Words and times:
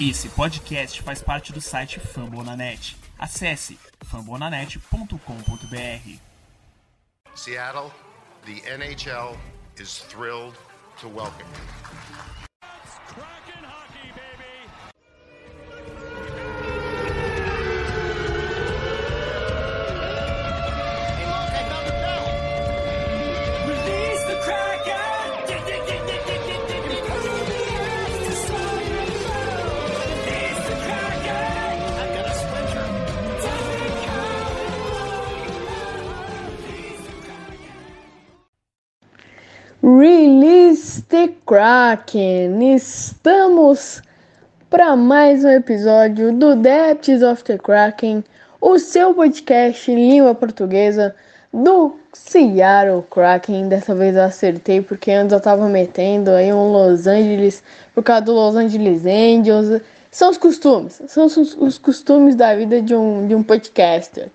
Esse 0.00 0.28
podcast 0.28 1.02
faz 1.02 1.20
parte 1.20 1.52
do 1.52 1.60
site 1.60 1.98
Fambonanet. 1.98 2.96
Acesse 3.18 3.76
fambonanet.com.br. 4.04 6.18
Seattle, 7.34 7.90
the 8.44 8.60
NHL 8.60 9.36
is 9.76 9.98
thrilled 10.08 10.54
to 11.00 11.08
welcome 11.08 11.48
you. 11.52 12.47
Kraken! 41.48 42.74
Estamos 42.74 44.02
para 44.68 44.94
mais 44.94 45.46
um 45.46 45.48
episódio 45.48 46.30
do 46.30 46.54
Depths 46.54 47.22
of 47.22 47.42
the 47.42 47.56
Kraken, 47.56 48.22
o 48.60 48.78
seu 48.78 49.14
podcast 49.14 49.90
em 49.90 50.10
língua 50.10 50.34
portuguesa 50.34 51.16
do 51.50 51.96
Seattle 52.12 53.02
Kraken. 53.10 53.66
Dessa 53.66 53.94
vez 53.94 54.14
eu 54.14 54.24
acertei 54.24 54.82
porque 54.82 55.10
antes 55.10 55.32
eu 55.32 55.40
tava 55.40 55.66
metendo 55.70 56.32
aí 56.32 56.52
um 56.52 56.70
Los 56.70 57.06
Angeles 57.06 57.64
por 57.94 58.04
causa 58.04 58.26
do 58.26 58.34
Los 58.34 58.54
Angeles 58.54 59.06
Angels. 59.06 59.80
São 60.10 60.28
os 60.28 60.36
costumes, 60.36 61.00
são 61.06 61.24
os, 61.24 61.34
os 61.54 61.78
costumes 61.78 62.36
da 62.36 62.54
vida 62.54 62.82
de 62.82 62.94
um, 62.94 63.26
de 63.26 63.34
um 63.34 63.42
podcaster. 63.42 64.28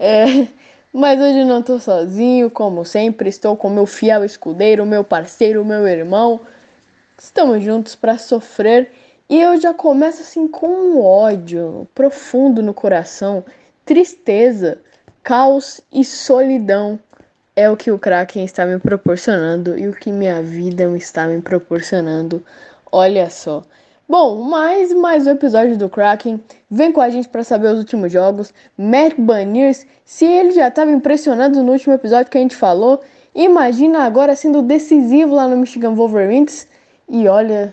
É, 0.00 0.48
mas 0.92 1.20
hoje 1.20 1.44
não 1.44 1.60
estou 1.60 1.78
sozinho, 1.78 2.50
como 2.50 2.84
sempre, 2.84 3.28
estou 3.28 3.56
com 3.56 3.70
meu 3.70 3.86
fiel 3.86 4.24
escudeiro, 4.24 4.84
meu 4.84 5.04
parceiro, 5.04 5.64
meu 5.64 5.86
irmão. 5.86 6.40
Estamos 7.18 7.64
juntos 7.64 7.94
para 7.94 8.18
sofrer 8.18 8.92
e 9.26 9.40
eu 9.40 9.58
já 9.58 9.72
começo 9.72 10.20
assim 10.20 10.46
com 10.46 10.66
um 10.66 11.02
ódio 11.02 11.88
profundo 11.94 12.62
no 12.62 12.74
coração, 12.74 13.42
tristeza, 13.86 14.78
caos 15.22 15.80
e 15.90 16.04
solidão. 16.04 17.00
É 17.56 17.70
o 17.70 17.76
que 17.76 17.90
o 17.90 17.98
Kraken 17.98 18.44
está 18.44 18.66
me 18.66 18.78
proporcionando 18.78 19.78
e 19.78 19.88
o 19.88 19.94
que 19.94 20.12
minha 20.12 20.42
vida 20.42 20.84
está 20.94 21.26
me 21.26 21.40
proporcionando. 21.40 22.44
Olha 22.92 23.30
só. 23.30 23.62
Bom, 24.06 24.42
mais 24.42 24.92
mais 24.92 25.26
um 25.26 25.30
episódio 25.30 25.78
do 25.78 25.88
Kraken. 25.88 26.38
Vem 26.70 26.92
com 26.92 27.00
a 27.00 27.08
gente 27.08 27.30
para 27.30 27.42
saber 27.42 27.68
os 27.68 27.78
últimos 27.78 28.12
jogos. 28.12 28.52
Matt 28.76 29.14
Baniers, 29.16 29.86
se 30.04 30.26
ele 30.26 30.50
já 30.52 30.68
estava 30.68 30.90
impressionado 30.90 31.62
no 31.62 31.72
último 31.72 31.94
episódio 31.94 32.30
que 32.30 32.36
a 32.36 32.42
gente 32.42 32.54
falou, 32.54 33.00
imagina 33.34 34.00
agora 34.00 34.36
sendo 34.36 34.60
decisivo 34.60 35.34
lá 35.34 35.48
no 35.48 35.56
Michigan 35.56 35.94
Wolverines. 35.94 36.75
E 37.08 37.28
olha, 37.28 37.72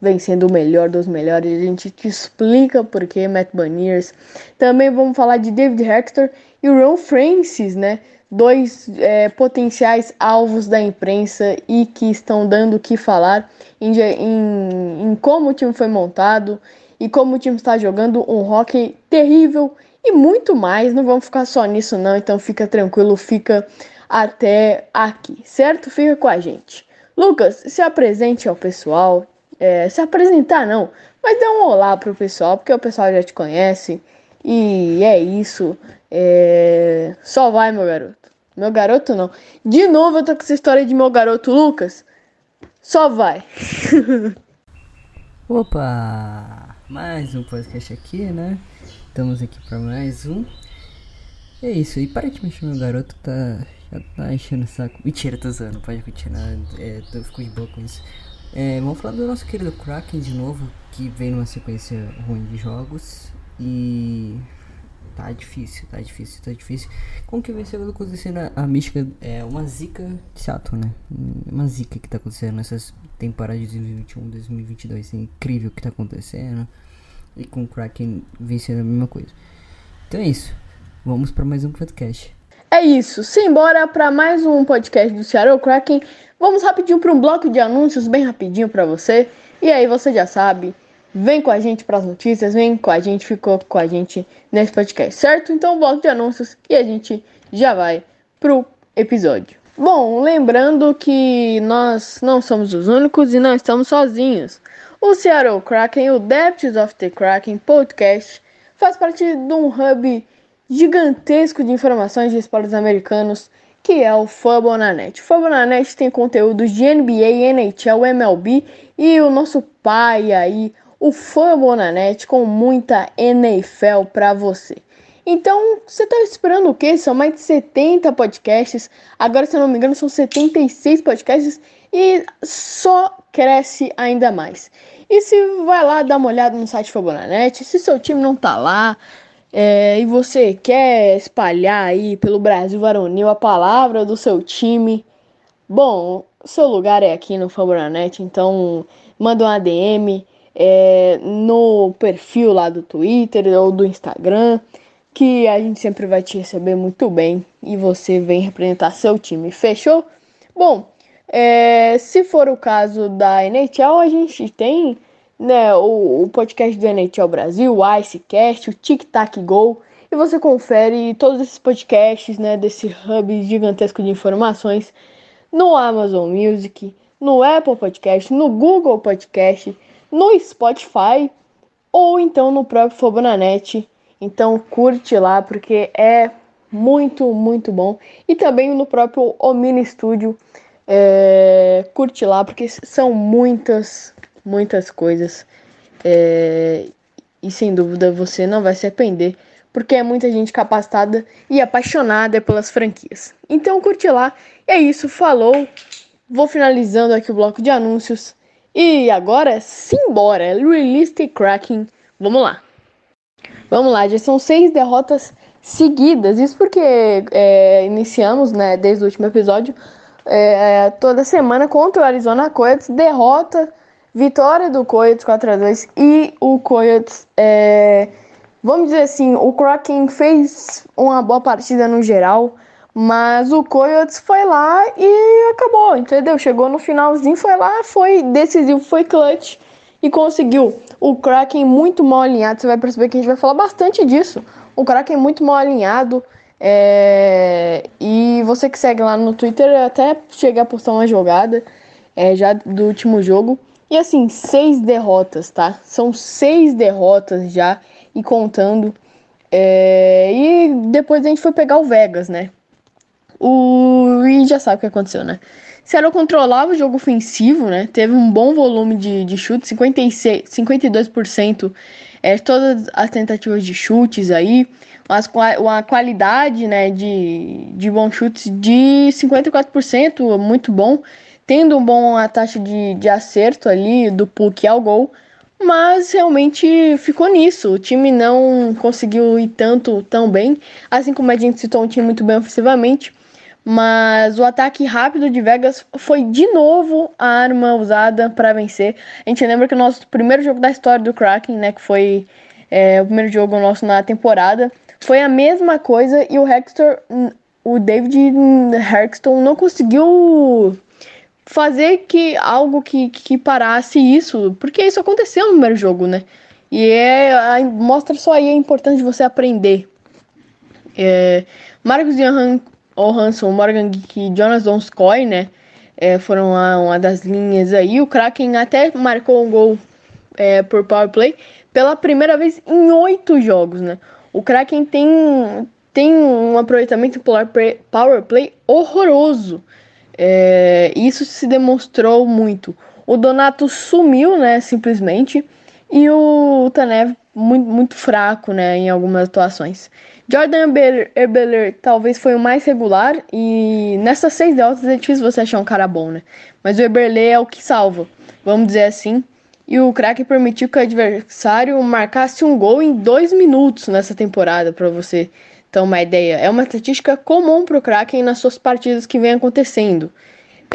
vem 0.00 0.18
sendo 0.18 0.46
o 0.46 0.52
melhor 0.52 0.88
dos 0.88 1.06
melhores. 1.06 1.60
A 1.60 1.64
gente 1.64 1.90
te 1.90 2.08
explica 2.08 2.84
por 2.84 3.06
que 3.06 3.26
Matt 3.26 3.48
Baniers. 3.52 4.14
Também 4.56 4.90
vamos 4.90 5.16
falar 5.16 5.38
de 5.38 5.50
David 5.50 5.82
Hector 5.82 6.30
e 6.62 6.68
Ron 6.68 6.96
Francis, 6.96 7.74
né? 7.74 8.00
Dois 8.30 8.90
é, 8.98 9.28
potenciais 9.30 10.14
alvos 10.20 10.68
da 10.68 10.80
imprensa 10.80 11.56
e 11.66 11.86
que 11.86 12.10
estão 12.10 12.46
dando 12.46 12.76
o 12.76 12.80
que 12.80 12.96
falar 12.96 13.50
em, 13.80 13.98
em, 13.98 15.02
em 15.02 15.16
como 15.16 15.50
o 15.50 15.54
time 15.54 15.72
foi 15.72 15.88
montado 15.88 16.60
e 17.00 17.08
como 17.08 17.36
o 17.36 17.38
time 17.38 17.56
está 17.56 17.78
jogando 17.78 18.20
um 18.30 18.52
hockey 18.52 18.96
terrível 19.08 19.74
e 20.04 20.12
muito 20.12 20.54
mais. 20.54 20.92
Não 20.92 21.04
vamos 21.04 21.24
ficar 21.24 21.46
só 21.46 21.64
nisso, 21.64 21.96
não. 21.96 22.16
Então 22.16 22.38
fica 22.38 22.66
tranquilo, 22.66 23.16
fica 23.16 23.66
até 24.08 24.88
aqui, 24.92 25.40
certo? 25.44 25.90
Fica 25.90 26.14
com 26.14 26.28
a 26.28 26.38
gente. 26.38 26.87
Lucas, 27.18 27.64
se 27.66 27.82
apresente 27.82 28.48
ao 28.48 28.54
pessoal. 28.54 29.26
É, 29.58 29.88
se 29.88 30.00
apresentar 30.00 30.64
não, 30.64 30.88
mas 31.20 31.40
dá 31.40 31.50
um 31.50 31.64
olá 31.64 31.96
pro 31.96 32.14
pessoal, 32.14 32.56
porque 32.56 32.72
o 32.72 32.78
pessoal 32.78 33.12
já 33.12 33.24
te 33.24 33.34
conhece. 33.34 34.00
E 34.44 35.02
é 35.02 35.18
isso. 35.18 35.76
É... 36.08 37.16
Só 37.24 37.50
vai, 37.50 37.72
meu 37.72 37.84
garoto. 37.84 38.30
Meu 38.56 38.70
garoto 38.70 39.16
não. 39.16 39.32
De 39.64 39.88
novo 39.88 40.18
eu 40.18 40.24
tô 40.24 40.36
com 40.36 40.42
essa 40.42 40.54
história 40.54 40.86
de 40.86 40.94
meu 40.94 41.10
garoto 41.10 41.50
Lucas. 41.50 42.04
Só 42.80 43.08
vai. 43.08 43.42
Opa! 45.48 46.76
Mais 46.88 47.34
um 47.34 47.42
podcast 47.42 47.92
aqui, 47.92 48.26
né? 48.26 48.56
Estamos 49.08 49.42
aqui 49.42 49.58
para 49.68 49.80
mais 49.80 50.24
um. 50.24 50.44
É 51.60 51.70
isso, 51.72 51.98
e 51.98 52.06
para 52.06 52.30
de 52.30 52.44
mexer, 52.44 52.64
meu 52.64 52.78
garoto 52.78 53.16
tá. 53.16 53.66
Já 53.90 54.00
tá 54.16 54.34
enchendo 54.34 54.64
o 54.64 54.68
saco. 54.68 55.00
Mentira, 55.04 55.38
tô 55.38 55.48
usando, 55.48 55.80
pode 55.80 56.02
continuar. 56.02 56.58
É, 56.78 57.02
tô, 57.10 57.22
fico 57.24 57.42
de 57.42 57.50
boa 57.50 57.66
com 57.68 57.80
isso. 57.80 58.02
É, 58.52 58.80
vamos 58.80 59.00
falar 59.00 59.14
do 59.16 59.26
nosso 59.26 59.46
querido 59.46 59.72
Kraken 59.72 60.20
de 60.20 60.34
novo, 60.34 60.70
que 60.92 61.08
vem 61.08 61.30
numa 61.30 61.46
sequência 61.46 62.14
ruim 62.26 62.44
de 62.46 62.56
jogos. 62.56 63.32
E. 63.58 64.38
Tá 65.16 65.32
difícil, 65.32 65.88
tá 65.90 66.00
difícil, 66.00 66.40
tá 66.42 66.52
difícil. 66.52 66.88
Como 67.26 67.42
que 67.42 67.50
venceu 67.50 67.82
acontecendo 67.88 68.38
a, 68.38 68.52
a 68.54 68.66
Michigan? 68.68 69.08
É 69.20 69.44
uma 69.44 69.66
zica 69.66 70.04
de 70.32 70.40
Seattle, 70.40 70.80
né? 70.80 70.94
Uma 71.50 71.66
zica 71.66 71.98
que 71.98 72.08
tá 72.08 72.18
acontecendo 72.18 72.54
nessas 72.54 72.94
temporadas 73.18 73.62
de 73.62 73.78
2021, 73.78 74.30
2022. 74.30 75.14
É 75.14 75.16
incrível 75.16 75.70
o 75.70 75.72
que 75.72 75.82
tá 75.82 75.88
acontecendo. 75.88 76.68
E 77.36 77.44
com 77.44 77.64
o 77.64 77.68
Kraken 77.68 78.22
vencendo 78.38 78.80
a 78.80 78.84
mesma 78.84 79.08
coisa. 79.08 79.28
Então 80.06 80.20
é 80.20 80.28
isso. 80.28 80.54
Vamos 81.04 81.32
para 81.32 81.44
mais 81.44 81.64
um 81.64 81.72
podcast. 81.72 82.37
É 82.70 82.82
isso. 82.82 83.24
Simbora 83.24 83.88
para 83.88 84.10
mais 84.10 84.44
um 84.44 84.62
podcast 84.62 85.10
do 85.14 85.24
Seattle 85.24 85.58
Kraken. 85.58 86.02
Vamos 86.38 86.62
rapidinho 86.62 86.98
para 86.98 87.10
um 87.10 87.18
bloco 87.18 87.48
de 87.48 87.58
anúncios, 87.58 88.06
bem 88.06 88.26
rapidinho 88.26 88.68
para 88.68 88.84
você. 88.84 89.26
E 89.62 89.72
aí 89.72 89.86
você 89.86 90.12
já 90.12 90.26
sabe. 90.26 90.74
Vem 91.14 91.40
com 91.40 91.50
a 91.50 91.58
gente 91.58 91.82
para 91.82 91.96
as 91.96 92.04
notícias, 92.04 92.52
vem 92.52 92.76
com 92.76 92.90
a 92.90 93.00
gente, 93.00 93.24
ficou 93.24 93.58
com 93.58 93.78
a 93.78 93.86
gente 93.86 94.26
nesse 94.52 94.70
podcast, 94.70 95.14
certo? 95.14 95.50
Então, 95.50 95.78
bloco 95.78 96.02
de 96.02 96.08
anúncios 96.08 96.58
e 96.68 96.76
a 96.76 96.82
gente 96.82 97.24
já 97.50 97.72
vai 97.72 98.04
pro 98.38 98.66
episódio. 98.94 99.58
Bom, 99.74 100.20
lembrando 100.20 100.94
que 100.94 101.60
nós 101.60 102.20
não 102.20 102.42
somos 102.42 102.74
os 102.74 102.86
únicos 102.86 103.32
e 103.32 103.40
não 103.40 103.54
estamos 103.54 103.88
sozinhos. 103.88 104.60
O 105.00 105.14
Seattle 105.14 105.62
Kraken, 105.62 106.10
o 106.10 106.18
Depths 106.18 106.76
of 106.76 106.94
the 106.96 107.08
Kraken 107.08 107.56
podcast, 107.56 108.42
faz 108.76 108.94
parte 108.94 109.24
de 109.24 109.54
um 109.54 109.68
hub 109.68 110.26
gigantesco 110.68 111.64
de 111.64 111.72
informações 111.72 112.32
de 112.32 112.38
esportes 112.38 112.74
americanos 112.74 113.50
que 113.82 114.02
é 114.02 114.14
o 114.14 114.26
Fambonanet. 114.26 115.20
O 115.20 115.24
Fambonanet 115.24 115.96
tem 115.96 116.10
conteúdos 116.10 116.70
de 116.72 116.84
NBA, 116.84 117.52
NHL, 117.52 118.04
MLB 118.04 118.62
e 118.98 119.18
o 119.20 119.30
nosso 119.30 119.62
pai 119.82 120.32
aí, 120.32 120.74
o 121.00 121.10
Fambonanet, 121.10 122.26
com 122.26 122.44
muita 122.44 123.08
NFL 123.16 124.04
para 124.12 124.34
você. 124.34 124.76
Então, 125.24 125.78
você 125.86 126.06
tá 126.06 126.16
esperando 126.22 126.70
o 126.70 126.74
quê? 126.74 126.98
São 126.98 127.14
mais 127.14 127.34
de 127.34 127.40
70 127.40 128.12
podcasts. 128.12 128.90
Agora, 129.18 129.46
se 129.46 129.56
eu 129.56 129.60
não 129.60 129.68
me 129.68 129.78
engano, 129.78 129.94
são 129.94 130.08
76 130.08 131.02
podcasts 131.02 131.60
e 131.92 132.24
só 132.42 133.16
cresce 133.32 133.92
ainda 133.96 134.30
mais. 134.30 134.70
E 135.08 135.20
se 135.22 135.36
vai 135.64 135.84
lá 135.84 136.02
dar 136.02 136.16
uma 136.16 136.28
olhada 136.28 136.56
no 136.56 136.66
site 136.66 136.90
Fambonanet, 136.90 137.64
se 137.64 137.78
seu 137.78 137.98
time 137.98 138.20
não 138.20 138.36
tá 138.36 138.56
lá, 138.56 138.96
é, 139.52 139.98
e 140.00 140.04
você 140.04 140.54
quer 140.54 141.16
espalhar 141.16 141.86
aí 141.86 142.16
pelo 142.16 142.38
Brasil 142.38 142.78
varonil 142.78 143.28
a 143.28 143.34
palavra 143.34 144.04
do 144.04 144.16
seu 144.16 144.42
time, 144.42 145.04
bom, 145.68 146.24
seu 146.44 146.66
lugar 146.66 147.02
é 147.02 147.12
aqui 147.12 147.38
no 147.38 147.48
Fambonanet, 147.48 148.22
então 148.22 148.84
manda 149.18 149.44
um 149.44 149.48
ADM 149.48 150.24
é, 150.54 151.18
no 151.22 151.94
perfil 151.98 152.52
lá 152.52 152.68
do 152.68 152.82
Twitter 152.82 153.46
ou 153.58 153.72
do 153.72 153.84
Instagram, 153.84 154.60
que 155.14 155.48
a 155.48 155.58
gente 155.58 155.80
sempre 155.80 156.06
vai 156.06 156.22
te 156.22 156.38
receber 156.38 156.74
muito 156.74 157.08
bem 157.08 157.44
e 157.62 157.76
você 157.76 158.20
vem 158.20 158.40
representar 158.40 158.90
seu 158.92 159.18
time, 159.18 159.50
fechou? 159.50 160.04
Bom, 160.54 160.90
é, 161.26 161.96
se 161.98 162.24
for 162.24 162.48
o 162.48 162.56
caso 162.56 163.08
da 163.08 163.44
NHL, 163.44 163.98
a 163.98 164.08
gente 164.08 164.48
tem 164.50 164.98
né, 165.38 165.74
o, 165.74 166.22
o 166.22 166.28
podcast 166.28 166.76
do 166.76 166.86
NHL 166.86 167.28
Brasil, 167.28 167.76
o 167.76 167.98
Icecast, 167.98 168.70
o 168.70 168.74
Tic 168.74 169.04
Tac 169.04 169.40
Go, 169.40 169.80
e 170.10 170.16
você 170.16 170.40
confere 170.40 171.14
todos 171.14 171.40
esses 171.40 171.58
podcasts, 171.58 172.38
né, 172.38 172.56
desse 172.56 172.86
hub 172.86 173.42
gigantesco 173.42 174.02
de 174.02 174.08
informações 174.08 174.92
no 175.52 175.76
Amazon 175.76 176.30
Music, 176.30 176.94
no 177.20 177.42
Apple 177.42 177.76
Podcast, 177.76 178.32
no 178.32 178.48
Google 178.48 178.98
Podcast, 178.98 179.76
no 180.10 180.38
Spotify 180.38 181.30
ou 181.92 182.18
então 182.18 182.50
no 182.50 182.64
próprio 182.64 182.98
Fobonanet. 182.98 183.88
Então 184.20 184.58
curte 184.58 185.18
lá 185.18 185.42
porque 185.42 185.90
é 185.96 186.30
muito, 186.70 187.32
muito 187.32 187.72
bom. 187.72 187.98
E 188.26 188.34
também 188.34 188.74
no 188.74 188.86
próprio 188.86 189.34
Omni 189.38 189.84
Studio. 189.84 190.36
É, 190.90 191.84
curte 191.92 192.24
lá 192.24 192.42
porque 192.42 192.66
são 192.68 193.12
muitas, 193.12 194.14
muitas 194.48 194.90
coisas 194.90 195.46
É, 196.04 196.86
e 197.42 197.50
sem 197.50 197.74
dúvida 197.74 198.12
você 198.12 198.46
não 198.46 198.62
vai 198.62 198.74
se 198.74 198.86
arrepender, 198.86 199.36
porque 199.72 199.96
é 199.96 200.02
muita 200.02 200.30
gente 200.30 200.52
capacitada 200.52 201.24
e 201.50 201.60
apaixonada 201.60 202.40
pelas 202.40 202.70
franquias. 202.70 203.34
Então 203.48 203.80
curte 203.80 204.08
lá. 204.08 204.32
E 204.66 204.72
é 204.72 204.78
isso, 204.78 205.08
falou. 205.08 205.66
Vou 206.30 206.46
finalizando 206.46 207.14
aqui 207.14 207.30
o 207.30 207.34
bloco 207.34 207.60
de 207.62 207.70
anúncios. 207.70 208.34
E 208.74 209.10
agora, 209.10 209.60
simbora! 209.60 210.54
Realistic 210.54 211.32
Cracking. 211.34 211.86
Vamos 212.20 212.42
lá. 212.42 212.62
Vamos 213.70 213.92
lá, 213.92 214.08
já 214.08 214.18
são 214.18 214.38
seis 214.38 214.72
derrotas 214.72 215.32
seguidas. 215.60 216.38
Isso 216.38 216.56
porque 216.56 216.80
é, 217.32 217.84
iniciamos, 217.86 218.52
né, 218.52 218.76
desde 218.76 219.04
o 219.04 219.06
último 219.06 219.26
episódio, 219.26 219.74
é, 220.24 220.90
toda 221.00 221.24
semana 221.24 221.66
contra 221.68 222.02
o 222.02 222.04
Arizona 222.04 222.50
Coyotes, 222.50 222.88
derrota, 222.90 223.72
vitória 224.14 224.70
do 224.70 224.84
Coyotes 224.84 225.24
4 225.24 225.52
a 225.52 225.56
2 225.56 225.88
e 225.96 226.34
o 226.40 226.58
Coyotes, 226.58 227.26
é, 227.36 228.08
vamos 228.62 228.88
dizer 228.88 229.02
assim, 229.02 229.34
o 229.34 229.52
Kraken 229.52 230.08
fez 230.08 230.86
uma 230.96 231.22
boa 231.22 231.40
partida 231.40 231.86
no 231.86 232.02
geral, 232.02 232.54
mas 232.94 233.52
o 233.52 233.62
Coyotes 233.62 234.18
foi 234.18 234.44
lá 234.44 234.82
e 234.96 235.50
acabou, 235.52 235.96
entendeu? 235.96 236.38
Chegou 236.38 236.68
no 236.68 236.78
finalzinho, 236.78 237.36
foi 237.36 237.56
lá, 237.56 237.84
foi 237.84 238.22
decisivo, 238.22 238.80
foi 238.80 239.04
clutch 239.04 239.56
e 240.02 240.10
conseguiu. 240.10 240.74
O 241.00 241.14
Kraken 241.16 241.64
muito 241.64 242.02
mal 242.02 242.22
alinhado, 242.22 242.60
você 242.60 242.66
vai 242.66 242.78
perceber 242.78 243.08
que 243.08 243.16
a 243.16 243.20
gente 243.20 243.28
vai 243.28 243.36
falar 243.36 243.54
bastante 243.54 244.04
disso. 244.04 244.42
O 244.74 244.84
Kraken 244.84 245.16
muito 245.16 245.44
mal 245.44 245.56
alinhado. 245.56 246.22
É... 246.60 247.84
E 248.00 248.42
você 248.44 248.68
que 248.68 248.78
segue 248.78 249.02
lá 249.02 249.16
no 249.16 249.32
Twitter, 249.32 249.80
até 249.84 250.16
cheguei 250.30 250.60
a 250.60 250.64
postar 250.64 250.92
uma 250.92 251.06
jogada 251.06 251.62
é, 252.16 252.34
já 252.34 252.52
do 252.52 252.84
último 252.84 253.22
jogo. 253.22 253.58
E 253.90 253.96
assim, 253.96 254.28
seis 254.28 254.80
derrotas, 254.80 255.50
tá? 255.50 255.78
São 255.84 256.12
seis 256.12 256.74
derrotas 256.74 257.52
já 257.52 257.80
e 258.14 258.22
contando. 258.22 258.94
É... 259.50 260.32
E 260.32 260.74
depois 260.86 261.24
a 261.24 261.28
gente 261.28 261.40
foi 261.40 261.52
pegar 261.52 261.78
o 261.78 261.84
Vegas, 261.84 262.28
né? 262.28 262.50
O... 263.40 264.24
E 264.26 264.46
já 264.46 264.58
sabe 264.58 264.76
o 264.76 264.80
que 264.80 264.86
aconteceu, 264.86 265.24
né? 265.24 265.40
Seattle 265.84 266.12
controlava 266.12 266.72
o 266.72 266.74
jogo 266.74 266.96
ofensivo, 266.96 267.66
né? 267.66 267.88
Teve 267.90 268.12
um 268.12 268.30
bom 268.30 268.54
volume 268.54 268.94
de, 268.94 269.24
de 269.24 269.38
chutes, 269.38 269.70
56, 269.70 270.42
52% 270.44 271.72
é, 272.22 272.38
todas 272.38 272.88
as 272.92 273.10
tentativas 273.10 273.64
de 273.64 273.74
chutes 273.74 274.30
aí, 274.30 274.66
as, 275.08 275.30
uma 275.58 275.82
qualidade 275.82 276.66
né, 276.66 276.90
de, 276.90 277.68
de 277.72 277.90
bons 277.90 278.14
chutes 278.14 278.52
de 278.60 279.08
54%, 279.12 280.38
muito 280.38 280.70
bom, 280.70 281.02
tendo 281.48 281.78
um 281.78 281.82
bom 281.82 282.14
a 282.14 282.28
taxa 282.28 282.58
de, 282.60 282.94
de 282.96 283.08
acerto 283.08 283.70
ali 283.70 284.10
do 284.10 284.26
puck 284.26 284.68
ao 284.68 284.82
gol, 284.82 285.10
mas 285.58 286.12
realmente 286.12 286.98
ficou 286.98 287.26
nisso. 287.26 287.72
O 287.72 287.78
time 287.78 288.12
não 288.12 288.76
conseguiu 288.78 289.38
ir 289.38 289.48
tanto 289.48 290.02
tão 290.02 290.30
bem, 290.30 290.58
assim 290.90 291.14
como 291.14 291.30
a 291.30 291.36
gente 291.36 291.58
citou 291.58 291.82
um 291.82 291.88
time 291.88 292.04
muito 292.04 292.22
bem 292.22 292.36
ofensivamente, 292.36 293.14
mas 293.64 294.38
o 294.38 294.44
ataque 294.44 294.84
rápido 294.84 295.30
de 295.30 295.40
Vegas 295.40 295.86
foi 295.96 296.22
de 296.22 296.46
novo 296.48 297.10
a 297.18 297.26
arma 297.26 297.76
usada 297.76 298.28
para 298.28 298.52
vencer. 298.52 298.96
A 299.24 299.30
gente 299.30 299.46
lembra 299.46 299.66
que 299.66 299.74
o 299.74 299.78
nosso 299.78 300.06
primeiro 300.06 300.42
jogo 300.42 300.60
da 300.60 300.70
história 300.70 301.02
do 301.02 301.14
Kraken, 301.14 301.56
né, 301.56 301.72
que 301.72 301.80
foi 301.80 302.26
é, 302.70 303.00
o 303.00 303.06
primeiro 303.06 303.32
jogo 303.32 303.58
nosso 303.58 303.86
na 303.86 304.02
temporada, 304.02 304.70
foi 305.00 305.22
a 305.22 305.28
mesma 305.30 305.78
coisa 305.78 306.26
e 306.28 306.38
o 306.38 306.46
Hector, 306.46 306.98
o 307.64 307.78
David 307.78 308.18
Hexton 308.92 309.40
não 309.40 309.56
conseguiu 309.56 310.76
fazer 311.48 312.04
que 312.06 312.36
algo 312.36 312.82
que, 312.82 313.08
que 313.08 313.38
parasse 313.38 313.98
isso, 313.98 314.54
porque 314.60 314.82
isso 314.82 315.00
aconteceu 315.00 315.46
no 315.46 315.52
primeiro 315.52 315.76
jogo, 315.76 316.06
né? 316.06 316.24
E 316.70 316.86
é, 316.90 317.64
mostra 317.64 318.14
só 318.14 318.34
aí 318.34 318.50
a 318.50 318.52
importância 318.52 318.98
de 318.98 319.02
você 319.02 319.22
aprender. 319.22 319.88
É, 320.94 321.44
Marcos 321.82 322.16
Johan 322.16 322.60
o 322.94 323.10
Hanson, 323.10 323.50
Morgan 323.50 323.90
e 324.16 324.32
Jonas 324.36 324.64
Donskoy, 324.64 325.24
né? 325.24 325.48
É, 325.96 326.18
foram 326.18 326.50
uma, 326.50 326.78
uma, 326.78 326.98
das 326.98 327.24
linhas 327.24 327.72
aí. 327.72 328.00
O 328.00 328.06
Kraken 328.06 328.56
até 328.56 328.92
marcou 328.94 329.44
um 329.46 329.50
gol 329.50 329.78
é, 330.36 330.62
por 330.62 330.84
power 330.84 331.08
play 331.08 331.34
pela 331.72 331.96
primeira 331.96 332.36
vez 332.36 332.60
em 332.66 332.92
oito 332.92 333.40
jogos, 333.40 333.80
né? 333.80 333.98
O 334.32 334.42
Kraken 334.42 334.84
tem, 334.84 335.08
tem 335.94 336.12
um 336.12 336.58
aproveitamento 336.58 337.20
power 337.20 338.22
play 338.22 338.52
horroroso. 338.66 339.62
É, 340.18 340.92
isso 340.96 341.24
se 341.24 341.46
demonstrou 341.46 342.26
muito. 342.26 342.76
O 343.06 343.16
Donato 343.16 343.68
sumiu, 343.68 344.36
né? 344.36 344.60
Simplesmente. 344.60 345.48
E 345.90 346.10
o 346.10 346.68
Tanev 346.74 347.16
muito, 347.34 347.70
muito 347.70 347.94
fraco, 347.94 348.52
né? 348.52 348.76
Em 348.76 348.90
algumas 348.90 349.28
atuações. 349.28 349.88
Jordan 350.28 350.74
Eberler 351.14 351.78
talvez 351.80 352.18
foi 352.18 352.34
o 352.34 352.38
mais 352.38 352.64
regular 352.64 353.16
e 353.32 353.96
nessas 354.00 354.34
seis 354.34 354.54
derrotas 354.54 354.84
é 354.84 354.96
difícil 354.96 355.24
você 355.24 355.40
achar 355.40 355.58
um 355.58 355.64
cara 355.64 355.88
bom, 355.88 356.10
né? 356.10 356.22
Mas 356.62 356.78
o 356.78 356.82
Eberler 356.82 357.32
é 357.32 357.38
o 357.38 357.46
que 357.46 357.62
salva, 357.62 358.06
vamos 358.44 358.66
dizer 358.66 358.84
assim. 358.84 359.24
E 359.66 359.78
o 359.80 359.92
craque 359.92 360.24
permitiu 360.24 360.68
que 360.68 360.78
o 360.78 360.82
adversário 360.82 361.82
marcasse 361.82 362.44
um 362.44 362.58
gol 362.58 362.82
em 362.82 362.94
dois 362.94 363.32
minutos 363.32 363.88
nessa 363.88 364.14
temporada, 364.14 364.72
para 364.72 364.90
você 364.90 365.30
ter 365.70 365.80
uma 365.80 366.00
ideia. 366.00 366.36
É 366.36 366.48
uma 366.48 366.62
estatística 366.62 367.16
comum 367.16 367.64
para 367.64 367.78
o 367.78 367.82
Kraken 367.82 368.22
nas 368.22 368.38
suas 368.38 368.58
partidas 368.58 369.06
que 369.06 369.18
vem 369.18 369.32
acontecendo. 369.32 370.10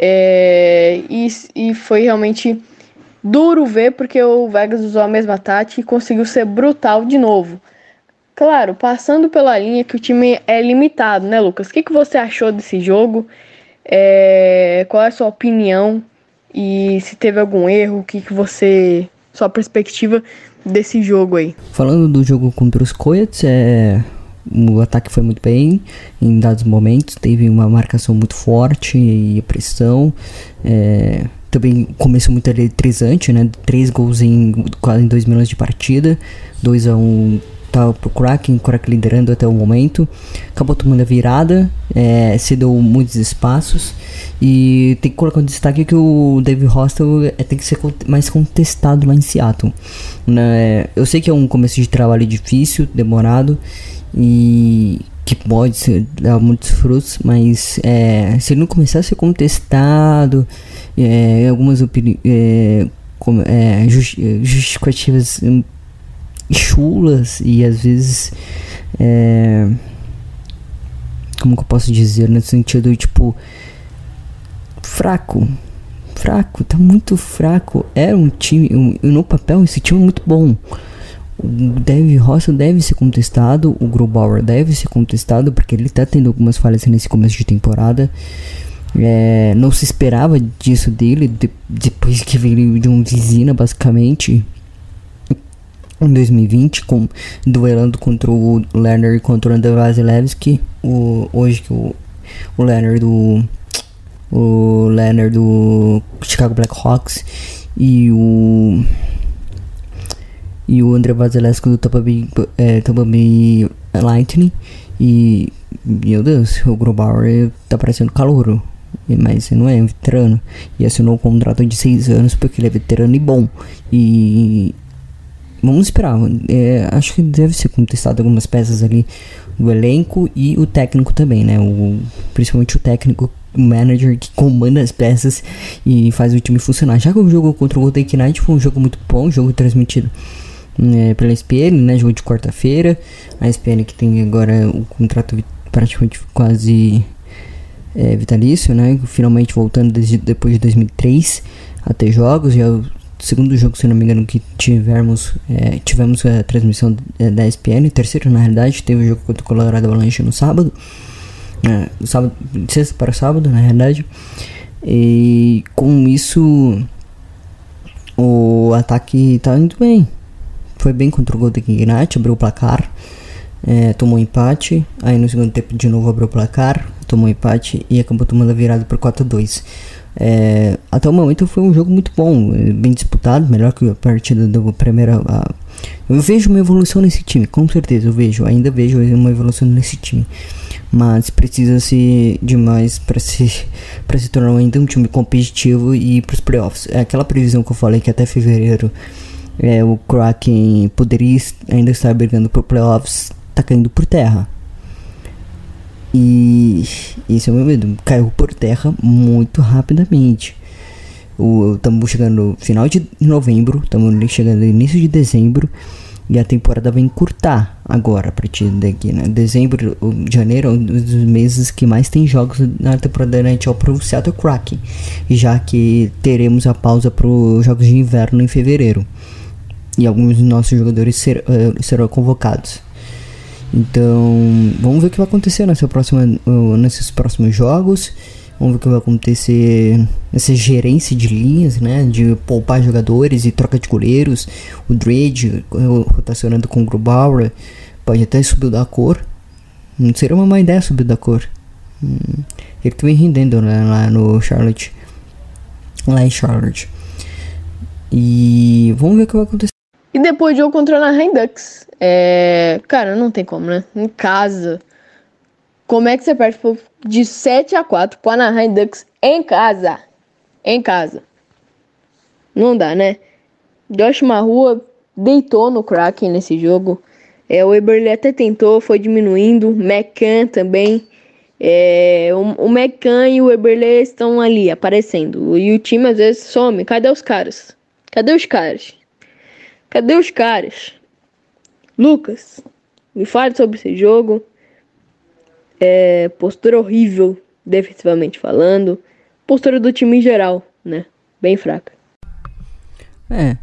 É, 0.00 1.02
e, 1.08 1.28
e 1.54 1.74
foi 1.74 2.02
realmente 2.02 2.60
duro 3.22 3.64
ver 3.64 3.92
porque 3.92 4.22
o 4.22 4.48
Vegas 4.48 4.80
usou 4.80 5.02
a 5.02 5.08
mesma 5.08 5.38
tática 5.38 5.80
e 5.80 5.84
conseguiu 5.84 6.24
ser 6.24 6.44
brutal 6.44 7.04
de 7.04 7.18
novo. 7.18 7.60
Claro, 8.34 8.74
passando 8.74 9.28
pela 9.28 9.56
linha 9.58 9.84
que 9.84 9.94
o 9.94 9.98
time 9.98 10.40
é 10.46 10.60
limitado, 10.60 11.26
né, 11.26 11.40
Lucas? 11.40 11.68
O 11.68 11.72
que, 11.72 11.82
que 11.82 11.92
você 11.92 12.18
achou 12.18 12.50
desse 12.50 12.80
jogo? 12.80 13.26
É... 13.84 14.84
Qual 14.88 15.02
é 15.02 15.06
a 15.06 15.12
sua 15.12 15.28
opinião? 15.28 16.02
E 16.52 17.00
se 17.00 17.16
teve 17.16 17.40
algum 17.40 17.68
erro, 17.68 18.00
o 18.00 18.04
que, 18.04 18.20
que 18.20 18.32
você. 18.32 19.08
Sua 19.32 19.48
perspectiva 19.48 20.22
desse 20.64 21.02
jogo 21.02 21.34
aí? 21.36 21.56
Falando 21.72 22.08
do 22.08 22.22
jogo 22.22 22.52
contra 22.52 22.82
os 22.82 22.92
Coyotes, 22.92 23.42
é. 23.44 24.00
O 24.54 24.80
ataque 24.80 25.10
foi 25.10 25.22
muito 25.22 25.42
bem 25.42 25.80
em 26.22 26.38
dados 26.38 26.62
momentos, 26.62 27.16
teve 27.16 27.48
uma 27.48 27.68
marcação 27.68 28.14
muito 28.14 28.34
forte 28.34 28.96
e 28.96 29.42
pressão. 29.42 30.12
É, 30.64 31.26
também 31.50 31.86
começou 31.98 32.32
muito 32.32 32.48
eletrizante, 32.48 33.32
né? 33.32 33.48
Três 33.66 33.90
gols 33.90 34.20
em 34.20 34.52
quase 34.80 35.04
dois 35.06 35.24
minutos 35.24 35.48
de 35.48 35.56
partida, 35.56 36.18
2 36.62 36.86
a 36.86 36.96
1 36.96 37.00
um 37.00 37.40
tá 37.74 37.92
pro 37.92 38.08
Kraken, 38.08 38.54
o 38.54 38.60
Kraken 38.60 38.94
liderando 38.94 39.32
até 39.32 39.46
o 39.46 39.52
momento. 39.52 40.08
Acabou 40.50 40.76
tomando 40.76 41.00
a 41.00 41.04
virada, 41.04 41.68
é, 41.92 42.38
cedeu 42.38 42.72
muitos 42.74 43.16
espaços. 43.16 43.92
E 44.40 44.96
tem 45.00 45.10
que 45.10 45.16
colocar 45.16 45.40
um 45.40 45.44
destaque 45.44 45.84
que 45.84 45.94
o 45.94 46.40
David 46.44 46.66
Hostel 46.66 47.24
é, 47.24 47.30
tem 47.42 47.58
que 47.58 47.64
ser 47.64 47.78
mais 48.06 48.30
contestado 48.30 49.06
lá 49.08 49.14
em 49.14 49.20
Seattle. 49.20 49.74
Né? 50.24 50.86
Eu 50.94 51.04
sei 51.04 51.20
que 51.20 51.28
é 51.28 51.34
um 51.34 51.48
começo 51.48 51.80
de 51.80 51.88
trabalho 51.88 52.24
difícil, 52.24 52.86
demorado 52.94 53.58
e 54.16 55.00
que 55.24 55.34
pode 55.34 55.76
ser, 55.76 56.06
dar 56.20 56.38
muitos 56.38 56.70
frutos, 56.70 57.18
mas 57.24 57.80
é, 57.82 58.38
se 58.38 58.52
ele 58.52 58.60
não 58.60 58.66
começar 58.66 58.98
a 58.98 59.02
ser 59.02 59.14
contestado, 59.14 60.46
é, 60.96 61.48
algumas 61.48 61.80
opiniões. 61.80 62.18
É, 62.24 62.86
é, 63.46 63.88
justificativas 63.88 65.40
chulas 66.50 67.40
e 67.40 67.64
às 67.64 67.82
vezes 67.82 68.32
é, 69.00 69.70
como 71.40 71.56
que 71.56 71.62
eu 71.62 71.66
posso 71.66 71.90
dizer 71.90 72.28
no 72.28 72.40
sentido 72.40 72.94
tipo 72.96 73.34
fraco 74.82 75.48
fraco 76.14 76.64
tá 76.64 76.76
muito 76.76 77.16
fraco 77.16 77.86
era 77.94 78.16
um 78.16 78.28
time 78.28 78.68
um, 78.72 78.94
no 79.02 79.24
papel 79.24 79.64
esse 79.64 79.80
time 79.80 80.00
é 80.00 80.04
muito 80.04 80.22
bom 80.26 80.54
o 81.44 81.80
Dave 81.80 82.16
Ross 82.16 82.46
deve 82.48 82.80
ser 82.80 82.94
contestado 82.94 83.76
o 83.78 83.86
Grubauer 83.86 84.42
deve 84.42 84.74
ser 84.74 84.88
contestado 84.88 85.52
porque 85.52 85.74
ele 85.74 85.88
tá 85.88 86.06
tendo 86.06 86.28
algumas 86.28 86.56
falhas 86.56 86.84
nesse 86.86 87.08
começo 87.08 87.36
de 87.36 87.44
temporada 87.44 88.10
é, 88.96 89.52
não 89.56 89.70
se 89.70 89.84
esperava 89.84 90.38
disso 90.40 90.90
dele 90.90 91.28
de, 91.28 91.50
depois 91.68 92.22
que 92.22 92.38
veio 92.38 92.78
de 92.78 92.88
um 92.88 93.02
Vizina 93.02 93.52
basicamente 93.52 94.44
em 96.00 96.12
2020, 96.12 96.84
com, 96.84 97.08
duelando 97.46 97.98
contra 97.98 98.30
o 98.30 98.62
Lerner 98.74 99.14
e 99.14 99.20
contra 99.20 99.52
o 99.52 99.54
André 99.54 99.72
Vasilevski. 99.72 100.60
O, 100.82 101.28
hoje 101.32 101.62
que 101.62 101.72
o, 101.72 101.94
o 102.56 102.64
do. 102.98 103.44
O 104.30 104.88
Lerner 104.88 105.30
do 105.30 106.02
Chicago 106.22 106.54
Blackhawks 106.54 107.24
e 107.76 108.10
o. 108.10 108.84
E 110.66 110.82
o 110.82 110.94
André 110.94 111.12
Vasilevski 111.12 111.68
do 111.68 111.78
Tampa 111.78 112.00
Bay, 112.00 112.28
é, 112.56 112.80
Tampa 112.80 113.04
Bay 113.04 113.68
Lightning. 113.94 114.52
E. 115.00 115.52
Meu 115.84 116.22
Deus, 116.22 116.64
o 116.64 116.76
Grobauer 116.76 117.50
tá 117.68 117.76
parecendo 117.76 118.12
calouro. 118.12 118.62
Mas 119.06 119.50
não 119.50 119.68
é 119.68 119.82
um 119.82 119.86
veterano. 119.86 120.40
E 120.78 120.86
assinou 120.86 121.16
um 121.16 121.18
contrato 121.18 121.64
de 121.66 121.76
6 121.76 122.08
anos 122.08 122.34
porque 122.34 122.60
ele 122.60 122.68
é 122.68 122.70
veterano 122.70 123.14
e 123.14 123.18
bom. 123.18 123.48
E 123.92 124.74
vamos 125.62 125.88
esperar. 125.88 126.18
É, 126.48 126.88
acho 126.92 127.14
que 127.14 127.22
deve 127.22 127.54
ser 127.54 127.68
contestado 127.68 128.22
algumas 128.22 128.46
peças 128.46 128.82
ali 128.82 129.04
do 129.58 129.70
elenco 129.70 130.28
e 130.34 130.56
o 130.58 130.66
técnico 130.66 131.12
também, 131.12 131.44
né? 131.44 131.58
O, 131.58 131.98
principalmente 132.32 132.76
o 132.76 132.80
técnico, 132.80 133.30
o 133.52 133.60
manager 133.60 134.18
que 134.18 134.30
comanda 134.30 134.80
as 134.80 134.92
peças 134.92 135.42
e 135.84 136.10
faz 136.12 136.32
o 136.32 136.40
time 136.40 136.58
funcionar. 136.58 136.98
Já 136.98 137.12
que 137.12 137.18
o 137.18 137.28
jogo 137.28 137.52
contra 137.52 137.78
o 137.78 137.82
Golden 137.82 138.06
Knight 138.14 138.40
foi 138.40 138.54
um 138.54 138.60
jogo 138.60 138.80
muito 138.80 138.98
bom, 139.08 139.30
jogo 139.30 139.52
transmitido 139.52 140.10
é, 140.78 141.14
pela 141.14 141.32
SPN, 141.32 141.80
né? 141.82 141.98
Jogo 141.98 142.12
de 142.12 142.22
quarta-feira. 142.22 142.98
A 143.40 143.48
SPN 143.48 143.84
que 143.84 143.94
tem 143.94 144.22
agora 144.22 144.68
o 144.68 144.84
contrato 144.84 145.36
praticamente 145.70 146.20
quase 146.32 147.04
é, 147.94 148.16
vitalício, 148.16 148.74
né? 148.74 148.98
Finalmente 149.06 149.54
voltando 149.54 149.92
desde, 149.92 150.18
depois 150.18 150.54
de 150.54 150.60
2003 150.60 151.42
a 151.84 151.94
ter 151.94 152.12
jogos. 152.12 152.54
Já 152.54 152.68
o 152.68 152.84
segundo 153.18 153.56
jogo, 153.56 153.76
se 153.76 153.86
não 153.86 153.96
me 153.96 154.04
engano, 154.04 154.26
que 154.26 154.42
tivemos, 154.58 155.34
é, 155.48 155.78
tivemos 155.84 156.24
a 156.26 156.42
transmissão 156.42 156.96
é, 157.18 157.30
da 157.30 157.46
ESPN. 157.46 157.88
Terceiro, 157.92 158.30
na 158.30 158.40
realidade, 158.40 158.82
teve 158.82 159.04
o 159.04 159.08
jogo 159.08 159.22
contra 159.24 159.42
o 159.42 159.46
Colorado 159.46 159.86
Avalanche 159.86 160.22
no 160.22 160.32
sábado. 160.32 160.72
É, 161.62 161.88
sábado 162.04 162.32
de 162.52 162.72
sexta 162.72 162.94
para 162.94 163.12
sábado, 163.12 163.48
na 163.48 163.58
realidade. 163.58 164.04
E 164.84 165.64
com 165.74 166.06
isso, 166.06 166.84
o 168.16 168.72
ataque 168.74 169.38
tá 169.42 169.58
indo 169.58 169.76
bem. 169.78 170.06
Foi 170.84 170.92
bem 170.92 171.08
contra 171.08 171.34
o 171.34 171.38
Golden 171.40 171.64
Knight, 171.66 172.18
abriu 172.18 172.34
o 172.34 172.36
placar. 172.36 172.92
É, 173.66 173.94
tomou 173.94 174.18
empate, 174.18 174.86
aí 175.02 175.16
no 175.16 175.26
segundo 175.26 175.50
tempo 175.50 175.74
de 175.74 175.88
novo 175.88 176.10
abriu 176.10 176.26
o 176.26 176.28
placar, 176.28 176.86
tomou 177.08 177.26
empate 177.26 177.86
e 177.88 177.98
acabou 177.98 178.26
tomando 178.26 178.50
a 178.50 178.52
virada 178.52 178.84
por 178.84 178.98
4 178.98 179.24
a 179.24 179.26
2 179.26 179.64
é, 180.16 180.78
até 180.92 181.08
o 181.08 181.12
momento 181.12 181.46
foi 181.46 181.62
um 181.62 181.74
jogo 181.74 181.90
muito 181.90 182.12
bom, 182.16 182.50
bem 182.50 182.92
disputado, 182.92 183.50
melhor 183.50 183.72
que 183.72 183.88
a 183.88 183.94
partida 183.94 184.46
do 184.46 184.72
primeiro. 184.72 185.22
A, 185.26 185.54
eu 186.08 186.20
vejo 186.20 186.50
uma 186.50 186.58
evolução 186.58 187.02
nesse 187.02 187.22
time, 187.22 187.46
com 187.46 187.66
certeza 187.66 188.08
eu 188.08 188.12
vejo, 188.12 188.44
ainda 188.44 188.70
vejo 188.70 188.98
uma 188.98 189.30
evolução 189.30 189.66
nesse 189.66 189.96
time. 189.96 190.26
Mas 190.92 191.30
precisa 191.30 191.80
ser 191.80 192.38
demais 192.40 192.98
para 192.98 193.18
se, 193.18 193.48
se 193.48 194.28
tornar 194.30 194.56
ainda 194.56 194.78
um 194.78 194.86
time 194.86 195.08
competitivo 195.08 195.94
e 195.94 196.18
ir 196.18 196.22
para 196.22 196.34
os 196.34 196.40
playoffs. 196.40 196.86
É 196.90 197.00
aquela 197.00 197.24
previsão 197.24 197.62
que 197.62 197.72
eu 197.72 197.76
falei 197.76 198.00
que 198.00 198.10
até 198.10 198.24
fevereiro 198.24 198.90
é, 199.58 199.84
o 199.84 199.96
Kraken 200.08 200.90
poderia 200.94 201.38
ainda 201.70 201.90
estar 201.90 202.12
brigando 202.14 202.48
por 202.48 202.62
playoffs, 202.62 203.32
tá 203.54 203.62
caindo 203.62 203.88
por 203.88 204.04
terra. 204.04 204.48
E 206.12 206.84
esse 207.28 207.50
é 207.50 207.52
o 207.52 207.56
meu 207.56 207.64
medo. 207.64 207.96
Caiu 208.04 208.32
por 208.36 208.54
terra 208.54 208.94
muito 209.02 209.60
rapidamente. 209.60 210.56
Estamos 211.74 212.08
chegando 212.08 212.34
no 212.34 212.56
final 212.56 212.88
de 212.88 213.04
novembro, 213.20 213.80
estamos 213.82 214.30
chegando 214.30 214.60
no 214.60 214.64
início 214.64 215.00
de 215.00 215.08
dezembro. 215.08 215.68
E 216.30 216.38
a 216.38 216.44
temporada 216.44 216.90
vai 216.90 217.02
encurtar 217.02 217.78
agora 217.84 218.30
a 218.30 218.32
partir 218.32 218.64
daqui, 218.70 219.12
né? 219.12 219.24
Dezembro, 219.28 219.94
janeiro 220.32 220.68
é 220.68 220.70
um 220.70 220.82
dos 220.82 221.12
meses 221.12 221.70
que 221.70 221.86
mais 221.86 222.08
tem 222.08 222.26
jogos 222.26 222.60
na 222.80 222.96
temporada 222.96 223.42
da 223.42 223.50
NHL 223.50 223.76
o 223.88 224.00
Seattle 224.00 224.34
Kraken. 224.34 224.78
Já 225.28 225.58
que 225.58 226.10
teremos 226.22 226.66
a 226.66 226.72
pausa 226.72 227.10
para 227.10 227.26
os 227.26 227.66
jogos 227.66 227.86
de 227.86 227.96
inverno 227.96 228.40
em 228.40 228.48
fevereiro. 228.48 229.04
E 229.98 230.06
alguns 230.06 230.36
dos 230.36 230.46
nossos 230.46 230.78
jogadores 230.78 231.16
ser, 231.16 231.44
uh, 231.48 231.82
serão 231.82 232.08
convocados. 232.08 232.80
Então, 233.72 234.72
vamos 234.80 235.02
ver 235.02 235.08
o 235.08 235.10
que 235.10 235.18
vai 235.18 235.26
acontecer 235.26 235.66
nessa 235.66 235.88
próxima, 235.88 236.24
uh, 236.46 236.76
nesses 236.76 237.10
próximos 237.10 237.54
jogos. 237.54 238.12
Vamos 238.58 238.74
ver 238.74 238.76
o 238.76 238.80
que 238.80 238.88
vai 238.88 238.98
acontecer 238.98 240.08
nessa 240.32 240.54
gerência 240.54 241.16
de 241.16 241.26
linhas, 241.26 241.80
né? 241.80 242.04
De 242.04 242.36
poupar 242.46 242.82
jogadores 242.82 243.44
e 243.44 243.50
troca 243.50 243.78
de 243.78 243.88
goleiros. 243.88 244.46
O 244.88 244.94
Dredd 244.94 245.64
rotacionando 245.70 246.68
com 246.68 246.82
o 246.82 246.86
Grubauer. 246.86 247.50
Pode 248.04 248.22
até 248.22 248.42
subir 248.42 248.70
da 248.70 248.84
cor. 248.84 249.24
Não 249.98 250.14
seria 250.14 250.36
uma 250.36 250.46
má 250.46 250.60
ideia 250.60 250.80
subir 250.80 251.04
da 251.04 251.16
cor. 251.16 251.42
Hum, 252.02 252.16
ele 252.84 252.94
que 252.94 253.04
vem 253.04 253.16
rendendo 253.16 253.60
né, 253.60 253.82
lá 253.84 254.08
no 254.08 254.40
Charlotte. 254.40 254.92
Lá 256.06 256.24
em 256.24 256.30
Charlotte. 256.30 256.88
E 258.12 258.94
vamos 258.96 259.16
ver 259.16 259.24
o 259.24 259.26
que 259.26 259.32
vai 259.34 259.42
acontecer. 259.42 259.73
E 260.14 260.18
depois 260.20 260.56
jogo 260.56 260.70
contra 260.70 260.96
Anaheim 260.98 261.32
Ducks. 261.34 261.88
É... 262.00 262.80
Cara, 262.86 263.16
não 263.16 263.32
tem 263.32 263.44
como, 263.44 263.66
né? 263.66 263.82
Em 263.96 264.06
casa. 264.06 264.78
Como 265.88 266.08
é 266.08 266.16
que 266.16 266.22
você 266.22 266.36
perde 266.36 266.58
de 267.04 267.24
7 267.24 267.74
a 267.74 267.82
4 267.82 268.20
pro 268.20 268.30
Anaheim 268.30 268.72
Ducks 268.72 269.04
em 269.20 269.42
casa? 269.42 269.98
Em 270.64 270.80
casa. 270.80 271.20
Não 272.54 272.76
dá, 272.76 272.94
né? 272.94 273.16
Josh 273.90 274.22
Marrua 274.22 274.80
deitou 275.16 275.68
no 275.68 275.82
Kraken 275.82 276.30
nesse 276.30 276.60
jogo. 276.60 277.02
É, 277.48 277.64
o 277.64 277.74
Eberle 277.74 278.10
até 278.10 278.32
tentou, 278.32 278.80
foi 278.80 279.00
diminuindo. 279.00 279.70
McCann 279.70 280.46
também. 280.46 281.08
É, 281.58 282.30
o, 282.32 282.66
o 282.66 282.68
McCann 282.68 283.34
e 283.34 283.42
o 283.42 283.50
Eberle 283.50 284.00
estão 284.00 284.40
ali 284.40 284.70
aparecendo. 284.70 285.58
E 285.58 285.74
o 285.74 285.78
time 285.80 286.08
às 286.08 286.18
vezes 286.18 286.44
some. 286.44 286.84
Cadê 286.84 287.10
os 287.10 287.20
caras? 287.20 287.76
Cadê 288.12 288.32
os 288.32 288.46
caras? 288.46 288.94
Cadê 289.94 290.16
os 290.16 290.28
caras? 290.28 290.92
Lucas, 291.96 292.58
me 293.14 293.24
fale 293.24 293.54
sobre 293.54 293.78
esse 293.78 293.96
jogo. 293.96 294.42
É, 295.78 296.28
postura 296.30 296.76
horrível, 296.76 297.40
defensivamente 297.64 298.40
falando. 298.40 299.00
Postura 299.46 299.78
do 299.78 299.92
time 299.92 300.16
em 300.16 300.20
geral, 300.20 300.66
né? 300.84 301.06
Bem 301.40 301.56
fraca. 301.56 301.92
É, 303.30 303.56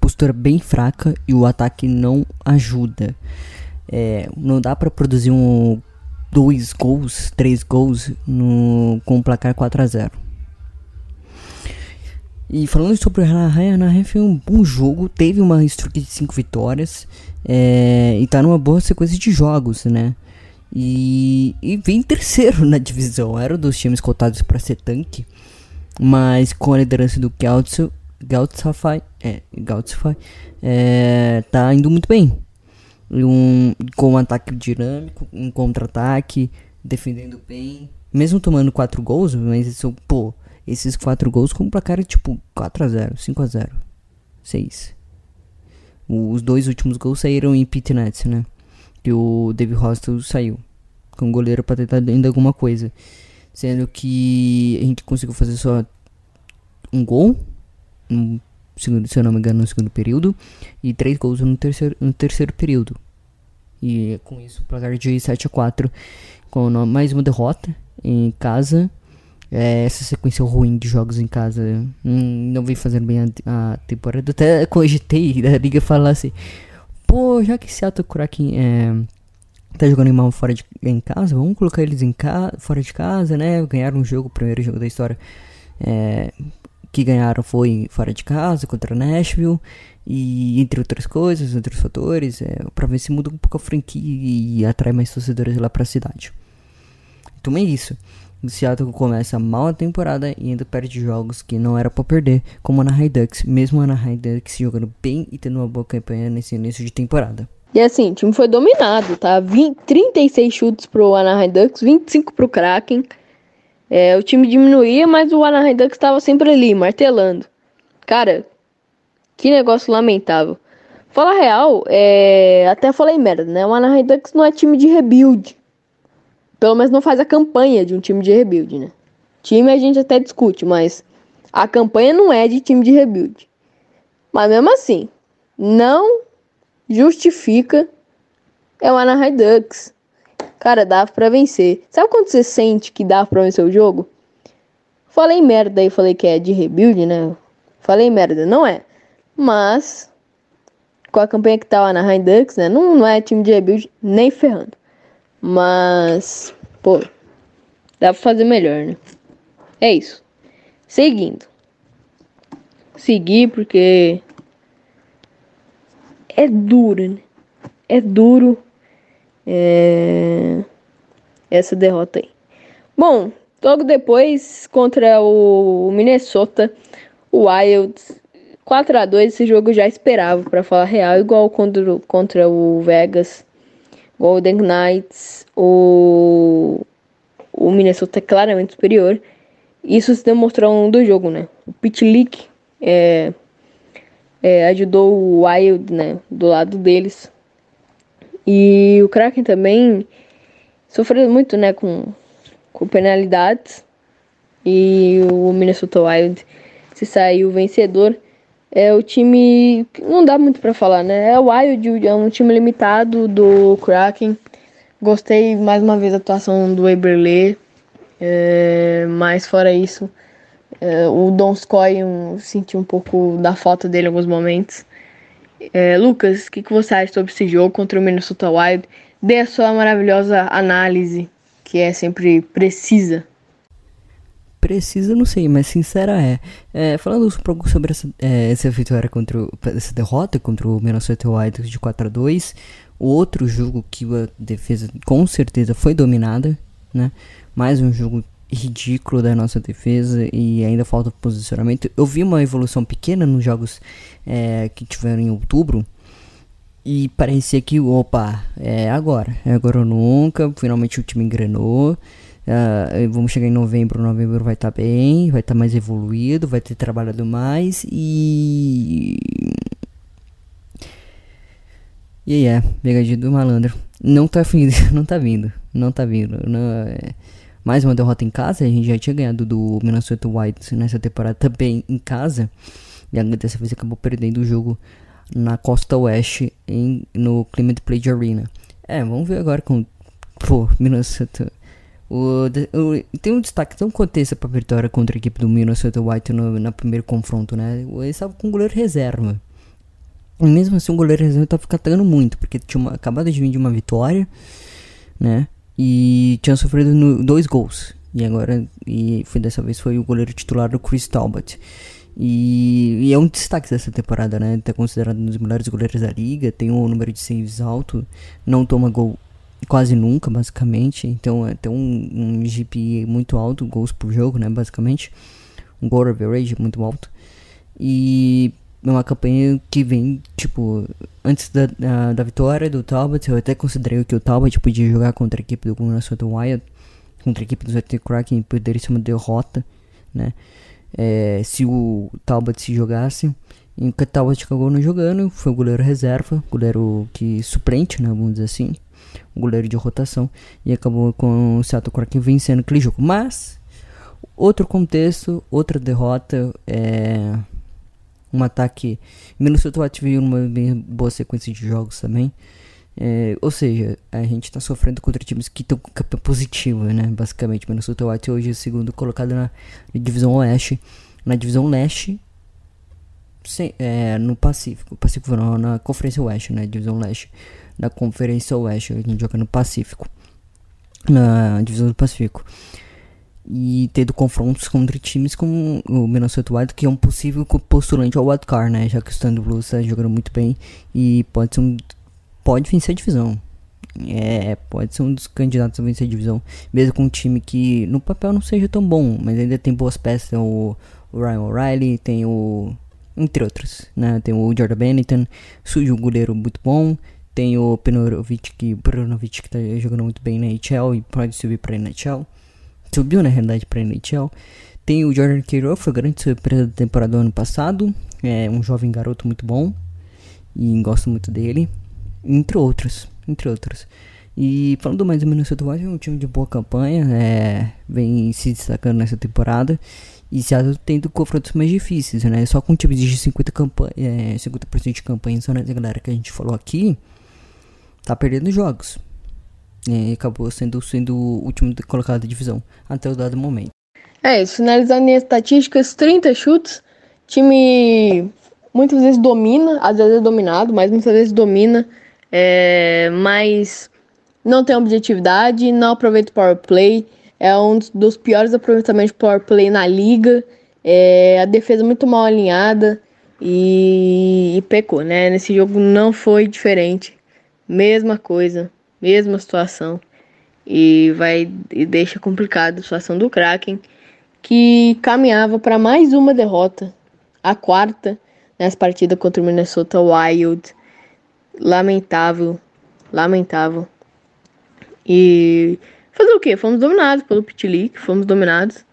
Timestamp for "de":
16.00-16.06, 19.18-19.30, 64.96-65.20, 70.76-70.88, 80.52-80.64, 82.82-82.92, 88.12-88.24, 106.84-106.92, 124.76-124.86, 127.84-127.94, 128.22-128.32, 132.48-132.60, 132.84-132.90, 146.38-146.52, 153.42-153.50, 241.62-241.78, 303.30-303.40, 303.50-303.58, 317.12-317.20, 349.68-349.76, 361.52-361.66, 426.18-426.26, 432.98-433.16, 434.92-435.02, 459.12-459.18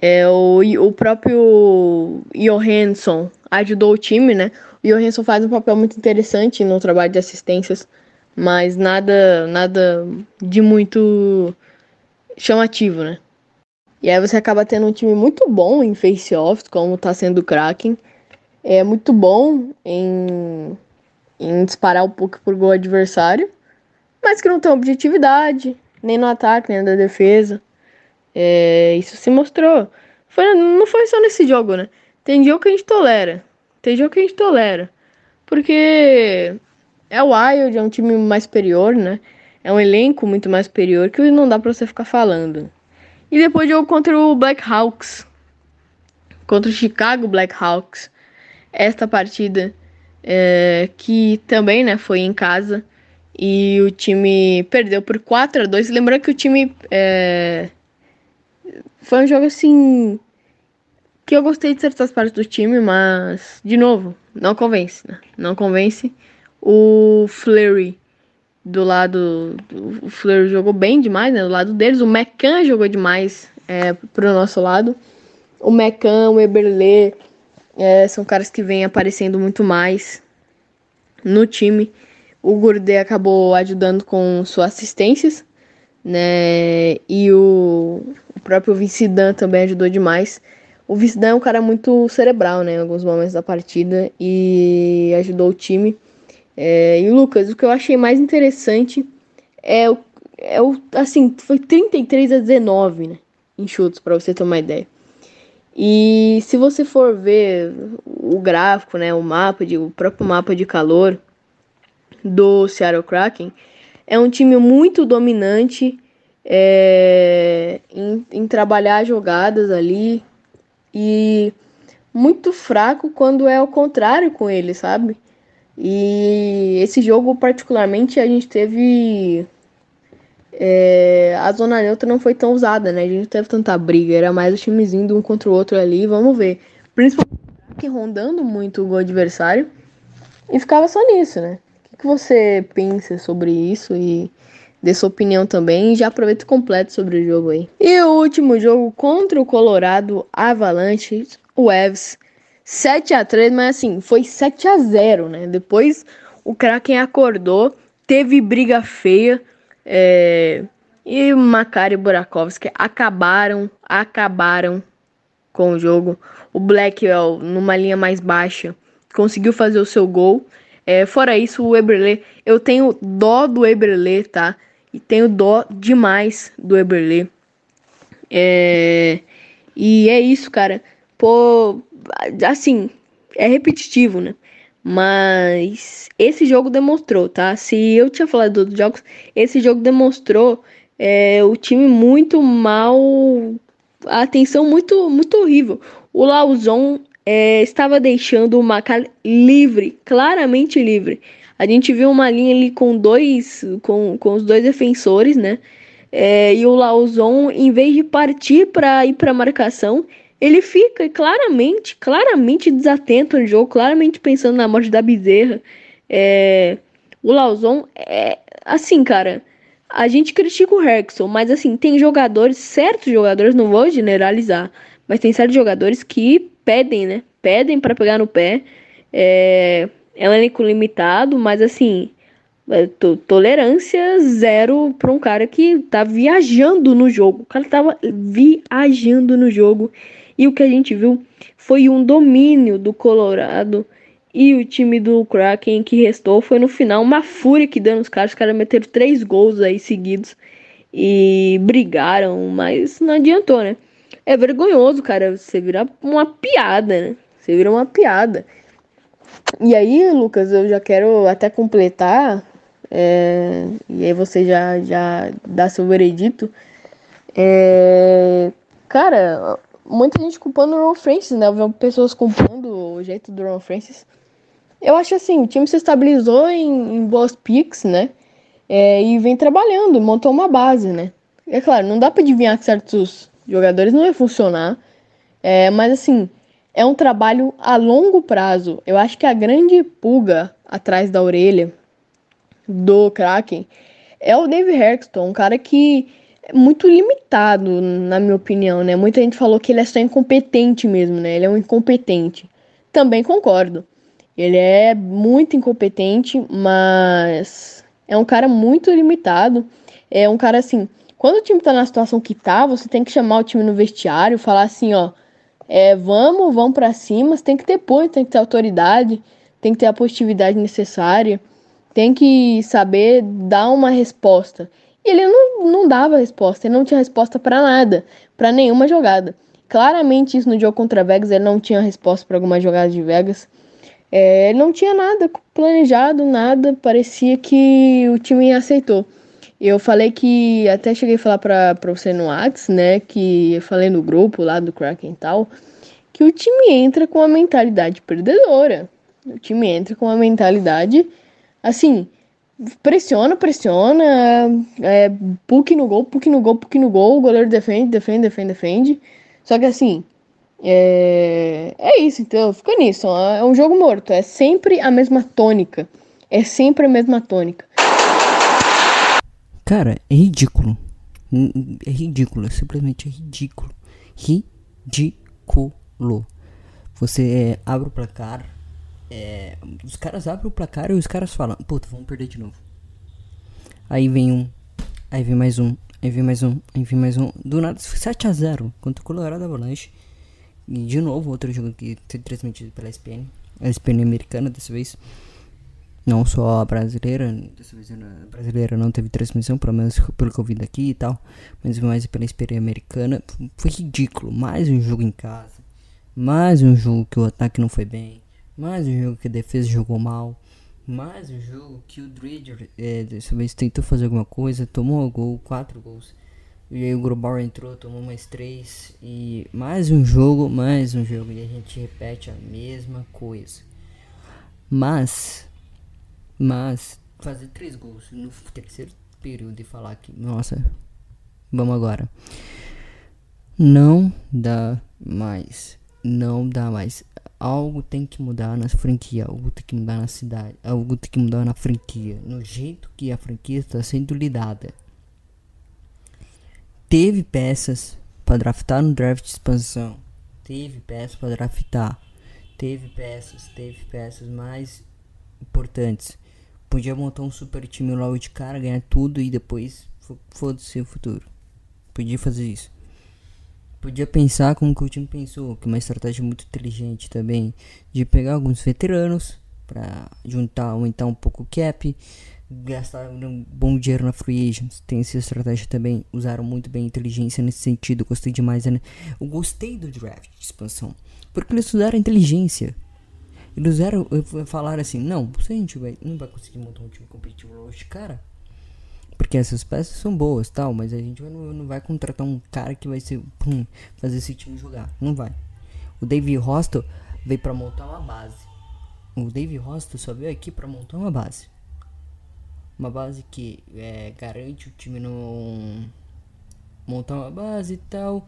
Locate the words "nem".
26.02-26.18, 26.70-26.82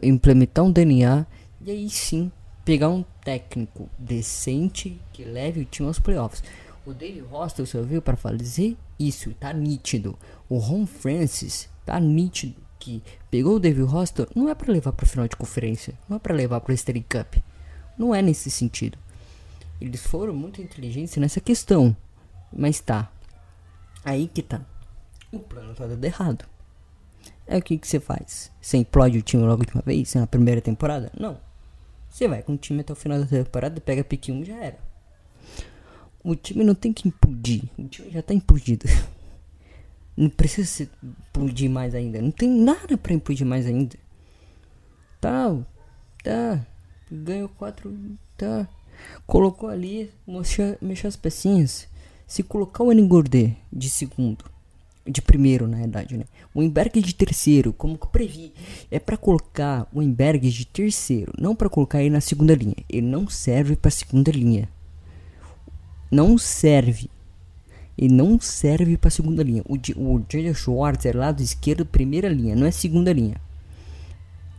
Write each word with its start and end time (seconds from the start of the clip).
implementar 0.00 0.64
um 0.64 0.70
DNA 0.70 1.26
e 1.60 1.70
aí 1.70 1.90
sim 1.90 2.30
pegar 2.64 2.88
um 2.88 3.04
técnico 3.24 3.88
decente 3.98 5.00
que 5.12 5.24
leve 5.24 5.60
o 5.60 5.64
time 5.64 5.88
aos 5.88 5.98
playoffs. 5.98 6.42
O 6.84 6.92
Dave 6.92 7.20
Hostel 7.20 7.66
veio 7.84 8.02
para 8.02 8.16
fazer 8.16 8.76
isso, 8.98 9.32
tá 9.34 9.52
nítido. 9.52 10.18
O 10.48 10.58
Ron 10.58 10.86
Francis 10.86 11.68
tá 11.84 11.98
nítido 12.00 12.62
que 12.82 13.00
pegou 13.30 13.56
o 13.56 13.60
Dave 13.60 13.82
Hostel 13.82 14.26
não 14.34 14.48
é 14.48 14.54
para 14.56 14.72
levar 14.72 14.92
para 14.92 15.06
final 15.06 15.28
de 15.28 15.36
conferência, 15.36 15.94
não 16.08 16.16
é 16.16 16.20
para 16.20 16.34
levar 16.34 16.60
para 16.60 16.74
Stanley 16.74 17.04
Cup. 17.08 17.36
Não 17.96 18.12
é 18.12 18.20
nesse 18.20 18.50
sentido. 18.50 18.98
Eles 19.80 20.04
foram 20.04 20.34
muito 20.34 20.60
inteligentes 20.60 21.16
nessa 21.16 21.40
questão. 21.40 21.96
Mas 22.52 22.80
tá. 22.80 23.10
Aí 24.04 24.26
que 24.26 24.42
tá. 24.42 24.60
O 25.30 25.38
plano 25.38 25.74
tá 25.74 25.86
dando 25.86 26.04
errado. 26.04 26.44
É 27.46 27.56
o 27.56 27.62
que 27.62 27.78
que 27.78 27.86
você 27.86 28.00
faz? 28.00 28.50
Você 28.60 28.76
implode 28.78 29.18
o 29.18 29.22
time 29.22 29.44
logo 29.44 29.64
de 29.64 29.72
uma 29.72 29.82
vez 29.82 30.14
na 30.14 30.26
primeira 30.26 30.60
temporada? 30.60 31.10
Não. 31.18 31.38
Você 32.12 32.28
vai 32.28 32.42
com 32.42 32.52
o 32.52 32.58
time 32.58 32.82
até 32.82 32.92
o 32.92 32.96
final 32.96 33.18
da 33.18 33.24
temporada, 33.24 33.80
pega 33.80 34.04
pique 34.04 34.30
1 34.30 34.44
já 34.44 34.56
era. 34.56 34.78
O 36.22 36.36
time 36.36 36.62
não 36.62 36.74
tem 36.74 36.92
que 36.92 37.08
implodir. 37.08 37.62
O 37.78 37.88
time 37.88 38.10
já 38.10 38.20
tá 38.20 38.34
implodido. 38.34 38.86
Não 40.14 40.28
precisa 40.28 40.68
se 40.68 40.90
implodir 41.02 41.70
mais 41.70 41.94
ainda. 41.94 42.20
Não 42.20 42.30
tem 42.30 42.46
nada 42.50 42.98
pra 42.98 43.14
implodir 43.14 43.46
mais 43.46 43.66
ainda. 43.66 43.96
Tá, 45.18 45.56
tá. 46.22 46.66
Ganhou 47.10 47.48
4. 47.48 48.18
Tá. 48.36 48.68
Colocou 49.26 49.70
ali, 49.70 50.12
mexeu, 50.26 50.76
mexeu 50.82 51.08
as 51.08 51.16
pecinhas. 51.16 51.88
Se 52.26 52.42
colocar 52.42 52.84
o 52.84 52.92
Engordê 52.92 53.56
de 53.72 53.88
segundo, 53.88 54.44
de 55.06 55.20
primeiro 55.20 55.66
na 55.66 55.78
verdade, 55.78 56.16
né? 56.16 56.24
O 56.54 56.62
Emberg 56.62 57.00
de 57.00 57.14
terceiro, 57.14 57.72
como 57.72 57.96
que 57.96 58.04
eu 58.04 58.10
previ, 58.10 58.52
é 58.90 58.98
para 58.98 59.16
colocar 59.16 59.88
o 59.92 60.02
Emberg 60.02 60.50
de 60.50 60.66
terceiro, 60.66 61.32
não 61.38 61.54
para 61.54 61.68
colocar 61.68 62.00
ele 62.00 62.10
na 62.10 62.20
segunda 62.20 62.54
linha. 62.54 62.76
Ele 62.88 63.06
não 63.06 63.28
serve 63.28 63.74
para 63.74 63.90
segunda 63.90 64.30
linha. 64.30 64.68
Não 66.10 66.36
serve. 66.36 67.10
Ele 67.96 68.12
não 68.12 68.38
serve 68.40 68.96
para 68.96 69.10
segunda 69.10 69.42
linha. 69.42 69.62
O, 69.66 69.76
o 69.76 70.24
Jalen 70.30 70.54
Schwartz 70.54 71.06
é 71.06 71.12
lado 71.12 71.42
esquerdo, 71.42 71.86
primeira 71.86 72.28
linha, 72.28 72.54
não 72.54 72.66
é 72.66 72.70
segunda 72.70 73.12
linha. 73.12 73.36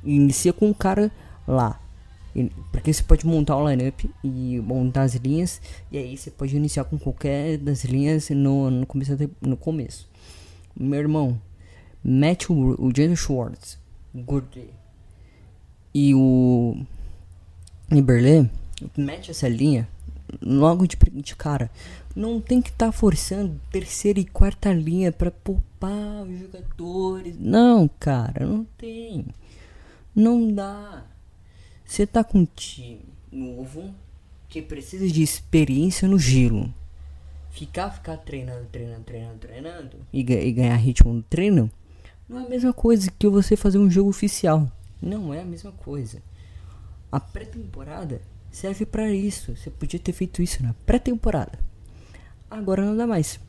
Inicia 0.03 0.51
com 0.51 0.69
o 0.69 0.75
cara 0.75 1.12
lá. 1.47 1.79
Porque 2.71 2.91
você 2.91 3.03
pode 3.03 3.25
montar 3.25 3.56
o 3.56 3.69
lineup 3.69 4.06
e 4.23 4.60
montar 4.62 5.03
as 5.03 5.13
linhas. 5.15 5.62
E 5.91 5.97
aí 5.97 6.17
você 6.17 6.32
pode 6.32 6.56
iniciar 6.56 6.84
com 6.86 6.97
qualquer 6.97 7.58
das 7.58 7.84
linhas 7.84 8.29
no, 8.32 8.71
no, 8.71 8.86
começo, 8.86 9.15
no 9.39 9.56
começo. 9.56 10.10
Meu 10.76 11.00
irmão, 11.00 11.40
mete 12.04 12.52
o, 12.52 12.92
Jalen 12.96 13.16
Schwartz, 13.16 13.78
o 14.14 14.22
Gordé 14.22 14.68
e 15.94 16.14
o 16.16 16.76
Liberley, 17.92 18.50
mete 18.98 19.32
essa 19.32 19.48
linha 19.48 19.88
logo 20.42 20.88
de, 20.88 20.98
de 21.12 21.36
cara. 21.36 21.70
Não 22.16 22.40
tem 22.40 22.62
que 22.62 22.70
estar 22.70 22.92
forçando 22.92 23.60
terceira 23.72 24.20
e 24.20 24.26
quarta 24.26 24.72
linha 24.74 25.12
pra 25.12 25.32
poupar 25.32 26.24
os 26.24 26.40
jogadores. 26.40 27.36
Não, 27.40 27.88
cara, 28.00 28.46
não 28.46 28.66
tem. 28.78 29.26
Não 30.16 30.52
dá. 30.52 31.06
Você 31.86 32.06
tá 32.06 32.24
com 32.24 32.40
um 32.40 32.46
time 32.46 33.02
novo 33.32 33.94
que 34.48 34.62
precisa 34.62 35.08
de 35.08 35.22
experiência 35.22 36.08
no 36.08 36.20
gelo. 36.20 36.72
Ficar, 37.54 37.92
ficar 37.92 38.18
treinando, 38.18 38.66
treinando, 38.72 39.04
treinando, 39.04 39.38
treinando 39.38 39.98
e, 40.12 40.22
e 40.22 40.52
ganhar 40.52 40.76
ritmo 40.76 41.13
no 41.13 41.22
treino 41.22 41.70
não 42.28 42.39
é 42.39 42.46
a 42.46 42.50
mesma 42.50 42.74
coisa 42.74 43.12
que 43.12 43.28
você 43.28 43.56
fazer 43.56 43.78
um 43.78 43.89
jogo 43.92 44.10
oficial. 44.10 44.68
Não 45.00 45.32
é 45.34 45.42
a 45.42 45.46
mesma 45.46 45.72
coisa. 45.72 46.20
A 47.12 47.20
pré-temporada 47.20 48.20
serve 48.52 48.88
pra 48.88 49.12
isso. 49.12 49.56
Você 49.56 49.70
podia 49.70 50.00
ter 50.00 50.13
feito 50.13 50.42
isso 50.42 50.63
na 50.63 50.74
pré-temporada. 50.86 51.60
Agora 52.50 52.84
não 52.84 52.98
dá 52.98 53.06
mais. 53.06 53.39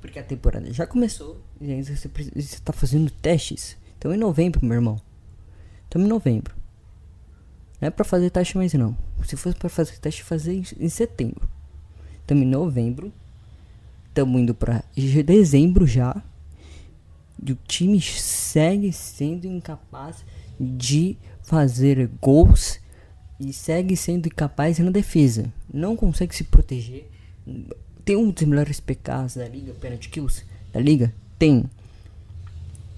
Porque 0.00 0.18
a 0.18 0.24
temporada 0.24 0.72
já 0.72 0.84
começou 0.86 1.40
e 1.60 1.70
ainda 1.70 1.94
você, 1.94 2.08
pre- 2.08 2.32
você 2.34 2.58
tá 2.58 2.72
fazendo 2.72 3.08
testes. 3.10 3.76
Então 3.98 4.12
em 4.12 4.16
novembro, 4.18 4.64
meu 4.64 4.74
irmão. 4.74 5.00
Estamos 5.84 6.06
em 6.06 6.10
novembro. 6.10 6.56
Não 7.80 7.86
é 7.86 7.90
pra 7.90 8.04
fazer 8.04 8.30
teste 8.30 8.56
mais 8.56 8.74
não. 8.74 8.96
Se 9.24 9.36
fosse 9.36 9.56
pra 9.56 9.68
fazer 9.68 9.96
teste, 9.98 10.24
fazer 10.24 10.60
em 10.80 10.88
setembro. 10.88 11.48
Estamos 12.20 12.42
em 12.42 12.48
novembro. 12.48 13.12
Estamos 14.18 14.40
indo 14.40 14.56
je- 14.96 15.22
dezembro 15.22 15.86
já. 15.86 16.20
E 17.44 17.52
o 17.52 17.58
time 17.68 18.00
segue 18.00 18.92
sendo 18.92 19.46
incapaz 19.46 20.24
de 20.58 21.16
fazer 21.44 22.10
gols 22.20 22.80
e 23.38 23.52
segue 23.52 23.96
sendo 23.96 24.26
incapaz 24.26 24.80
na 24.80 24.90
defesa. 24.90 25.52
Não 25.72 25.94
consegue 25.94 26.34
se 26.34 26.42
proteger. 26.42 27.08
Tem 28.04 28.16
um 28.16 28.30
dos 28.32 28.42
melhores 28.42 28.80
PKs 28.80 29.36
da 29.36 29.46
liga, 29.48 29.72
penalty 29.74 30.08
kills 30.08 30.44
da 30.72 30.80
liga? 30.80 31.14
Tem. 31.38 31.64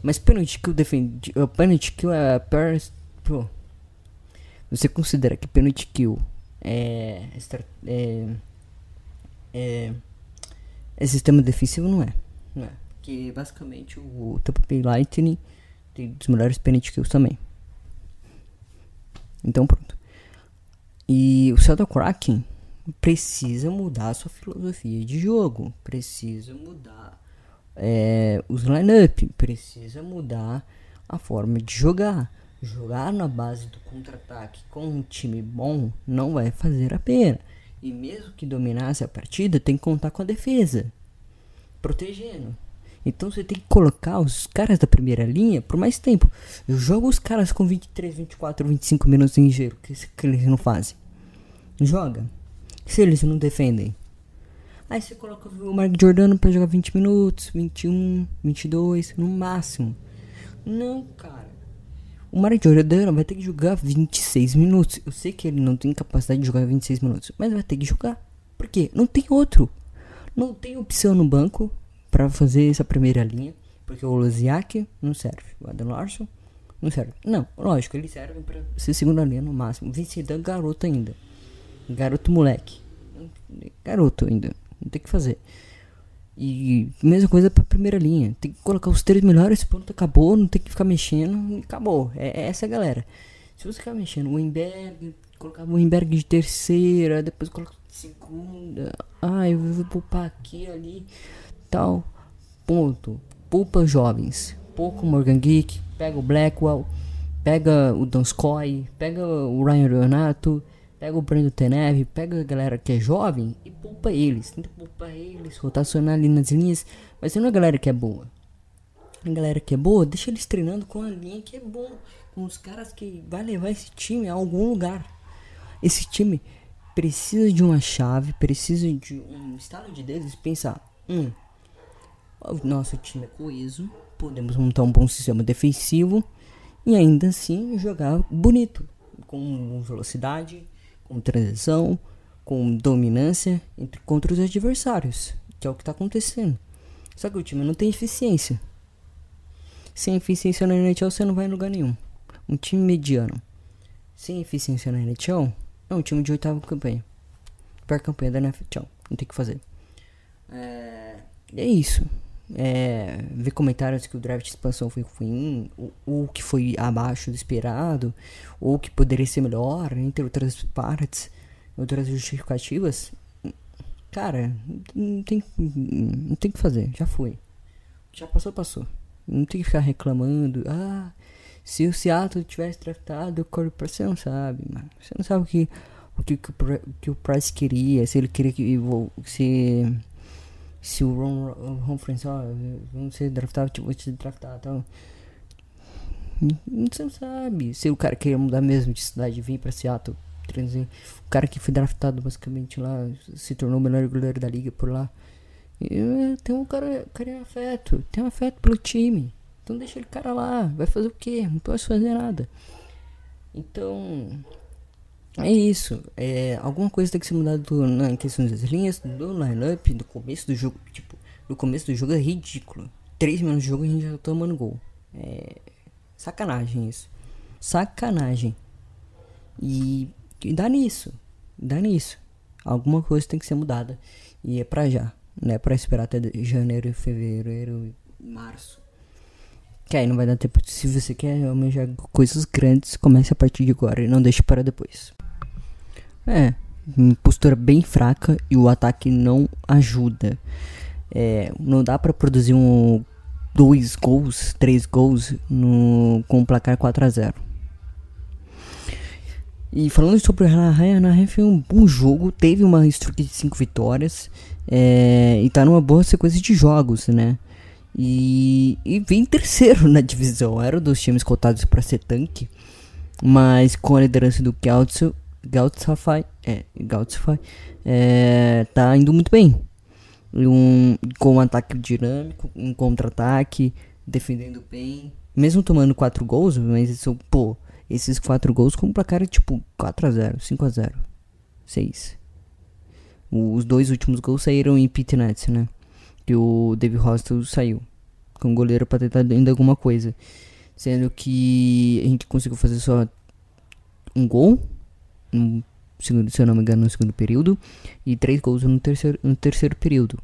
Mas 0.03 0.19
penalty 0.19 0.59
kill 0.59 0.73
defende. 0.73 1.35
Penalty 1.55 1.93
kill 1.93 2.13
é 2.15 2.39
pior. 2.39 2.81
Pô. 3.23 3.45
Você 4.71 4.89
considera 4.89 5.37
que 5.37 5.47
penalty 5.47 5.87
kill 5.87 6.19
é, 6.63 7.25
é, 7.87 8.27
é 9.53 9.93
sistema 11.07 11.43
defensivo? 11.43 11.89
Não 11.89 12.03
é. 12.03 12.13
Não 12.55 12.65
é. 12.65 12.71
Porque 12.89 13.33
basicamente 13.33 13.99
o 13.99 14.41
Tampa 14.45 14.61
Bay 14.69 14.83
Lightning 14.83 15.39
tem 15.95 16.13
dos 16.13 16.29
melhores 16.29 16.59
penalty 16.59 16.93
kills 16.93 17.11
também. 17.11 17.39
Então 19.45 19.67
pronto. 19.67 19.97
E 21.09 21.53
o 21.53 21.59
Seattle 21.61 21.89
Kraken 21.89 22.45
precisa 23.01 23.71
mudar 23.71 24.11
a 24.11 24.15
sua 24.15 24.31
filosofia 24.31 25.05
de 25.05 25.19
jogo. 25.19 25.73
Precisa 25.83 26.55
mudar 26.55 27.21
é, 27.75 28.45
os 28.49 28.63
lineup. 28.63 29.23
Precisa 29.37 30.03
mudar 30.03 30.65
a 31.09 31.19
forma 31.19 31.59
de 31.59 31.75
jogar. 31.75 32.31
Jogar 32.63 33.13
na 33.13 33.27
base 33.27 33.67
do 33.69 33.81
contra-ataque 33.81 34.63
com 34.71 34.87
um 34.87 35.03
time 35.03 35.41
bom 35.41 35.91
não 36.07 36.35
vai 36.35 36.51
fazer 36.51 36.93
a 36.93 36.99
pena. 36.99 37.41
E 37.83 37.93
mesmo 37.93 38.33
que 38.33 38.45
dominasse 38.45 39.03
a 39.03 39.09
partida, 39.09 39.59
tem 39.59 39.77
que 39.77 39.83
contar 39.83 40.11
com 40.11 40.23
a 40.23 40.25
defesa. 40.25 40.93
Protegendo. 41.81 42.55
Então 43.05 43.31
você 43.31 43.43
tem 43.43 43.59
que 43.59 43.65
colocar 43.69 44.21
os 44.21 44.47
caras 44.47 44.79
da 44.79 44.87
primeira 44.87 45.25
linha 45.25 45.63
por 45.63 45.79
mais 45.79 45.99
tempo. 45.99 46.31
Joga 46.69 47.07
os 47.07 47.19
caras 47.19 47.51
com 47.51 47.67
23, 47.67 48.15
24, 48.15 48.67
25 48.69 49.09
minutos 49.09 49.39
em 49.39 49.51
gelo. 49.51 49.77
Que, 49.83 49.95
que 49.95 50.27
eles 50.27 50.45
não 50.45 50.59
fazem. 50.59 50.97
Joga. 51.81 52.25
Se 52.85 53.01
eles 53.01 53.23
não 53.23 53.39
defendem. 53.39 53.95
Aí 54.89 55.01
você 55.01 55.15
coloca 55.15 55.49
o 55.49 55.73
Mark 55.73 55.95
Jordano 55.99 56.37
pra 56.37 56.51
jogar 56.51 56.67
20 56.67 56.97
minutos, 56.97 57.51
21, 57.55 58.27
22, 58.43 59.15
no 59.17 59.29
máximo. 59.29 59.97
Não, 60.67 61.05
cara. 61.17 61.40
O 62.33 62.41
Mark 62.41 62.63
Jordano 62.63 63.13
vai 63.13 63.25
ter 63.25 63.35
que 63.35 63.41
jogar 63.41 63.75
26 63.75 64.55
minutos. 64.55 65.01
Eu 65.05 65.11
sei 65.11 65.33
que 65.33 65.49
ele 65.49 65.61
não 65.61 65.77
tem 65.77 65.93
capacidade 65.93 66.41
de 66.41 66.47
jogar 66.47 66.65
26 66.65 67.01
minutos, 67.01 67.33
mas 67.37 67.53
vai 67.53 67.63
ter 67.63 67.77
que 67.77 67.85
jogar. 67.85 68.25
Por 68.57 68.69
quê? 68.69 68.91
Não 68.95 69.07
tem 69.07 69.25
outro. 69.29 69.69
Não 70.37 70.55
tem 70.55 70.77
opção 70.77 71.15
no 71.15 71.25
banco 71.25 71.71
pra 72.11 72.31
fazer 72.31 72.71
essa 72.71 72.85
primeira 72.85 73.25
linha. 73.25 73.55
Porque 73.85 74.07
o 74.07 74.15
Loziak 74.15 74.87
não 75.03 75.13
serve. 75.13 75.43
O 75.61 75.69
Adam 75.69 75.89
Larson 75.89 76.29
não 76.81 76.91
serve. 76.91 77.13
Não, 77.25 77.47
lógico, 77.59 77.97
eles 77.97 78.13
servem 78.13 78.43
pra 78.43 78.61
ser 78.77 78.95
segunda 78.95 79.25
linha 79.25 79.43
no 79.43 79.53
máximo. 79.53 79.93
Vencedor 79.93 80.39
garoto 80.39 80.87
ainda. 80.87 81.15
Garoto 81.89 82.31
moleque. 82.31 82.81
Garoto 83.85 84.27
ainda. 84.27 84.53
Não 84.81 84.89
tem 84.89 85.03
que 85.03 85.11
fazer. 85.11 85.39
E 86.43 86.89
mesma 87.03 87.29
coisa 87.29 87.51
pra 87.51 87.63
primeira 87.63 87.99
linha. 87.99 88.35
Tem 88.41 88.51
que 88.51 88.63
colocar 88.63 88.89
os 88.89 89.03
três 89.03 89.23
melhores, 89.23 89.63
pronto, 89.63 89.93
acabou. 89.93 90.35
Não 90.39 90.47
tem 90.49 90.61
que 90.61 90.71
ficar 90.71 90.85
mexendo. 90.85 91.59
Acabou. 91.59 92.11
É, 92.17 92.41
é 92.41 92.47
essa 92.47 92.67
galera. 92.67 93.05
Se 93.59 93.67
você 93.67 93.79
ficar 93.79 93.93
mexendo, 93.93 94.29
o 94.31 94.37
Wimberg, 94.37 95.15
colocar 95.39 95.65
o 95.65 95.75
Wimberg 95.75 96.17
de 96.17 96.25
terceira, 96.25 97.23
depois 97.23 97.51
coloca 97.51 97.75
de 97.87 97.95
segunda. 97.95 98.91
Ah, 99.21 99.51
eu 99.51 99.59
vou 99.59 99.85
poupar 99.85 100.25
aqui, 100.25 100.67
ali, 100.67 101.05
tal. 101.69 102.03
Ponto. 102.67 103.21
Poupa 103.51 103.85
jovens. 103.85 104.57
Pouco 104.75 105.05
Morgan 105.05 105.39
Geek, 105.39 105.79
pega 105.99 106.19
o 106.19 106.23
Blackwell, 106.23 106.87
pega 107.45 107.93
o 107.95 108.07
Donskoy, 108.07 108.87
pega 108.99 109.27
o 109.27 109.63
Ryan 109.63 109.89
Leonato, 109.89 110.63
pega 111.01 111.17
o 111.17 111.23
Brando 111.23 111.51
Teneve, 111.51 112.05
pega 112.05 112.39
a 112.39 112.45
galera 112.45 112.77
que 112.77 112.93
é 112.93 113.01
jovem 113.01 113.57
e 113.65 113.71
poupa 113.71 114.13
eles. 114.13 114.51
Tenta 114.51 114.69
poupar 114.77 115.11
eles, 115.11 115.57
rotacionar 115.57 116.15
ali 116.15 116.29
nas 116.29 116.51
linhas. 116.51 116.85
Mas 117.21 117.35
não 117.35 117.47
é 117.47 117.49
a 117.49 117.51
galera 117.51 117.79
que 117.79 117.89
é 117.89 117.93
boa. 117.93 118.31
A 119.25 119.31
galera 119.31 119.59
que 119.59 119.73
é 119.73 119.77
boa, 119.79 120.05
deixa 120.05 120.31
eles 120.31 120.45
treinando 120.45 120.85
com 120.85 121.01
a 121.01 121.09
linha 121.09 121.41
que 121.41 121.57
é 121.57 121.61
bom. 121.61 121.93
Com 122.35 122.45
os 122.45 122.59
caras 122.59 122.93
que 122.93 123.25
vai 123.27 123.43
levar 123.43 123.71
esse 123.71 123.91
time 123.93 124.29
a 124.29 124.35
algum 124.35 124.69
lugar. 124.69 125.05
Esse 125.83 126.09
time 126.09 126.43
precisa 126.95 127.51
de 127.51 127.65
uma 127.65 127.81
chave, 127.81 128.35
precisa 128.35 128.87
de 128.93 129.21
um 129.21 129.57
estalo 129.57 129.91
de 129.91 130.03
dedos 130.03 130.35
e 130.35 130.37
pensar. 130.37 130.87
Hum, 131.09 131.33
o 132.43 132.61
nosso 132.63 132.99
time 132.99 133.25
é 133.25 133.29
coeso, 133.29 133.91
podemos 134.19 134.55
montar 134.55 134.83
um 134.83 134.93
bom 134.93 135.09
sistema 135.09 135.43
defensivo 135.43 136.23
e 136.85 136.95
ainda 136.95 137.29
assim 137.29 137.79
jogar 137.79 138.19
bonito, 138.31 138.87
com 139.27 139.81
velocidade, 139.81 140.69
com 141.11 141.21
transição, 141.21 141.99
com 142.45 142.77
dominância 142.77 143.61
entre 143.77 144.01
contra 144.03 144.33
os 144.33 144.39
adversários, 144.39 145.35
que 145.59 145.67
é 145.67 145.71
o 145.71 145.75
que 145.75 145.83
está 145.83 145.91
acontecendo. 145.91 146.57
Só 147.17 147.29
que 147.29 147.37
o 147.37 147.43
time 147.43 147.65
não 147.65 147.75
tem 147.75 147.89
eficiência. 147.89 148.61
Sem 149.93 150.15
eficiência 150.15 150.69
na 150.69 150.75
NHL 150.75 151.11
você 151.11 151.25
não 151.25 151.35
vai 151.35 151.47
em 151.47 151.49
lugar 151.49 151.69
nenhum. 151.69 151.97
Um 152.49 152.57
time 152.57 152.83
mediano 152.83 153.43
sem 154.21 154.39
eficiência 154.41 154.93
na 154.93 154.99
NHL 154.99 155.51
é 155.89 155.95
um 155.95 156.03
time 156.03 156.23
de 156.23 156.31
oitava 156.31 156.61
campanha. 156.61 157.03
pior 157.87 158.01
campanha 158.01 158.31
da 158.31 158.39
NFL. 158.39 158.85
Não 159.09 159.17
tem 159.17 159.25
o 159.25 159.29
que 159.29 159.35
fazer. 159.35 159.59
É, 160.53 161.17
é 161.57 161.65
isso. 161.67 162.05
É, 162.55 163.25
ver 163.31 163.53
comentários 163.53 164.07
que 164.07 164.17
o 164.17 164.21
draft 164.21 164.45
de 164.45 164.51
expansão 164.51 164.91
foi 164.91 165.05
ruim, 165.19 165.71
ou, 165.77 165.93
ou 166.05 166.29
que 166.29 166.43
foi 166.43 166.75
abaixo 166.77 167.31
do 167.31 167.37
esperado, 167.37 168.13
ou 168.61 168.79
que 168.79 168.91
poderia 168.91 169.27
ser 169.27 169.41
melhor, 169.41 169.93
entre 169.97 170.25
outras 170.25 170.63
partes, 170.63 171.31
outras 171.77 172.07
justificativas. 172.09 173.13
Cara, 174.11 174.53
não 174.95 175.23
tem, 175.23 175.43
não 175.57 176.35
tem 176.35 176.51
que 176.51 176.59
fazer, 176.59 176.91
já 176.97 177.07
foi. 177.07 177.39
Já 178.13 178.27
passou, 178.27 178.53
passou. 178.53 178.87
Não 179.27 179.45
tem 179.45 179.61
que 179.61 179.67
ficar 179.67 179.79
reclamando. 179.79 180.65
Ah, 180.67 181.13
se 181.63 181.87
o 181.87 181.93
Seattle 181.93 182.43
tivesse 182.43 182.81
draftado 182.81 183.43
o 183.43 183.45
Corey 183.45 183.71
Price, 183.71 183.95
você 183.95 184.05
não 184.05 184.17
sabe, 184.17 184.65
mano. 184.69 184.91
Você 185.01 185.15
não 185.17 185.25
sabe 185.25 185.45
o 185.45 185.47
que 185.47 185.69
o 186.21 186.23
que, 186.23 186.39
que, 187.01 187.11
o 187.11 187.15
Price 187.15 187.53
queria, 187.53 188.07
se 188.07 188.19
ele 188.19 188.29
queria 188.29 188.53
que 188.53 188.79
se 189.25 189.97
se 190.81 191.05
o 191.05 191.15
Ron, 191.15 191.53
Ron 191.81 191.99
Francis, 191.99 192.27
ó, 192.27 192.43
vamos 192.93 193.15
ser 193.15 193.31
draftado, 193.31 193.71
tipo, 193.71 193.85
vou 193.87 193.95
te 193.95 194.11
draftar, 194.13 194.59
tal. 194.61 194.85
Hum, 196.43 196.87
Você 196.91 197.03
não 197.03 197.11
sabe 197.11 197.75
se 197.75 197.91
o 197.91 197.97
cara 197.97 198.17
queria 198.17 198.39
mudar 198.39 198.61
mesmo 198.61 198.93
de 198.93 199.03
cidade, 199.03 199.41
vir 199.41 199.59
pra 199.59 199.71
Seattle. 199.73 200.17
trazer- 200.47 200.89
O 201.27 201.31
cara 201.31 201.47
que 201.47 201.61
foi 201.61 201.73
draftado 201.73 202.21
basicamente 202.23 202.81
lá, 202.81 203.09
se 203.37 203.55
tornou 203.55 203.79
o 203.79 203.81
melhor 203.81 204.07
goleiro 204.09 204.41
da 204.41 204.49
liga 204.49 204.73
por 204.73 204.91
lá. 204.91 205.09
E, 205.81 205.95
é, 205.97 206.37
tem 206.43 206.55
um 206.57 206.65
cara, 206.65 207.07
cara 207.15 207.31
em 207.31 207.39
afeto, 207.41 208.03
tem 208.11 208.25
um 208.25 208.27
afeto 208.27 208.61
pelo 208.61 208.77
time. 208.77 209.33
Então 209.63 209.79
deixa 209.79 209.99
ele 210.01 210.07
cara 210.11 210.33
lá, 210.33 210.63
vai 210.75 210.87
fazer 210.89 211.07
o 211.07 211.15
quê? 211.17 211.47
Não 211.49 211.61
posso 211.61 211.87
fazer 211.87 212.15
nada. 212.15 212.49
Então, 213.55 214.29
é 215.39 215.51
isso. 215.51 216.03
É, 216.17 216.59
alguma 216.63 216.91
coisa 216.91 217.13
tem 217.13 217.21
que 217.21 217.27
ser 217.27 217.35
mudada 217.35 217.63
na 217.87 218.17
questão 218.17 218.47
das 218.47 218.63
linhas, 218.63 219.01
do 219.01 219.33
lineup, 219.33 219.87
do 219.89 220.05
começo 220.05 220.47
do 220.47 220.55
jogo. 220.55 220.79
Tipo, 220.93 221.17
no 221.49 221.57
começo 221.57 221.87
do 221.87 221.95
jogo 221.95 222.13
é 222.13 222.19
ridículo. 222.19 222.91
3 223.19 223.41
minutos 223.43 223.63
de 223.63 223.69
jogo 223.69 223.85
a 223.85 223.87
gente 223.87 224.03
já 224.03 224.13
tá 224.13 224.19
tomando 224.19 224.57
gol. 224.57 224.79
É 225.15 225.57
sacanagem 226.17 226.89
isso. 226.89 227.09
Sacanagem. 227.61 228.55
E, 229.61 230.09
e 230.45 230.53
dá 230.53 230.69
nisso. 230.69 231.13
Dá 231.59 231.81
nisso. 231.81 232.19
Alguma 232.65 233.03
coisa 233.03 233.27
tem 233.27 233.39
que 233.39 233.47
ser 233.47 233.55
mudada. 233.55 233.99
E 234.43 234.61
é 234.61 234.65
pra 234.65 234.89
já. 234.89 235.13
Não 235.41 235.55
é 235.55 235.59
pra 235.59 235.75
esperar 235.75 236.05
até 236.05 236.21
janeiro, 236.43 236.93
fevereiro, 236.93 237.95
março. 238.19 238.81
Que 239.87 239.97
aí 239.97 240.07
não 240.07 240.17
vai 240.17 240.27
dar 240.27 240.37
tempo. 240.37 240.61
Se 240.65 240.87
você 240.87 241.15
quer 241.15 241.47
almejar 241.47 241.89
coisas 242.13 242.45
grandes, 242.45 242.97
comece 242.97 243.33
a 243.33 243.37
partir 243.37 243.65
de 243.65 243.73
agora 243.73 244.03
e 244.03 244.09
não 244.09 244.21
deixe 244.21 244.43
para 244.43 244.63
depois. 244.63 245.13
É, 246.27 246.55
postura 247.23 247.57
bem 247.57 247.83
fraca 247.83 248.37
e 248.51 248.57
o 248.57 248.69
ataque 248.69 249.11
não 249.11 249.49
ajuda. 249.67 250.39
É, 251.13 251.53
não 251.59 251.83
dá 251.83 251.99
pra 251.99 252.13
produzir 252.13 252.55
um 252.55 253.05
dois 253.55 253.97
gols, 253.97 254.55
três 254.59 254.87
gols 254.87 255.35
no 255.49 256.25
com 256.29 256.41
o 256.41 256.47
placar 256.47 256.77
4 256.77 257.05
a 257.05 257.09
0. 257.09 257.35
E 259.73 259.89
falando 259.89 260.19
sobre 260.19 260.45
o 260.45 260.49
Anaheim, 260.49 260.97
Anaheim 260.97 261.27
foi 261.27 261.45
um 261.45 261.63
bom 261.69 261.87
jogo, 261.87 262.33
teve 262.33 262.65
uma 262.65 262.87
streak 262.89 263.23
de 263.23 263.29
5 263.29 263.57
vitórias 263.57 264.29
é, 264.69 265.41
e 265.43 265.49
tá 265.49 265.65
numa 265.65 265.81
boa 265.81 266.03
sequência 266.03 266.41
de 266.41 266.55
jogos, 266.55 267.07
né? 267.07 267.39
E, 267.97 268.79
e 268.85 268.99
vem 269.01 269.25
terceiro 269.25 269.87
na 269.89 270.01
divisão, 270.01 270.61
era 270.61 270.79
um 270.79 270.81
dos 270.81 271.01
times 271.01 271.23
cotados 271.23 271.65
para 271.65 271.83
ser 271.83 271.99
tanque, 271.99 272.49
mas 273.23 273.77
com 273.77 273.95
a 273.95 274.01
liderança 274.01 274.43
do 274.43 274.55
Gautzio, 274.61 275.15
Gautzafai, 275.47 276.25
é, 276.45 276.65
Gautzafai, 276.79 277.39
é, 277.85 278.67
tá 278.75 278.97
indo 278.97 279.13
muito 279.13 279.31
bem. 279.31 279.61
Um, 280.33 280.97
com 281.19 281.37
um 281.37 281.41
ataque 281.41 281.77
dinâmico, 281.77 282.51
um 282.55 282.73
contra-ataque, 282.73 283.75
defendendo 284.07 284.63
bem, 284.71 285.13
mesmo 285.35 285.63
tomando 285.63 285.95
4 285.95 286.25
gols, 286.25 286.57
mas 286.57 286.89
isso, 286.89 287.17
pô, 287.31 287.57
esses 287.89 288.19
4 288.19 288.53
gols 288.55 288.77
com 288.77 288.93
placar 288.93 289.27
tipo 289.27 289.63
4x0, 289.79 290.37
5x0, 290.37 290.93
6. 291.67 292.19
Os 293.31 293.65
dois 293.65 293.91
últimos 293.91 294.21
gols 294.21 294.43
saíram 294.43 294.77
em 294.77 294.89
pit 294.89 295.17
nets, 295.17 295.47
né? 295.49 295.69
Que 296.27 296.35
o 296.35 296.75
David 296.77 297.01
Hostel 297.01 297.45
saiu 297.45 297.81
com 298.35 298.53
o 298.53 298.55
goleiro 298.55 298.85
pra 298.85 298.99
tentar 298.99 299.21
ainda 299.21 299.51
alguma 299.51 299.77
coisa. 299.77 300.15
Sendo 300.75 301.11
que 301.11 302.01
a 302.05 302.09
gente 302.09 302.27
conseguiu 302.27 302.57
fazer 302.57 302.81
só 302.81 303.07
um 304.17 304.27
gol, 304.27 304.61
no 305.33 305.63
segundo, 305.99 306.31
se 306.31 306.41
eu 306.41 306.47
não 306.47 306.55
me 306.55 306.63
engano, 306.63 306.83
no 306.83 306.91
segundo 306.91 307.13
período, 307.13 307.59
e 308.05 308.17
três 308.17 308.41
gols 308.41 308.63
no 308.63 308.81
terceiro, 308.81 309.19
no 309.23 309.37
terceiro 309.37 309.77
período. 309.77 310.19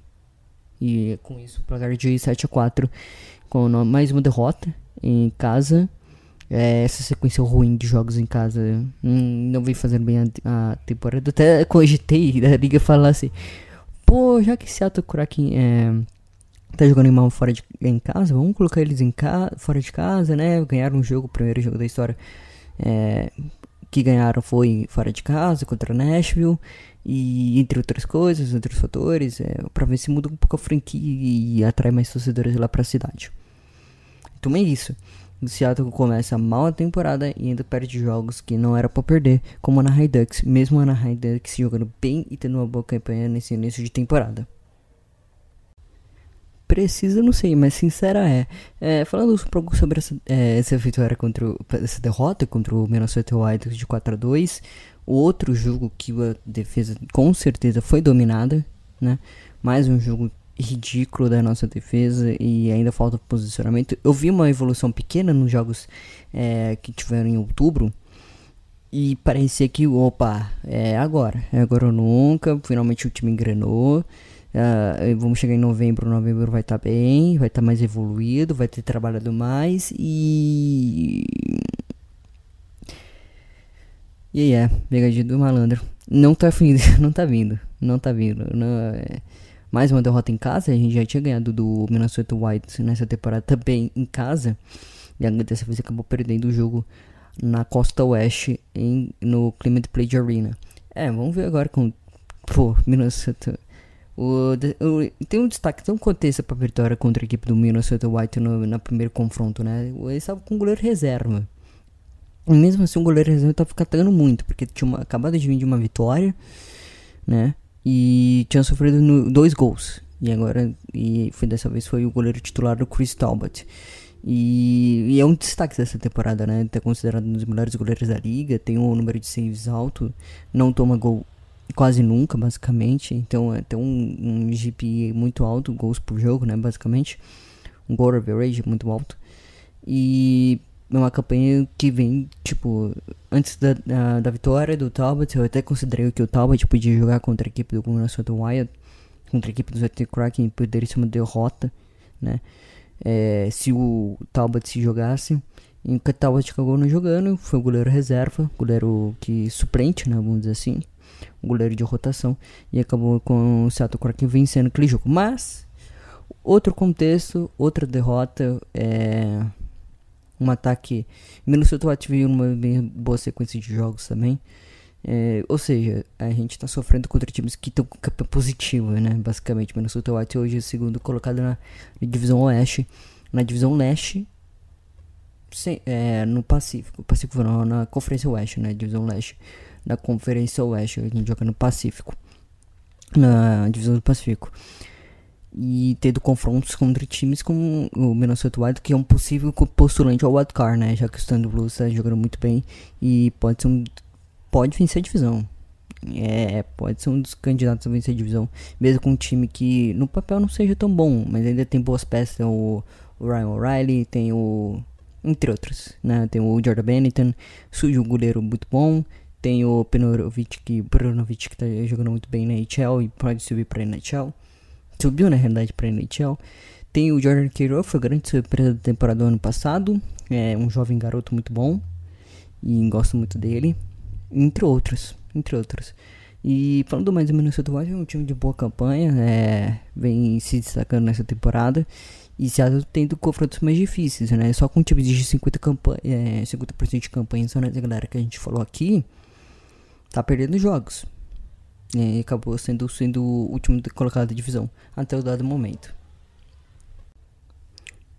E 0.81 1.19
com 1.23 1.39
isso, 1.39 1.63
placar 1.67 1.95
de 1.97 2.19
7 2.19 2.47
a 2.47 2.49
4 2.49 2.91
com 3.49 3.69
mais 3.85 4.11
uma 4.11 4.21
derrota 4.21 4.75
em 5.03 5.33
casa. 5.39 5.89
É, 6.49 6.85
essa 6.85 7.03
sequência 7.03 7.43
ruim 7.43 7.77
de 7.77 7.89
jogos 7.89 8.17
em 8.17 8.27
casa 8.27 8.61
hum, 9.03 9.51
não 9.51 9.65
vem 9.65 9.75
fazendo 9.75 10.05
bem 10.05 10.19
a, 10.19 10.73
a 10.73 10.77
temporada. 10.77 11.31
Até 11.31 11.65
cogitei 11.65 12.39
da 12.41 12.57
liga 12.57 12.79
falar 12.79 13.09
assim: 13.09 13.31
pô, 14.05 14.41
já 14.43 14.57
que 14.57 14.71
Seattle 14.71 15.03
Kraken 15.03 15.59
é, 15.59 15.95
tá 16.77 16.87
jogando 16.87 17.11
mal 17.13 17.31
fora 17.31 17.53
de 17.53 17.65
em 17.81 17.99
casa, 17.99 18.35
vamos 18.35 18.57
colocar 18.57 18.81
eles 18.81 19.01
em 19.01 19.11
ca 19.11 19.53
fora 19.57 19.81
de 19.81 19.91
casa, 19.91 20.37
né? 20.37 20.65
Ganharam 20.65 20.99
um 20.99 21.03
jogo, 21.03 21.27
o 21.27 21.31
primeiro 21.31 21.61
jogo 21.61 21.79
da 21.79 21.85
história 21.85 22.17
é, 22.79 23.33
que 23.91 24.03
ganharam 24.03 24.43
foi 24.43 24.87
fora 24.89 25.13
de 25.13 25.23
casa 25.23 25.67
contra 25.67 25.93
a 25.93 25.97
Nashville. 25.97 26.59
E 27.09 27.61
entre 27.61 27.79
outras 27.79 28.05
coisas, 28.05 28.53
outros 28.53 28.79
fatores, 28.79 29.41
é, 29.41 29.63
pra 29.73 29.87
ver 29.87 29.97
se 29.97 30.11
muda 30.11 30.29
um 30.29 30.35
pouco 30.35 30.57
a 30.57 30.59
franquia 30.59 31.01
e 31.01 31.63
atrai 31.63 31.93
mais 31.93 32.13
torcedores 32.13 32.57
lá 32.57 32.69
pra 32.69 32.83
cidade. 32.83 33.31
Então 34.39 34.55
é 34.57 34.61
isso. 34.61 34.95
O 35.41 35.49
Seattle 35.49 35.91
começa 35.91 36.37
mal 36.37 36.67
a 36.67 36.73
temporada 36.73 37.33
e 37.37 37.49
ainda 37.49 37.63
perde 37.63 38.01
jogos 38.01 38.41
que 38.41 38.57
não 38.57 38.77
era 38.77 38.89
pra 38.89 39.03
perder, 39.03 39.41
como 39.61 39.79
a 39.79 39.83
Anaheim 39.83 40.09
Ducks, 40.09 40.43
mesmo 40.43 40.81
a 40.81 40.83
Anaheim 40.83 41.15
Ducks 41.15 41.57
jogando 41.57 41.89
bem 42.01 42.27
e 42.31 42.37
tendo 42.37 42.57
uma 42.59 42.67
boa 42.67 42.83
campanha 42.83 43.29
nesse 43.29 43.55
início 43.55 43.85
de 43.85 43.91
temporada. 43.91 44.49
Precisa, 46.67 47.23
não 47.23 47.33
sei, 47.33 47.55
mas 47.55 47.75
sincera 47.75 48.29
é. 48.29 48.47
É, 48.81 49.05
falando 49.05 49.35
um 49.35 49.51
pouco 49.51 49.77
sobre 49.77 49.99
essa, 49.99 50.17
é, 50.27 50.59
essa 50.59 50.77
vitória 50.77 51.17
contra 51.17 51.49
o, 51.49 51.57
essa 51.83 52.01
derrota 52.01 52.47
contra 52.47 52.75
o 52.75 52.89
Minnesota 52.89 53.37
Wild 53.37 53.69
de 53.69 53.87
4 53.87 54.15
a 54.15 54.17
2 54.17 54.63
o 55.07 55.15
outro 55.15 55.55
jogo 55.55 55.91
que 55.97 56.13
a 56.13 56.35
defesa 56.45 56.97
com 57.13 57.33
certeza 57.33 57.81
foi 57.81 58.01
dominada, 58.01 58.67
né? 59.01 59.19
Mais 59.63 59.87
um 59.87 60.01
jogo 60.01 60.31
ridículo 60.59 61.31
da 61.31 61.43
nossa 61.43 61.67
defesa 61.67 62.35
e 62.41 62.73
ainda 62.73 62.91
falta 62.91 63.19
posicionamento. 63.19 63.97
Eu 64.03 64.13
vi 64.13 64.31
uma 64.31 64.51
evolução 64.51 64.91
pequena 64.91 65.33
nos 65.33 65.51
jogos 65.51 65.87
é, 66.35 66.77
que 66.77 66.91
tiveram 66.91 67.29
em 67.29 67.39
outubro 67.39 67.93
e 68.91 69.15
parecia 69.17 69.69
que, 69.69 69.87
opa, 69.87 70.51
é 70.65 70.97
agora, 70.97 71.45
é 71.53 71.61
agora 71.61 71.87
ou 71.87 71.93
nunca. 71.93 72.59
Finalmente 72.65 73.07
o 73.07 73.11
time 73.11 73.31
engrenou. 73.31 74.05
Ah, 74.59 74.97
vamos 75.19 75.39
chegar 75.39 75.53
em 75.55 75.59
novembro, 75.59 76.09
novembro 76.09 76.51
vai 76.51 76.63
estar 76.63 76.79
bem, 76.79 77.37
vai 77.37 77.49
estar 77.49 77.61
mais 77.61 77.83
evoluído, 77.83 78.55
vai 78.55 78.67
ter 78.67 78.81
trabalhado 78.81 79.31
mais 79.31 79.93
e. 79.99 81.27
E 84.33 84.41
aí 84.41 84.53
é, 84.53 84.69
pegadinha 84.89 85.25
do 85.25 85.39
malandro. 85.39 85.83
Não 86.11 86.35
tá 86.35 86.49
vindo, 86.49 86.81
não 86.99 87.13
tá 87.13 87.27
vindo, 87.27 87.61
não 87.81 87.99
tá 87.99 88.13
vindo. 88.13 88.47
Não, 88.57 88.67
é... 88.95 89.21
Mais 89.71 89.93
uma 89.93 90.01
derrota 90.01 90.33
em 90.33 90.39
casa, 90.39 90.73
a 90.73 90.75
gente 90.75 90.95
já 90.95 91.05
tinha 91.05 91.21
ganhado 91.21 91.53
do 91.53 91.87
Minnesota 91.91 92.35
Wild 92.35 92.67
nessa 92.83 93.07
temporada 93.07 93.43
também 93.43 93.91
em 93.95 94.07
casa. 94.07 94.57
E 95.21 95.27
ainda 95.27 95.45
dessa 95.45 95.67
vez 95.67 95.81
acabou 95.81 96.05
perdendo 96.05 96.47
o 96.49 96.53
jogo 96.53 96.85
na 97.43 97.65
costa 97.65 98.05
oeste, 98.05 98.59
em, 98.75 99.11
no 99.21 99.53
Climate 99.53 99.89
Play 99.91 100.09
Arena. 100.15 100.57
É, 100.95 101.11
vamos 101.11 101.35
ver 101.35 101.45
agora 101.45 101.69
com. 101.69 101.93
Pô, 102.47 102.75
Minnesota. 102.87 103.59
O, 104.17 104.55
o- 104.81 105.25
tem 105.29 105.39
um 105.41 105.47
destaque, 105.49 105.85
tem 105.85 105.95
um 105.95 105.99
contexto 105.99 106.43
pra 106.43 106.57
vitória 106.57 106.97
contra 106.97 107.23
a 107.23 107.27
equipe 107.27 107.47
do 107.47 107.55
Minnesota 107.55 108.09
White 108.09 108.41
no, 108.41 108.67
na 108.67 108.79
primeiro 108.79 109.11
confronto, 109.11 109.63
né? 109.63 109.93
Eles 110.05 110.23
estavam 110.23 110.43
com 110.43 110.57
goleiro 110.57 110.81
reserva. 110.81 111.47
E 112.49 112.53
mesmo 112.55 112.85
assim, 112.85 112.99
o 112.99 113.03
goleiro 113.03 113.31
reserva 113.31 113.53
tava 113.53 113.75
catando 113.75 114.11
muito, 114.11 114.45
porque 114.45 114.65
tinha 114.67 114.89
uma- 114.89 114.99
acabado 115.03 115.39
de 115.39 115.47
vir 115.47 115.59
de 115.59 115.65
uma 115.65 115.77
vitória, 115.77 116.35
né? 117.27 117.55
E 117.85 118.47
tinha 118.49 118.63
sofrido 118.63 119.01
no- 119.01 119.31
dois 119.31 119.53
gols. 119.53 120.01
E 120.21 120.33
agora, 120.33 120.73
e 120.95 121.31
foi 121.35 121.47
dessa 121.47 121.69
vez, 121.69 121.87
foi 121.87 122.07
o 122.07 122.11
goleiro 122.11 122.41
titular 122.41 122.75
do 122.77 122.87
Chris 122.87 123.15
Talbot. 123.15 123.67
E, 124.25 125.07
e 125.11 125.21
é 125.21 125.25
um 125.27 125.35
destaque 125.35 125.77
dessa 125.77 125.99
temporada, 125.99 126.47
né? 126.47 126.67
Tá 126.71 126.81
considerado 126.81 127.25
um 127.27 127.33
dos 127.35 127.45
melhores 127.45 127.75
goleiros 127.75 128.09
da 128.09 128.17
liga, 128.19 128.59
tem 128.59 128.79
um 128.79 128.95
número 128.95 129.21
de 129.21 129.27
saves 129.27 129.69
alto, 129.69 130.13
não 130.53 130.73
toma 130.73 130.97
gol 130.97 131.25
quase 131.75 132.03
nunca, 132.03 132.37
basicamente. 132.39 133.15
Então 133.15 133.55
é 133.55 133.63
tem 133.63 133.79
um, 133.79 134.17
um 134.21 134.51
GPA 134.51 135.15
muito 135.15 135.45
alto, 135.45 135.73
gols 135.73 135.99
por 135.99 136.19
jogo, 136.19 136.45
né? 136.45 136.57
Basicamente, 136.57 137.19
um 137.89 137.97
goal 137.97 138.15
average 138.15 138.63
muito 138.67 138.91
alto. 138.91 139.17
E 139.87 140.61
uma 140.91 141.11
campanha 141.11 141.67
que 141.77 141.91
vem, 141.91 142.29
tipo, 142.45 142.95
antes 143.31 143.57
da, 143.57 143.75
da, 143.75 144.21
da 144.21 144.31
vitória 144.31 144.77
do 144.77 144.91
Talbot, 144.91 145.37
eu 145.37 145.45
até 145.45 145.63
considerei 145.63 146.11
que 146.13 146.23
o 146.23 146.27
Talbot 146.27 146.67
podia 146.67 146.97
jogar 146.97 147.21
contra 147.21 147.49
a 147.49 147.51
equipe 147.51 147.77
do 147.77 147.91
Minnesota 147.91 148.33
Wild, 148.33 148.71
contra 149.31 149.51
a 149.51 149.53
equipe 149.53 149.73
do 149.73 149.79
ZT 149.79 150.07
Kraken, 150.07 150.49
poderia 150.51 150.87
ser 150.89 150.99
uma 150.99 151.07
derrota, 151.07 151.73
né? 152.21 152.41
É, 153.05 153.49
se 153.51 153.73
o 153.73 154.17
Talbot 154.33 154.69
se 154.69 154.81
jogasse. 154.81 155.41
E 155.85 155.95
o 155.95 156.01
Talbot 156.01 156.51
acabou 156.51 156.77
não 156.77 156.89
jogando, 156.89 157.37
foi 157.37 157.61
o 157.61 157.63
goleiro 157.63 157.89
reserva, 157.89 158.51
goleiro 158.59 159.15
que 159.21 159.49
suplente, 159.51 160.09
né, 160.09 160.17
vamos 160.17 160.41
dizer 160.41 160.51
assim, 160.51 160.83
um 161.43 161.49
goleiro 161.49 161.75
de 161.75 161.83
rotação, 161.83 162.37
e 162.73 162.81
acabou 162.81 163.21
com 163.21 163.67
o 163.67 163.71
Seattle 163.71 164.01
Kraken 164.01 164.29
vencendo 164.29 164.67
aquele 164.67 164.87
jogo. 164.87 165.09
Mas, 165.09 165.67
outro 166.43 166.75
contexto, 166.75 167.51
outra 167.59 167.87
derrota, 167.87 168.61
é 168.75 169.45
um 170.41 170.51
ataque. 170.51 171.07
Minnesota 171.47 171.89
Wild 171.89 172.29
numa 172.29 172.49
bem 172.55 172.83
boa 172.83 173.19
sequência 173.19 173.59
de 173.59 173.75
jogos 173.75 174.07
também. 174.07 174.39
É, 175.09 175.45
ou 175.49 175.57
seja, 175.57 176.05
a 176.19 176.31
gente 176.31 176.59
tá 176.59 176.67
sofrendo 176.67 177.09
contra 177.09 177.31
times 177.31 177.55
que 177.55 177.69
estão 177.69 177.85
com 177.85 177.97
capa 177.99 178.25
positiva, 178.25 179.01
né? 179.01 179.11
Basicamente, 179.15 179.77
Minnesota 179.77 180.13
Wild 180.13 180.39
hoje 180.39 180.57
é 180.57 180.59
o 180.59 180.63
segundo 180.63 180.99
colocado 180.99 181.41
na, 181.41 181.57
divisão 182.03 182.41
oeste. 182.41 182.87
Na 183.33 183.43
divisão 183.43 183.75
leste, 183.75 184.27
sem, 185.51 185.81
é, 185.87 186.25
no 186.25 186.43
Pacífico. 186.43 187.03
Pacífico 187.05 187.43
não, 187.43 187.65
na 187.65 187.87
Conferência 187.87 188.29
Oeste, 188.29 188.61
né? 188.61 188.75
Divisão 188.75 189.05
leste. 189.05 189.39
Na 189.87 189.97
Conferência 189.97 190.63
Oeste, 190.65 191.01
a 191.01 191.05
gente 191.05 191.27
joga 191.27 191.45
no 191.45 191.55
Pacífico. 191.55 192.15
Na 193.17 193.69
divisão 193.69 193.95
do 193.95 194.03
Pacífico 194.03 194.53
e 195.57 195.97
tendo 196.01 196.21
confrontos 196.21 196.75
contra 196.75 197.07
times 197.07 197.41
como 197.41 197.89
o 197.97 198.15
Minnesota 198.15 198.61
Wild, 198.61 198.81
que 198.83 198.93
é 198.93 198.97
um 198.97 199.03
possível 199.03 199.51
postulante 199.53 200.23
ao 200.23 200.35
wildcard, 200.35 200.79
né? 200.79 200.95
Já 200.95 201.09
que 201.09 201.17
o 201.17 201.19
Stand 201.19 201.43
Blues 201.43 201.73
está 201.73 201.89
jogando 201.89 202.17
muito 202.17 202.39
bem 202.39 202.63
e 203.01 203.33
pode 203.41 203.63
ser 203.63 203.69
um, 203.69 203.83
pode 204.51 204.77
vencer 204.77 205.01
a 205.01 205.03
divisão. 205.03 205.49
É, 206.15 206.63
pode 206.77 207.03
ser 207.03 207.09
um 207.09 207.21
dos 207.21 207.35
candidatos 207.35 207.87
a 207.87 207.91
vencer 207.91 208.13
a 208.13 208.17
divisão, 208.17 208.49
mesmo 208.79 209.01
com 209.01 209.11
um 209.11 209.17
time 209.17 209.49
que 209.49 209.95
no 209.95 210.07
papel 210.07 210.39
não 210.39 210.49
seja 210.49 210.77
tão 210.77 210.95
bom, 210.95 211.25
mas 211.27 211.45
ainda 211.47 211.65
tem 211.65 211.81
boas 211.81 212.05
peças, 212.05 212.37
tem 212.37 212.47
o, 212.47 212.85
o 213.19 213.27
Ryan 213.27 213.49
O'Reilly, 213.49 214.05
tem 214.05 214.33
o 214.33 214.83
entre 215.25 215.51
outros, 215.51 215.95
né? 216.05 216.29
Tem 216.31 216.41
o 216.41 216.61
Jordan 216.65 216.83
Bennington, 216.83 217.35
sujo 217.73 218.01
um 218.03 218.07
goleiro 218.07 218.43
muito 218.43 218.69
bom, 218.71 219.03
tem 219.47 219.65
o 219.65 219.85
Penorovic 219.85 220.59
que, 220.65 220.83
Penorovic 220.83 221.49
que 221.49 221.57
tá 221.57 221.67
jogando 221.87 222.11
muito 222.11 222.29
bem 222.29 222.45
na 222.45 222.55
NHL 222.55 223.01
e 223.01 223.09
pode 223.09 223.41
subir 223.45 223.65
para 223.65 223.81
a 223.81 223.87
NHL 223.87 224.35
subiu 225.01 225.31
na 225.31 225.37
realidade 225.37 225.73
para 225.73 225.87
a 225.87 225.91
NHL. 225.91 226.37
Tem 226.93 227.13
o 227.13 227.21
Jordan 227.21 227.49
Cairo, 227.51 227.81
foi 227.85 228.01
grande 228.01 228.29
surpresa 228.29 228.75
da 228.75 228.81
temporada 228.81 229.21
do 229.21 229.25
ano 229.29 229.39
passado. 229.39 230.03
É 230.29 230.57
um 230.57 230.69
jovem 230.69 230.99
garoto 230.99 231.33
muito 231.33 231.53
bom 231.53 231.81
e 232.61 232.89
gosto 232.89 233.17
muito 233.17 233.39
dele, 233.39 233.77
entre 234.33 234.65
outros, 234.65 235.15
entre 235.33 235.55
outros. 235.55 235.95
E 236.45 236.85
falando 236.89 237.13
mais 237.13 237.29
do 237.29 237.35
Minnesota 237.35 237.71
Wild, 237.71 237.93
é 237.93 237.95
um 237.95 238.05
time 238.05 238.25
de 238.25 238.35
boa 238.35 238.53
campanha, 238.53 239.13
é, 239.17 239.79
vem 239.95 240.41
se 240.41 240.59
destacando 240.59 241.05
nessa 241.05 241.23
temporada. 241.23 241.87
E 242.37 242.51
Seattle 242.51 242.85
tendo 242.93 243.17
confrontos 243.17 243.61
mais 243.61 243.77
difíceis, 243.77 244.33
né? 244.33 244.53
Só 244.53 244.69
com 244.69 244.83
times 244.83 245.07
de 245.07 245.25
50%, 245.25 245.61
campanha, 245.61 246.01
é, 246.03 246.45
50 246.45 246.99
de 246.99 247.11
campanha, 247.11 247.47
só 247.47 247.61
nessa 247.61 247.81
galera 247.81 248.09
que 248.09 248.19
a 248.19 248.21
gente 248.21 248.41
falou 248.41 248.61
aqui, 248.61 249.05
tá 250.17 250.23
perdendo 250.23 250.59
jogos. 250.59 251.05
E 251.95 252.21
acabou 252.21 252.57
sendo, 252.57 252.89
sendo 252.89 253.23
o 253.23 253.53
último 253.53 253.81
colocado 253.95 254.29
da 254.29 254.35
divisão 254.35 254.69
até 254.97 255.17
o 255.17 255.23
dado 255.23 255.45
momento. 255.45 255.95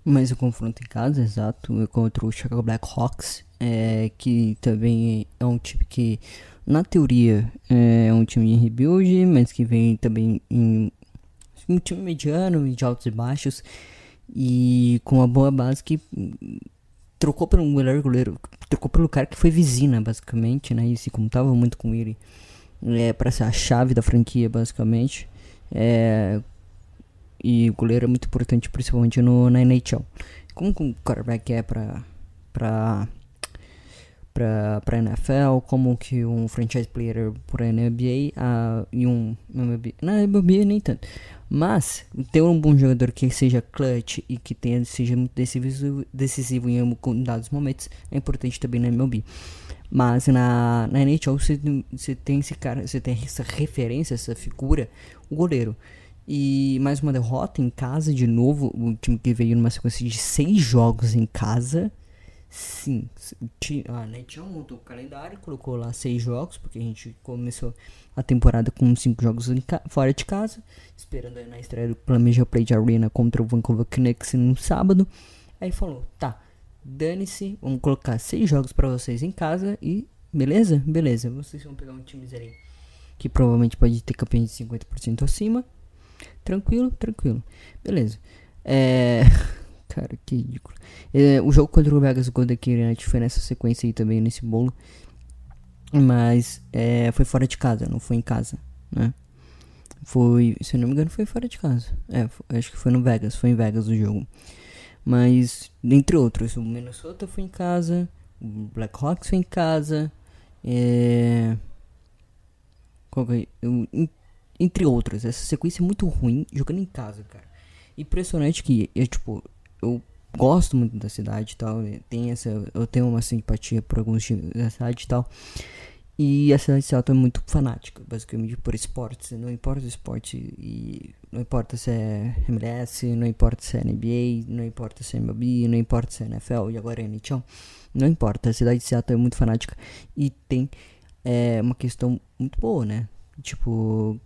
Mas 0.05 0.31
o 0.31 0.35
confronto 0.35 0.81
em 0.81 0.87
casa, 0.87 1.21
exato, 1.21 1.81
é 1.81 1.87
contra 1.87 2.25
o 2.25 2.31
Chicago 2.31 2.61
Blackhawks, 2.61 3.43
é, 3.59 4.11
que 4.17 4.57
também 4.61 5.25
é 5.39 5.45
um 5.45 5.57
time 5.57 5.83
que, 5.89 6.19
na 6.65 6.83
teoria, 6.83 7.51
é 7.67 8.13
um 8.13 8.23
time 8.23 8.53
em 8.53 8.57
rebuild, 8.57 9.25
mas 9.25 9.51
que 9.51 9.65
vem 9.65 9.97
também 9.97 10.39
em 10.49 10.91
um 11.67 11.79
time 11.79 12.01
mediano, 12.01 12.73
de 12.73 12.85
altos 12.85 13.07
e 13.07 13.11
baixos, 13.11 13.63
e 14.33 15.01
com 15.03 15.17
uma 15.17 15.27
boa 15.27 15.51
base 15.51 15.83
que 15.83 15.99
trocou 17.19 17.47
pelo 17.47 17.65
melhor 17.65 18.01
goleiro, 18.01 18.39
trocou 18.69 18.89
pelo 18.89 19.09
cara 19.09 19.25
que 19.25 19.37
foi 19.37 19.49
Vizina, 19.49 20.01
basicamente, 20.01 20.73
né, 20.73 20.85
e 20.85 20.97
se 20.97 21.09
contava 21.09 21.53
muito 21.53 21.77
com 21.77 21.93
ele 21.93 22.17
é, 22.85 23.13
para 23.13 23.31
ser 23.31 23.43
a 23.43 23.51
chave 23.51 23.93
da 23.93 24.01
franquia, 24.01 24.49
basicamente. 24.49 25.27
É, 25.71 26.39
e 27.43 27.69
o 27.69 27.73
goleiro 27.73 28.05
é 28.05 28.07
muito 28.07 28.25
importante, 28.25 28.69
principalmente 28.69 29.21
no, 29.21 29.49
na 29.49 29.61
NHL. 29.61 30.01
Como 30.53 30.71
o 30.71 30.95
quarterback 31.03 31.53
é 31.53 31.61
para 31.61 32.03
para 32.51 33.07
para 34.33 34.97
NFL, 34.99 35.59
como 35.65 35.97
que 35.97 36.23
um 36.23 36.47
franchise 36.47 36.87
player 36.87 37.33
por 37.47 37.61
NBA 37.61 38.33
uh, 38.37 38.87
e 38.91 39.07
um 39.07 39.35
na 40.01 40.27
NBA 40.27 40.65
nem 40.65 40.79
tanto. 40.79 41.07
Mas 41.49 42.05
ter 42.31 42.41
um 42.41 42.59
bom 42.59 42.77
jogador 42.77 43.11
que 43.11 43.29
seja 43.29 43.61
clutch 43.61 44.19
e 44.27 44.37
que 44.37 44.53
tenha 44.53 44.83
seja 44.83 45.15
muito 45.15 45.31
decisivo, 45.33 46.05
decisivo 46.13 46.69
em 46.69 47.23
dados 47.23 47.49
momentos 47.49 47.89
é 48.11 48.17
importante 48.17 48.59
também 48.59 48.81
na 48.81 48.89
MLB. 48.89 49.23
Mas 49.89 50.27
na, 50.27 50.89
na 50.91 50.99
NHL 51.01 51.39
você, 51.39 51.59
você 51.91 52.13
tem 52.13 52.39
esse 52.39 52.53
cara, 52.55 52.85
você 52.85 52.99
tem 52.99 53.17
essa 53.23 53.43
referência, 53.43 54.13
essa 54.13 54.35
figura, 54.35 54.89
o 55.29 55.35
goleiro. 55.35 55.75
E 56.27 56.77
mais 56.81 57.01
uma 57.01 57.13
derrota 57.13 57.61
em 57.61 57.69
casa 57.69 58.13
de 58.13 58.27
novo. 58.27 58.67
O 58.75 58.93
time 58.95 59.17
que 59.17 59.33
veio 59.33 59.55
numa 59.55 59.69
sequência 59.69 60.05
de 60.05 60.17
seis 60.17 60.57
jogos 60.57 61.15
em 61.15 61.25
casa. 61.25 61.89
Sim, 62.49 63.09
a 63.89 64.07
NHL 64.07 64.45
montou 64.45 64.77
o 64.77 64.81
calendário, 64.81 65.37
colocou 65.39 65.75
lá 65.75 65.91
seis 65.91 66.21
jogos, 66.21 66.57
porque 66.57 66.79
a 66.79 66.81
gente 66.81 67.15
começou 67.21 67.73
a 68.15 68.23
temporada 68.23 68.71
com 68.71 68.95
cinco 68.95 69.21
jogos 69.21 69.49
fora 69.89 70.13
de 70.13 70.23
casa, 70.23 70.63
esperando 70.95 71.45
na 71.47 71.59
estreia 71.59 71.89
do 71.89 71.95
Planeja 71.95 72.45
Play 72.45 72.63
de 72.63 72.73
Arena 72.73 73.09
contra 73.09 73.41
o 73.41 73.45
Vancouver 73.45 73.85
Canucks 73.85 74.33
no 74.33 74.55
sábado. 74.55 75.05
Aí 75.59 75.71
falou, 75.71 76.07
tá, 76.17 76.41
dane-se, 76.83 77.57
vamos 77.61 77.81
colocar 77.81 78.17
seis 78.17 78.49
jogos 78.49 78.71
para 78.71 78.87
vocês 78.87 79.21
em 79.21 79.31
casa 79.31 79.77
e 79.81 80.07
beleza? 80.31 80.81
Beleza, 80.85 81.29
vocês 81.29 81.63
vão 81.63 81.75
pegar 81.75 81.91
um 81.91 82.01
time 82.01 82.25
ali 82.33 82.67
que 83.17 83.27
provavelmente 83.27 83.75
pode 83.75 84.01
ter 84.03 84.13
campanha 84.13 84.45
de 84.45 84.51
50% 84.51 85.23
acima. 85.23 85.65
Tranquilo, 86.43 86.91
tranquilo. 86.91 87.43
Beleza. 87.83 88.19
É. 88.63 89.23
Cara, 89.97 90.15
que 90.27 90.35
ridículo. 90.35 90.77
É, 91.11 91.41
o 91.41 91.51
jogo 91.51 91.69
contra 91.69 91.95
o 91.95 91.99
Vegas 91.99 92.29
Golden 92.29 92.59
Knight 92.63 93.03
foi 93.07 93.19
nessa 93.19 93.39
sequência 93.39 93.87
aí 93.87 93.93
também, 93.93 94.21
nesse 94.21 94.45
bolo. 94.45 94.71
Mas 95.91 96.61
é, 96.71 97.11
foi 97.11 97.25
fora 97.25 97.47
de 97.47 97.57
casa, 97.57 97.87
não 97.89 97.99
foi 97.99 98.17
em 98.17 98.21
casa, 98.21 98.59
né? 98.91 99.11
Foi, 100.03 100.55
se 100.61 100.75
eu 100.75 100.81
não 100.81 100.87
me 100.87 100.93
engano, 100.93 101.09
foi 101.09 101.25
fora 101.25 101.49
de 101.49 101.57
casa. 101.57 101.97
É, 102.09 102.27
foi, 102.27 102.59
acho 102.59 102.69
que 102.69 102.77
foi 102.77 102.91
no 102.91 103.01
Vegas, 103.01 103.35
foi 103.35 103.49
em 103.49 103.55
Vegas 103.55 103.87
o 103.87 103.95
jogo. 103.95 104.27
Mas, 105.03 105.71
dentre 105.83 106.15
outros, 106.15 106.55
o 106.57 106.61
Minnesota 106.61 107.25
foi 107.25 107.45
em 107.45 107.47
casa, 107.47 108.07
o 108.39 108.69
Blackhawks 108.75 109.29
foi 109.29 109.39
em 109.39 109.43
casa, 109.43 110.11
é... 110.63 111.57
é 113.17 113.47
entre 114.59 114.85
outros. 114.85 115.25
Essa 115.25 115.43
sequência 115.43 115.81
é 115.81 115.85
muito 115.85 116.07
ruim 116.07 116.45
jogando 116.53 116.81
em 116.81 116.85
casa, 116.85 117.23
cara. 117.23 117.47
Impressionante 117.97 118.61
que, 118.61 118.91
eu, 118.93 119.07
tipo, 119.07 119.43
eu 119.81 120.01
gosto 120.35 120.75
muito 120.75 120.97
da 120.97 121.09
cidade 121.09 121.53
e 121.53 121.57
tal. 121.57 121.83
Tem 122.09 122.31
essa, 122.31 122.49
eu 122.73 122.87
tenho 122.87 123.07
uma 123.07 123.21
simpatia 123.21 123.81
por 123.81 123.99
alguns 123.99 124.23
times 124.23 124.51
da 124.51 124.69
cidade 124.69 125.03
e 125.03 125.07
tal. 125.07 125.29
E 126.19 126.51
a 126.51 126.57
cidade 126.57 126.81
de 126.81 126.87
Seattle 126.87 127.15
é 127.15 127.21
muito 127.21 127.43
fanática, 127.45 128.01
basicamente, 128.07 128.57
por 128.57 128.73
esportes. 128.73 129.37
Não 129.37 129.51
importa 129.51 129.85
o 129.85 129.87
esporte, 129.87 130.35
e 130.57 131.13
não 131.31 131.41
importa 131.41 131.77
se 131.77 131.91
é 131.91 132.35
MLS, 132.49 133.05
não 133.15 133.27
importa 133.27 133.63
se 133.63 133.77
é 133.77 133.83
NBA, 133.83 134.45
não 134.47 134.63
importa 134.63 135.03
se 135.03 135.15
é 135.15 135.19
MLB, 135.19 135.67
não 135.67 135.77
importa 135.77 136.11
se 136.11 136.23
é 136.23 136.25
NFL 136.25 136.71
e 136.71 136.77
agora 136.77 137.01
é 137.01 137.05
NHL. 137.05 137.43
Não 137.93 138.07
importa, 138.07 138.49
a 138.49 138.53
cidade 138.53 138.79
de 138.79 138.85
Seattle 138.85 139.13
é 139.13 139.21
muito 139.21 139.37
fanática 139.37 139.77
e 140.15 140.31
tem 140.31 140.67
é, 141.23 141.61
uma 141.61 141.75
questão 141.75 142.19
muito 142.39 142.59
boa, 142.59 142.83
né? 142.83 143.07
Tipo, 143.43 144.19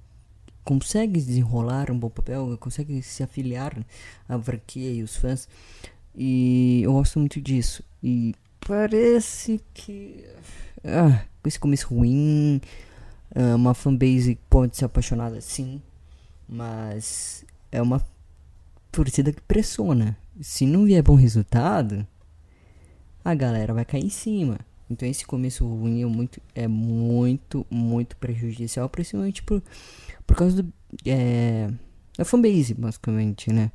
consegue 0.64 1.20
desenrolar 1.20 1.91
um 1.91 1.97
bom 1.97 2.09
papel, 2.09 2.57
consegue 2.59 3.01
se 3.01 3.24
afiliar 3.24 3.78
à 4.28 4.39
franquia 4.39 4.91
e 4.91 5.03
os 5.03 5.16
fãs. 5.16 5.47
E 6.16 6.82
eu 6.84 6.93
gosto 6.93 7.20
muito 7.20 7.41
disso. 7.41 7.84
E 8.03 8.36
parece 8.68 9.62
que. 9.74 10.26
Ah, 10.84 11.24
esse 11.45 11.59
começo 11.59 11.88
ruim. 11.93 12.62
Uh, 13.34 13.55
uma 13.55 13.74
fanbase 13.74 14.38
pode 14.49 14.76
ser 14.76 14.84
apaixonada 14.84 15.39
sim, 15.39 15.82
mas 16.49 17.45
é 17.72 17.82
uma 17.82 18.05
torcida 18.91 19.32
que 19.32 19.41
pressiona. 19.41 20.18
Se 20.41 20.66
não 20.66 20.84
vier 20.84 21.01
bom 21.01 21.16
resultado, 21.16 22.05
a 23.24 23.34
galera 23.34 23.74
vai 23.74 23.86
cair 23.86 24.03
em 24.03 24.09
cima. 24.09 24.59
Então 24.92 25.08
esse 25.08 25.26
começo 25.26 25.66
ruim 25.66 26.02
é 26.02 26.06
muito, 26.06 26.42
é 26.54 26.68
muito, 26.68 27.66
muito 27.70 28.16
prejudicial, 28.18 28.89
principalmente 28.89 29.42
por, 29.44 29.62
por 30.26 30.36
causa 30.36 30.62
do, 30.62 30.74
é, 31.06 31.72
da 32.18 32.26
fanbase, 32.26 32.74
basicamente, 32.74 33.52
né? 33.52 33.72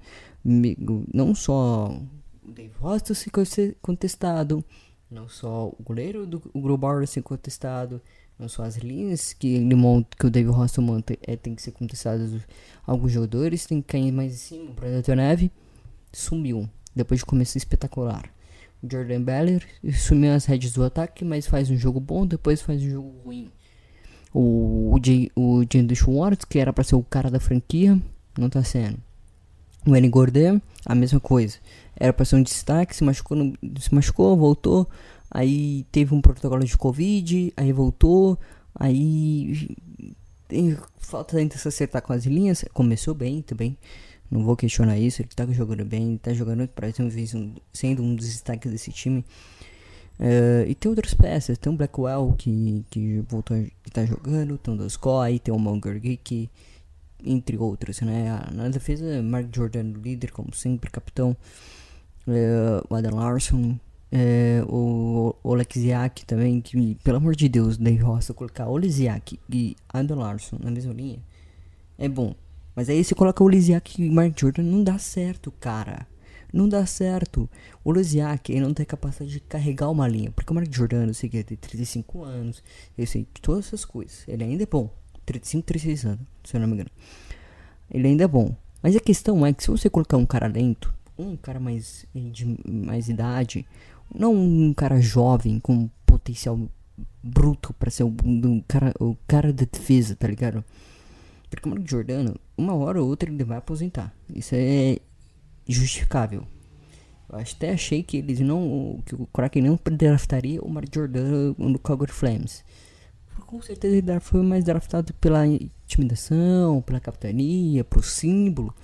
Não 1.13 1.35
só 1.35 1.99
o 2.45 2.53
Dave 2.53 2.73
ser 3.15 3.31
conte- 3.31 3.77
contestado, 3.83 4.65
não 5.11 5.29
só 5.29 5.69
o 5.69 5.77
goleiro 5.83 6.27
do 6.27 6.43
o 6.53 6.61
Grobauer 6.61 7.07
ser 7.07 7.23
contestado, 7.23 8.01
não 8.39 8.49
só 8.49 8.63
as 8.65 8.77
linhas 8.77 9.33
que 9.33 9.55
ele 9.55 9.75
monta, 9.75 10.17
que 10.17 10.27
o 10.27 10.31
Dave 10.31 10.51
Hostel 10.51 10.85
monta, 10.85 11.17
é, 11.23 11.37
tem 11.37 11.55
que 11.55 11.63
ser 11.63 11.73
contestadas. 11.73 12.31
Alguns 12.87 13.13
jogadores 13.13 13.67
tem 13.67 13.81
que 13.81 13.89
cair 13.89 14.13
mais 14.13 14.33
em 14.33 14.37
cima. 14.37 14.71
O 14.71 14.75
Predator 14.75 15.17
Neve 15.17 15.51
sumiu 16.13 16.69
depois 16.95 17.21
de 17.21 17.27
começar 17.27 17.59
espetacular. 17.59 18.31
Jordan 18.83 19.23
Beller 19.23 19.67
sumiu 19.95 20.33
as 20.33 20.45
redes 20.45 20.73
do 20.73 20.85
ataque, 20.85 21.25
mas 21.25 21.47
faz 21.47 21.71
um 21.71 21.77
jogo 21.77 22.01
bom, 22.01 22.27
depois 22.27 22.63
faz 22.63 22.83
um 22.83 22.91
jogo 22.91 23.15
ruim. 23.25 23.51
O, 24.33 24.95
o, 25.35 25.65
Jalen 25.73 25.95
Schwartz, 25.95 26.45
que 26.45 26.59
era 26.59 26.73
pra 26.73 26.85
ser 26.85 26.95
o 26.95 27.03
cara 27.03 27.31
da 27.31 27.41
franquia, 27.41 27.99
não 28.39 28.51
tá 28.51 28.63
sendo. 28.63 28.99
O 29.87 29.97
N. 29.97 30.09
Gordon, 30.09 30.61
a 30.85 30.95
mesma 30.95 31.21
coisa. 31.21 31.59
Era 31.97 32.13
pra 32.13 32.25
ser 32.25 32.37
um 32.37 32.43
destaque, 32.43 32.95
se 32.95 33.05
machucou, 33.05 33.53
se 33.79 33.95
machucou, 33.95 34.37
voltou. 34.37 34.89
Aí 35.31 35.87
teve 35.91 36.15
um 36.15 36.21
protocolo 36.21 36.65
de 36.65 36.77
Covid, 36.77 37.53
aí 37.57 37.73
voltou. 37.73 38.39
Aí 38.75 39.77
tem 40.49 40.77
falta 40.99 41.39
ainda 41.39 41.57
se 41.57 41.67
acertar 41.67 42.03
com 42.03 42.13
as 42.13 42.27
linhas. 42.27 42.65
Começou 42.73 43.15
bem 43.15 43.41
também. 43.43 43.79
Não 44.31 44.45
vou 44.45 44.57
questionar 44.57 44.99
isso. 44.99 45.23
Ele 45.23 45.29
tá 45.29 45.47
jogando 45.47 45.85
bem, 45.85 46.11
ele 46.11 46.19
tá 46.19 46.33
jogando 46.33 46.67
para 46.69 46.89
um, 46.89 47.55
sendo 47.73 48.03
um 48.03 48.15
dos 48.15 48.27
destaques 48.27 48.71
desse 48.71 48.91
time. 48.93 49.25
Eh, 50.19 50.67
e 50.69 50.75
tem 50.75 50.89
outras 50.89 51.15
peças, 51.15 51.59
tem 51.59 51.73
o 51.73 51.77
Blackwell 51.77 52.35
que, 52.39 52.85
que 52.91 53.21
voltou 53.29 53.57
a 53.57 53.91
tá 53.91 54.05
jogando, 54.05 54.57
tem 54.59 54.75
o 54.75 54.77
Doskoi, 54.77 55.39
tem 55.39 55.55
o 55.55 55.59
Monger 55.59 56.01
Geek, 56.01 56.49
entre 57.25 57.57
outros, 57.59 58.01
né? 58.01 58.31
Ah, 58.31 58.51
Na 58.53 58.69
defesa, 58.69 59.23
Mark 59.23 59.55
Jordan, 59.55 59.93
líder, 60.03 60.33
como 60.33 60.55
sempre, 60.55 60.91
capitão. 60.91 61.37
Eh, 62.29 62.83
o 62.89 62.95
Adam 62.95 63.17
Larson, 63.17 63.79
eh, 64.11 64.63
o 64.69 65.35
Oleksiak 65.45 66.25
também, 66.27 66.61
que 66.61 66.95
pelo 67.05 67.19
amor 67.19 67.37
de 67.37 67.49
Deus, 67.49 67.77
Dave 67.77 68.03
Roça 68.03 68.35
colocar 68.35 68.69
Oleksiak 68.69 69.39
e 69.51 69.77
Adam 69.89 70.19
Larson 70.19 70.57
na 70.63 70.71
mesma 70.71 70.93
linha 70.93 71.19
é 71.99 72.09
bom. 72.09 72.35
Mas 72.77 72.91
aí 72.91 73.03
você 73.03 73.15
coloca 73.15 73.43
o 73.43 73.47
Oleksiak 73.47 74.03
e 74.03 74.11
Mark 74.11 74.39
Jordan, 74.39 74.63
não 74.63 74.85
dá 74.85 74.99
certo, 74.99 75.51
cara. 75.51 76.07
Não 76.53 76.69
dá 76.69 76.85
certo. 76.85 77.49
O 77.83 77.89
Oleksiak, 77.91 78.53
ele 78.53 78.61
não 78.61 78.75
tem 78.75 78.85
capacidade 78.85 79.33
de 79.33 79.41
carregar 79.41 79.91
uma 79.91 80.07
linha. 80.07 80.31
Porque 80.31 80.53
o 80.53 80.55
Mark 80.55 80.71
Jordan, 80.71 81.07
eu 81.07 81.15
sei 81.15 81.31
que 81.31 81.39
ele 81.39 81.45
tem 81.45 81.57
35 81.57 82.23
anos, 82.23 82.63
eu 82.97 83.07
sei 83.07 83.27
todas 83.41 83.67
essas 83.67 83.85
coisas. 83.87 84.25
Ele 84.29 84.45
ainda 84.45 84.63
é 84.63 84.67
bom. 84.67 84.91
35, 85.25 85.67
36 85.67 86.05
anos, 86.05 86.27
se 86.45 86.55
eu 86.55 86.61
não 86.61 86.69
me 86.69 86.75
engano. 86.75 86.91
Ele 87.91 88.09
ainda 88.09 88.25
é 88.25 88.29
bom. 88.29 88.55
Mas 88.83 88.95
a 88.95 89.01
questão 89.01 89.45
é 89.45 89.53
que 89.53 89.65
se 89.65 89.71
você 89.71 89.89
colocar 89.89 90.19
um 90.19 90.27
cara 90.27 90.47
lento, 90.47 90.95
um 91.19 91.35
cara 91.35 91.59
mais 91.59 92.07
de 92.15 92.59
mais 92.69 93.09
idade, 93.09 93.67
não 94.15 94.35
um 94.35 94.73
cara 94.75 95.01
jovem 95.01 95.59
com 95.59 95.89
potencial 96.05 96.61
bruto 97.23 97.75
pra 97.75 97.91
ser 97.91 98.05
um, 98.05 98.15
um 98.25 98.63
cara, 98.67 98.93
o 99.01 99.17
cara 99.27 99.53
da 99.53 99.65
defesa, 99.71 100.15
tá 100.15 100.29
ligado? 100.29 100.65
Porque 101.51 101.69
o 101.69 101.73
Mark 101.73 101.89
Jordano, 101.89 102.35
uma 102.57 102.75
hora 102.75 103.01
ou 103.01 103.09
outra 103.09 103.31
ele 103.31 103.45
vai 103.45 103.59
aposentar. 103.59 104.13
Isso 104.35 104.55
é 104.55 104.99
justificável. 105.69 106.47
Eu 107.29 107.39
até 107.39 107.73
achei 107.73 108.03
que 108.03 108.19
eles 108.19 108.41
não. 108.41 109.03
que 109.05 109.15
o 109.15 109.27
Kraken 109.27 109.63
não 109.63 109.79
draftaria 109.93 110.61
o 110.61 110.69
Mark 110.69 110.89
Jordano 110.95 111.55
no 111.59 111.79
Calgary 111.79 112.13
Flames. 112.13 112.65
Com 113.47 113.63
certeza 113.63 113.97
ele 113.97 114.21
foi 114.21 114.43
mais 114.43 114.65
draftado 114.65 115.13
pela 115.15 115.47
intimidação, 115.47 116.83
pela 116.83 116.99
capitania, 116.99 117.85
pro 117.85 118.03
símbolo 118.03 118.75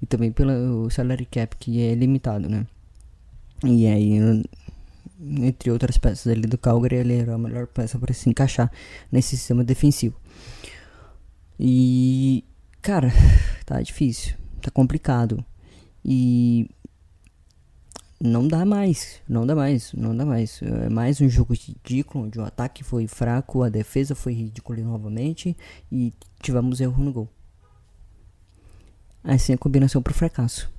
e 0.00 0.06
também 0.06 0.30
pelo 0.30 0.88
salary 0.90 1.26
cap 1.26 1.56
que 1.56 1.80
é 1.82 1.94
limitado, 1.94 2.48
né? 2.48 2.66
E 3.64 3.86
aí, 3.88 4.44
entre 5.20 5.70
outras 5.70 5.98
peças 5.98 6.28
ali 6.28 6.42
do 6.42 6.56
Calgary, 6.56 6.96
ele 6.96 7.16
era 7.16 7.34
a 7.34 7.38
melhor 7.38 7.66
peça 7.66 7.98
para 7.98 8.14
se 8.14 8.30
encaixar 8.30 8.70
nesse 9.10 9.36
sistema 9.36 9.64
defensivo. 9.64 10.14
E, 11.58 12.44
cara, 12.80 13.10
tá 13.66 13.80
difícil, 13.82 14.36
tá 14.62 14.70
complicado. 14.70 15.44
E 16.04 16.68
não 18.20 18.48
dá 18.48 18.64
mais, 18.64 19.20
não 19.28 19.46
dá 19.46 19.54
mais, 19.54 19.92
não 19.92 20.16
dá 20.16 20.24
mais. 20.24 20.60
É 20.62 20.88
mais 20.88 21.20
um 21.20 21.28
jogo 21.28 21.54
ridículo, 21.54 22.24
onde 22.24 22.38
o 22.38 22.44
ataque 22.44 22.82
foi 22.82 23.06
fraco, 23.06 23.62
a 23.62 23.68
defesa 23.68 24.14
foi 24.14 24.32
ridícula 24.32 24.78
novamente 24.80 25.56
e 25.90 26.12
tivemos 26.40 26.80
erro 26.80 27.02
no 27.02 27.12
gol. 27.12 27.28
Assim 29.22 29.52
a 29.52 29.58
combinação 29.58 30.02
pro 30.02 30.14
fracasso. 30.14 30.70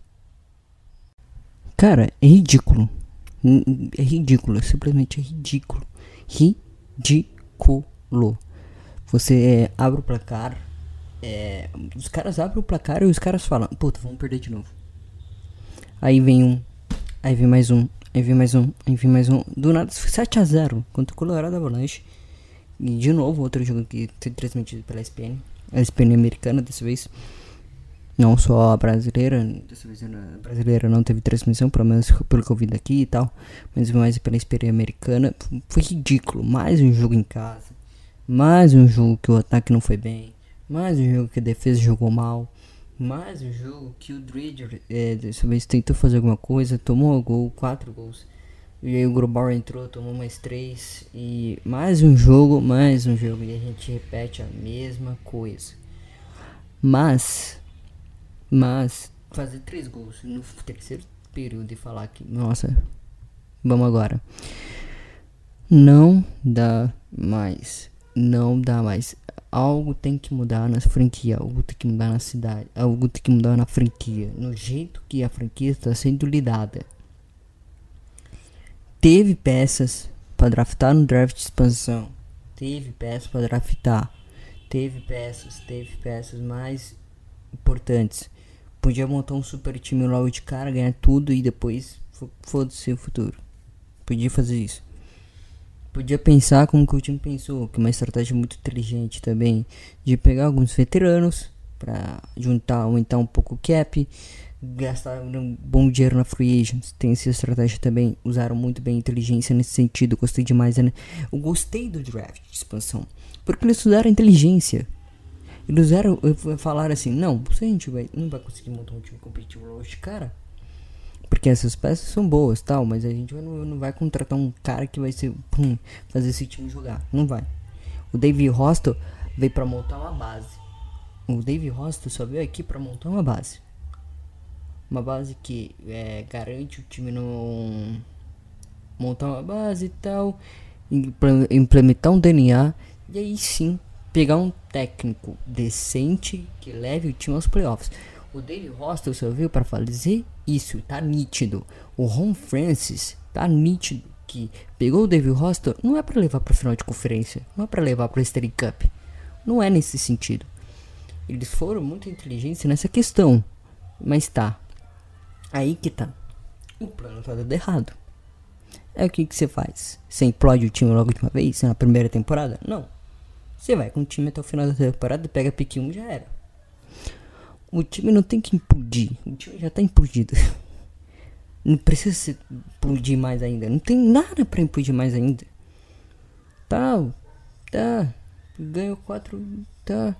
Cara, 1.78 2.12
é 2.22 2.28
ridículo. 2.28 2.90
É 3.98 4.02
ridículo, 4.02 4.62
simplesmente 4.62 5.20
é 5.20 5.24
ridículo. 5.24 5.86
Ridículo. 6.28 7.86
Você 9.08 9.46
é, 9.46 9.72
abre 9.78 10.02
o 10.02 10.04
placar, 10.04 10.58
é, 11.22 11.70
os 11.96 12.08
caras 12.08 12.40
abrem 12.40 12.60
o 12.60 12.64
placar 12.64 13.04
e 13.04 13.06
os 13.06 13.20
caras 13.20 13.46
falam, 13.46 13.68
puta, 13.68 14.00
vamos 14.02 14.18
perder 14.18 14.40
de 14.40 14.52
novo. 14.52 14.68
Aí 16.02 16.20
vem 16.20 16.44
um, 16.44 16.62
aí 17.22 17.36
vem 17.36 17.48
mais 17.48 17.70
um, 17.70 17.88
aí 18.14 18.22
vem 18.22 18.36
mais 18.36 18.56
um, 18.56 18.70
aí 18.86 18.96
vem 18.96 19.12
mais 19.12 19.30
um. 19.30 19.44
Do 19.56 19.74
nada, 19.74 19.92
7x0 19.92 20.84
contra 20.94 21.14
o 21.14 21.18
Colorado 21.18 21.56
Avalanche. 21.56 22.02
E 22.80 22.98
de 22.98 23.12
novo, 23.12 23.42
outro 23.42 23.64
jogo 23.66 23.84
que 23.84 24.10
foi 24.22 24.32
transmitido 24.32 24.84
pela 24.84 25.02
SPN. 25.02 25.38
A 25.74 25.82
SPN 25.82 26.14
americana 26.14 26.62
dessa 26.62 26.86
vez. 26.86 27.10
Não 28.18 28.38
só 28.38 28.72
a 28.72 28.78
brasileira. 28.78 29.44
Dessa 29.68 29.88
vez 29.88 30.02
a 30.02 30.08
brasileira 30.42 30.88
não 30.88 31.04
teve 31.04 31.20
transmissão, 31.20 31.70
pelo 31.70 31.86
menos 31.86 32.10
pelo 32.30 32.44
que 32.44 32.52
eu 32.52 32.56
vi 32.56 32.66
daqui 32.66 33.02
e 33.02 33.06
tal. 33.06 33.34
Mas 33.76 33.92
mais 33.92 34.18
pela 34.18 34.38
SPN 34.38 34.70
americana. 34.70 35.36
Foi 35.68 35.84
ridículo. 35.84 36.44
Mais 36.44 36.80
um 36.80 36.94
jogo 36.94 37.14
em 37.14 37.24
casa. 37.24 37.78
Mais 38.26 38.74
um 38.74 38.88
jogo 38.88 39.20
que 39.22 39.32
o 39.32 39.38
ataque 39.38 39.74
não 39.74 39.82
foi 39.82 39.98
bem. 39.98 40.34
Mais 40.70 41.00
um 41.00 41.16
jogo 41.16 41.30
que 41.30 41.40
a 41.40 41.42
defesa 41.42 41.82
jogou 41.82 42.12
mal. 42.12 42.48
Mais 43.00 43.42
um 43.42 43.52
jogo 43.52 43.96
que 43.98 44.14
o 44.14 44.22
Dredger 44.22 44.80
é, 44.88 45.16
dessa 45.16 45.48
vez 45.48 45.66
tentou 45.66 45.96
fazer 45.96 46.18
alguma 46.18 46.38
coisa, 46.38 46.78
tomou 46.78 47.18
um 47.18 47.24
gol, 47.24 47.50
quatro 47.56 47.92
gols. 47.92 48.28
E 48.84 48.96
aí 48.96 49.08
o 49.08 49.12
Grobauer 49.12 49.56
entrou, 49.56 49.88
tomou 49.88 50.14
mais 50.14 50.38
três. 50.38 51.10
E 51.12 51.58
mais 51.66 52.04
um 52.04 52.16
jogo, 52.16 52.62
mais 52.62 53.08
um 53.08 53.18
jogo. 53.18 53.44
E 53.44 53.56
a 53.56 53.58
gente 53.58 53.92
repete 53.92 54.44
a 54.44 54.46
mesma 54.46 55.18
coisa. 55.24 55.74
Mas, 56.80 57.60
mas, 58.52 59.12
fazer 59.32 59.62
três 59.62 59.88
gols 59.88 60.18
no 60.24 60.44
terceiro 60.64 61.02
período 61.34 61.72
e 61.72 61.76
falar 61.76 62.06
que, 62.10 62.24
nossa, 62.24 62.78
vamos 63.64 63.88
agora. 63.88 64.22
Não 65.68 66.24
dá 66.44 66.94
mais. 67.12 67.90
Não 68.16 68.62
dá 68.62 68.84
mais. 68.84 69.16
Algo 69.52 69.96
tem 69.96 70.18
que 70.18 70.32
mudar 70.34 70.70
na 70.70 70.80
franquia, 70.80 71.38
algo 71.38 71.64
tem 71.64 71.76
que 71.78 71.88
mudar 71.88 72.10
na 72.10 72.20
cidade, 72.20 72.68
algo 72.76 73.10
tem 73.10 73.22
que 73.24 73.32
mudar 73.32 73.58
na 73.58 73.66
franquia, 73.66 74.32
no 74.38 74.56
jeito 74.56 75.02
que 75.10 75.24
a 75.24 75.30
franquia 75.30 75.72
está 75.72 75.94
sendo 75.96 76.26
lidada. 76.28 76.82
Teve 79.02 79.34
peças 79.36 80.10
para 80.38 80.50
draftar 80.50 80.94
no 80.94 81.06
draft 81.06 81.36
de 81.36 81.42
expansão, 81.42 82.10
teve 82.56 82.92
peças 82.92 83.28
para 83.28 83.42
draftar, 83.42 84.14
teve 84.70 85.00
peças, 85.02 85.60
teve 85.62 85.96
peças 85.98 86.40
mais 86.40 86.96
importantes. 87.54 88.30
Podia 88.82 89.08
montar 89.08 89.34
um 89.34 89.44
super 89.44 89.80
time 89.80 90.06
logo 90.08 90.30
de 90.30 90.42
cara, 90.42 90.72
ganhar 90.72 90.94
tudo 91.02 91.34
e 91.34 91.42
depois 91.42 92.00
fo- 92.12 92.30
foda-se 92.44 92.94
o 92.94 92.98
futuro. 92.98 93.38
Podia 94.06 94.30
fazer 94.30 94.58
isso. 94.58 94.84
Podia 95.92 96.20
pensar 96.20 96.68
como 96.68 96.86
que 96.86 96.96
o 96.96 97.02
time 97.02 97.18
pensou, 97.18 97.68
que 97.68 97.80
é 97.80 97.80
uma 97.80 97.90
estratégia 97.90 98.36
muito 98.36 98.58
inteligente 98.58 99.22
também, 99.22 99.66
de 100.04 100.16
pegar 100.16 100.46
alguns 100.46 100.74
veteranos 100.74 101.50
para 101.78 102.22
juntar, 102.38 102.82
aumentar 102.82 103.18
um 103.18 103.26
pouco 103.26 103.56
o 103.56 103.60
cap, 103.62 104.08
gastar 104.62 105.22
um 105.22 105.58
bom 105.60 105.90
dinheiro 105.90 106.18
na 106.18 106.24
free 106.24 106.62
agents. 106.62 106.94
Tem 106.98 107.12
essa 107.12 107.30
estratégia 107.30 107.80
também, 107.80 108.18
usaram 108.24 108.56
muito 108.56 108.82
bem 108.82 108.96
a 108.96 109.00
inteligência 109.00 109.56
nesse 109.56 109.72
sentido. 109.72 110.18
Gostei 110.18 110.44
demais, 110.44 110.78
né? 110.78 110.94
Eu 111.32 111.40
gostei 111.40 111.90
do 111.90 112.02
draft 112.02 112.42
de 112.50 112.56
expansão, 112.56 113.08
porque 113.46 113.66
eles 113.66 113.84
usaram 113.86 114.10
inteligência. 114.12 114.88
Eles 115.68 115.88
usaram, 115.88 116.20
falaram 116.58 116.94
assim, 116.94 117.12
não, 117.12 117.44
a 117.50 117.54
gente 117.54 117.90
vai, 117.90 118.10
não 118.14 118.30
vai 118.30 118.40
conseguir 118.40 118.72
montar 118.72 118.96
um 118.96 119.02
time 119.02 119.20
competitivo 119.20 119.82
de 119.82 119.98
cara. 119.98 120.34
Porque 121.30 121.50
essas 121.50 121.76
peças 121.76 122.10
são 122.10 122.28
boas 122.28 122.62
tal, 122.62 122.86
mas 122.86 123.06
a 123.06 123.10
gente 123.10 123.34
não, 123.36 123.64
não 123.64 123.80
vai 123.80 123.94
contratar 123.94 124.38
um 124.38 124.52
cara 124.64 124.88
que 124.88 125.00
vai 125.00 125.12
ser 125.12 125.32
pum, 125.52 125.78
fazer 126.10 126.30
esse 126.30 126.46
time 126.48 126.70
jogar. 126.70 127.02
Não 127.14 127.28
vai. 127.28 127.44
O 128.12 128.18
Dave 128.18 128.48
Hostel 128.50 128.96
veio 129.38 129.52
pra 129.52 129.66
montar 129.66 129.98
uma 130.00 130.12
base. 130.12 130.58
O 131.28 131.44
Dave 131.44 131.70
Hostel 131.70 132.10
só 132.10 132.26
veio 132.26 132.44
aqui 132.44 132.64
pra 132.64 132.80
montar 132.80 133.10
uma 133.10 133.22
base. 133.22 133.60
Uma 134.90 135.04
base 135.04 135.38
que 135.44 135.76
é, 135.88 136.26
garante 136.28 136.80
o 136.80 136.84
time 136.90 137.12
não 137.12 138.02
montar 138.98 139.28
uma 139.28 139.44
base 139.44 139.86
e 139.86 139.90
tal, 139.90 140.38
imple- 140.90 141.48
implementar 141.52 142.12
um 142.12 142.20
DNA 142.20 142.74
e 143.08 143.20
aí 143.20 143.38
sim 143.38 143.80
pegar 144.12 144.38
um 144.38 144.52
técnico 144.72 145.38
decente 145.46 146.48
que 146.60 146.72
leve 146.72 147.08
o 147.10 147.14
time 147.14 147.36
aos 147.36 147.46
playoffs. 147.46 147.92
O 148.34 148.42
Dave 148.42 148.68
Hostel 148.70 149.14
veio 149.32 149.50
para 149.50 149.64
fazer 149.64 150.24
isso, 150.46 150.82
tá 150.82 151.02
nítido. 151.02 151.66
O 151.98 152.06
Ron 152.06 152.34
Francis 152.34 153.18
tá 153.34 153.48
nítido 153.48 154.04
que 154.30 154.52
pegou 154.78 155.04
o 155.04 155.08
Dave 155.08 155.32
Hostel 155.32 155.76
não 155.84 155.98
é 155.98 156.04
para 156.04 156.22
levar 156.22 156.40
para 156.40 156.54
final 156.54 156.76
de 156.76 156.84
conferência, 156.84 157.42
não 157.58 157.64
é 157.66 157.68
para 157.68 157.82
levar 157.82 158.08
para 158.10 158.22
Stanley 158.22 158.54
Cup. 158.56 158.84
Não 159.44 159.64
é 159.64 159.70
nesse 159.70 159.98
sentido. 159.98 160.46
Eles 161.28 161.50
foram 161.50 161.82
muito 161.82 162.08
inteligentes 162.08 162.64
nessa 162.66 162.88
questão. 162.88 163.44
Mas 164.00 164.28
tá. 164.28 164.60
Aí 165.52 165.76
que 165.76 165.90
tá. 165.90 166.10
O 166.80 166.88
plano 166.88 167.22
tá 167.24 167.34
dando 167.34 167.52
errado. 167.52 167.94
É 168.94 169.06
o 169.06 169.10
que 169.10 169.26
que 169.26 169.36
você 169.36 169.48
faz? 169.48 170.00
Você 170.08 170.26
implode 170.26 170.66
o 170.66 170.70
time 170.70 170.92
logo 170.92 171.14
de 171.14 171.22
uma 171.22 171.32
vez 171.32 171.64
na 171.64 171.74
primeira 171.74 172.08
temporada? 172.08 172.60
Não. 172.66 172.88
Você 173.58 173.76
vai 173.76 173.90
com 173.90 174.02
o 174.02 174.06
time 174.06 174.30
até 174.30 174.40
o 174.40 174.44
final 174.44 174.68
da 174.68 174.74
temporada, 174.74 175.28
pega 175.28 175.52
pique 175.52 175.80
1 175.80 175.94
já 175.94 176.04
era. 176.04 176.39
O 177.72 177.84
time 177.84 178.12
não 178.12 178.24
tem 178.24 178.42
que 178.42 178.56
implodir. 178.56 179.12
O 179.26 179.36
time 179.36 179.58
já 179.60 179.70
tá 179.70 179.82
implodido. 179.82 180.34
Não 181.64 181.78
precisa 181.78 182.16
se 182.16 182.38
implodir 182.50 183.18
mais 183.18 183.44
ainda. 183.44 183.70
Não 183.70 183.80
tem 183.80 183.98
nada 183.98 184.46
pra 184.46 184.62
implodir 184.62 184.94
mais 184.94 185.14
ainda. 185.14 185.46
Tá, 186.70 187.06
tá. 187.70 188.14
Ganhou 188.58 188.96
quatro. 188.96 189.44
Tá. 189.86 190.16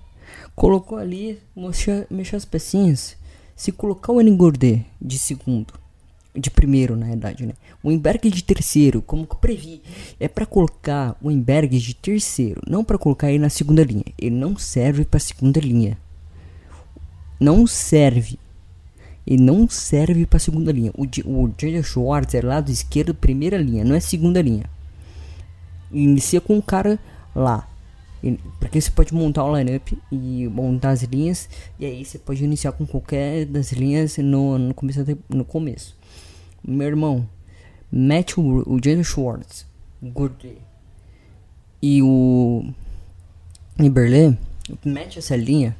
Colocou 0.54 0.98
ali, 0.98 1.40
mexeu, 1.56 2.06
mexeu 2.10 2.36
as 2.36 2.44
pecinhas. 2.44 3.16
Se 3.56 3.72
colocar 3.72 4.12
o 4.12 4.20
Engordê 4.20 4.82
de 5.00 5.18
segundo, 5.18 5.74
de 6.34 6.50
primeiro 6.50 6.96
na 6.96 7.06
verdade, 7.06 7.46
né? 7.46 7.54
O 7.82 7.90
Emberg 7.90 8.30
de 8.30 8.44
terceiro, 8.44 9.02
como 9.02 9.26
que 9.26 9.34
eu 9.34 9.38
previ, 9.38 9.82
é 10.18 10.28
para 10.28 10.46
colocar 10.46 11.16
o 11.20 11.30
Emberg 11.30 11.78
de 11.78 11.94
terceiro, 11.94 12.60
não 12.66 12.84
para 12.84 12.98
colocar 12.98 13.30
ele 13.30 13.38
na 13.38 13.50
segunda 13.50 13.82
linha. 13.82 14.04
Ele 14.18 14.34
não 14.34 14.56
serve 14.56 15.04
para 15.04 15.18
segunda 15.18 15.60
linha. 15.60 15.98
Não 17.40 17.66
serve. 17.66 18.38
Ele 19.26 19.42
não 19.42 19.68
serve 19.68 20.26
para 20.26 20.38
segunda 20.38 20.70
linha. 20.70 20.92
O, 20.96 21.04
o 21.04 21.54
Jalen 21.58 21.82
Schwartz 21.82 22.34
é 22.34 22.42
lado 22.42 22.70
esquerdo, 22.70 23.14
primeira 23.14 23.56
linha, 23.56 23.84
não 23.84 23.94
é 23.94 24.00
segunda 24.00 24.40
linha. 24.42 24.64
Inicia 25.90 26.40
com 26.40 26.58
o 26.58 26.62
cara 26.62 26.98
lá. 27.34 27.68
E- 28.22 28.38
Porque 28.58 28.80
você 28.80 28.90
pode 28.90 29.14
montar 29.14 29.44
o 29.44 29.56
lineup 29.56 29.92
e 30.12 30.48
montar 30.48 30.90
as 30.90 31.02
linhas. 31.02 31.48
E 31.78 31.86
aí 31.86 32.04
você 32.04 32.18
pode 32.18 32.44
iniciar 32.44 32.72
com 32.72 32.86
qualquer 32.86 33.46
das 33.46 33.72
linhas 33.72 34.18
no, 34.18 34.58
no, 34.58 34.74
começo, 34.74 35.04
no 35.28 35.44
começo. 35.44 35.96
Meu 36.62 36.88
irmão, 36.88 37.26
mete 37.90 38.38
o, 38.38 38.42
o 38.68 38.78
Jalen 38.82 39.02
Schwartz, 39.02 39.66
o 40.02 40.30
e 41.82 42.02
o 42.02 42.64
Liberley, 43.78 44.36
mete 44.84 45.18
essa 45.18 45.34
linha 45.34 45.74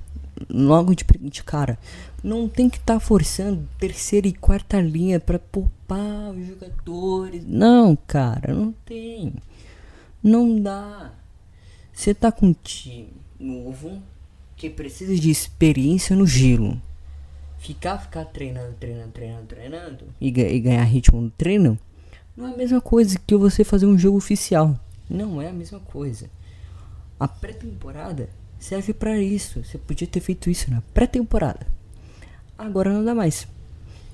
logo 0.49 0.95
de, 0.95 1.05
de 1.05 1.43
cara. 1.43 1.78
Não 2.22 2.49
tem 2.49 2.68
que 2.68 2.78
estar 2.78 3.01
forçando 3.01 3.68
terceira 3.78 4.28
e 4.28 4.32
quarta 4.32 4.80
linha 4.80 5.18
para 5.18 5.38
poupar 5.38 6.30
os 6.30 6.47
jogadores. 6.47 7.45
Não, 7.47 7.97
cara, 8.07 8.55
não 8.55 8.72
tem. 8.84 9.34
Não 10.22 10.61
dá. 10.61 11.12
Você 11.93 12.14
tá 12.14 12.30
com 12.30 12.47
um 12.47 12.53
time 12.53 13.12
novo 13.38 14.03
que 14.57 14.68
precisa 14.68 15.14
de 15.14 15.30
experiência 15.30 16.14
no 16.14 16.26
gelo. 16.26 16.80
Ficar, 17.59 17.99
ficar 17.99 18.24
treinando, 18.24 18.74
treinando, 18.80 19.12
treinando, 19.12 19.47
treinando 19.47 20.05
e, 20.20 20.28
e 20.28 20.61
ganhar 20.61 20.82
ritmo 20.84 21.20
no 21.20 21.30
treino 21.30 21.78
não 22.36 22.49
é 22.49 22.55
a 22.55 22.57
mesma 22.57 22.80
coisa 22.80 23.18
que 23.18 23.36
você 23.36 23.64
fazer 23.64 23.84
um 23.84 23.99
jogo 23.99 24.16
oficial. 24.16 24.78
Não 25.09 25.43
é 25.43 25.49
a 25.49 25.53
mesma 25.53 25.80
coisa. 25.80 26.30
A 27.18 27.28
pré-temporada 27.28 28.30
serve 28.61 28.92
pra 28.94 29.18
isso. 29.18 29.64
Você 29.64 29.76
podia 29.78 30.06
ter 30.06 30.20
feito 30.20 30.48
isso 30.48 30.70
na 30.70 30.80
pré-temporada. 30.94 31.66
Agora 32.56 32.92
não 32.92 33.04
dá 33.04 33.14
mais. 33.14 33.48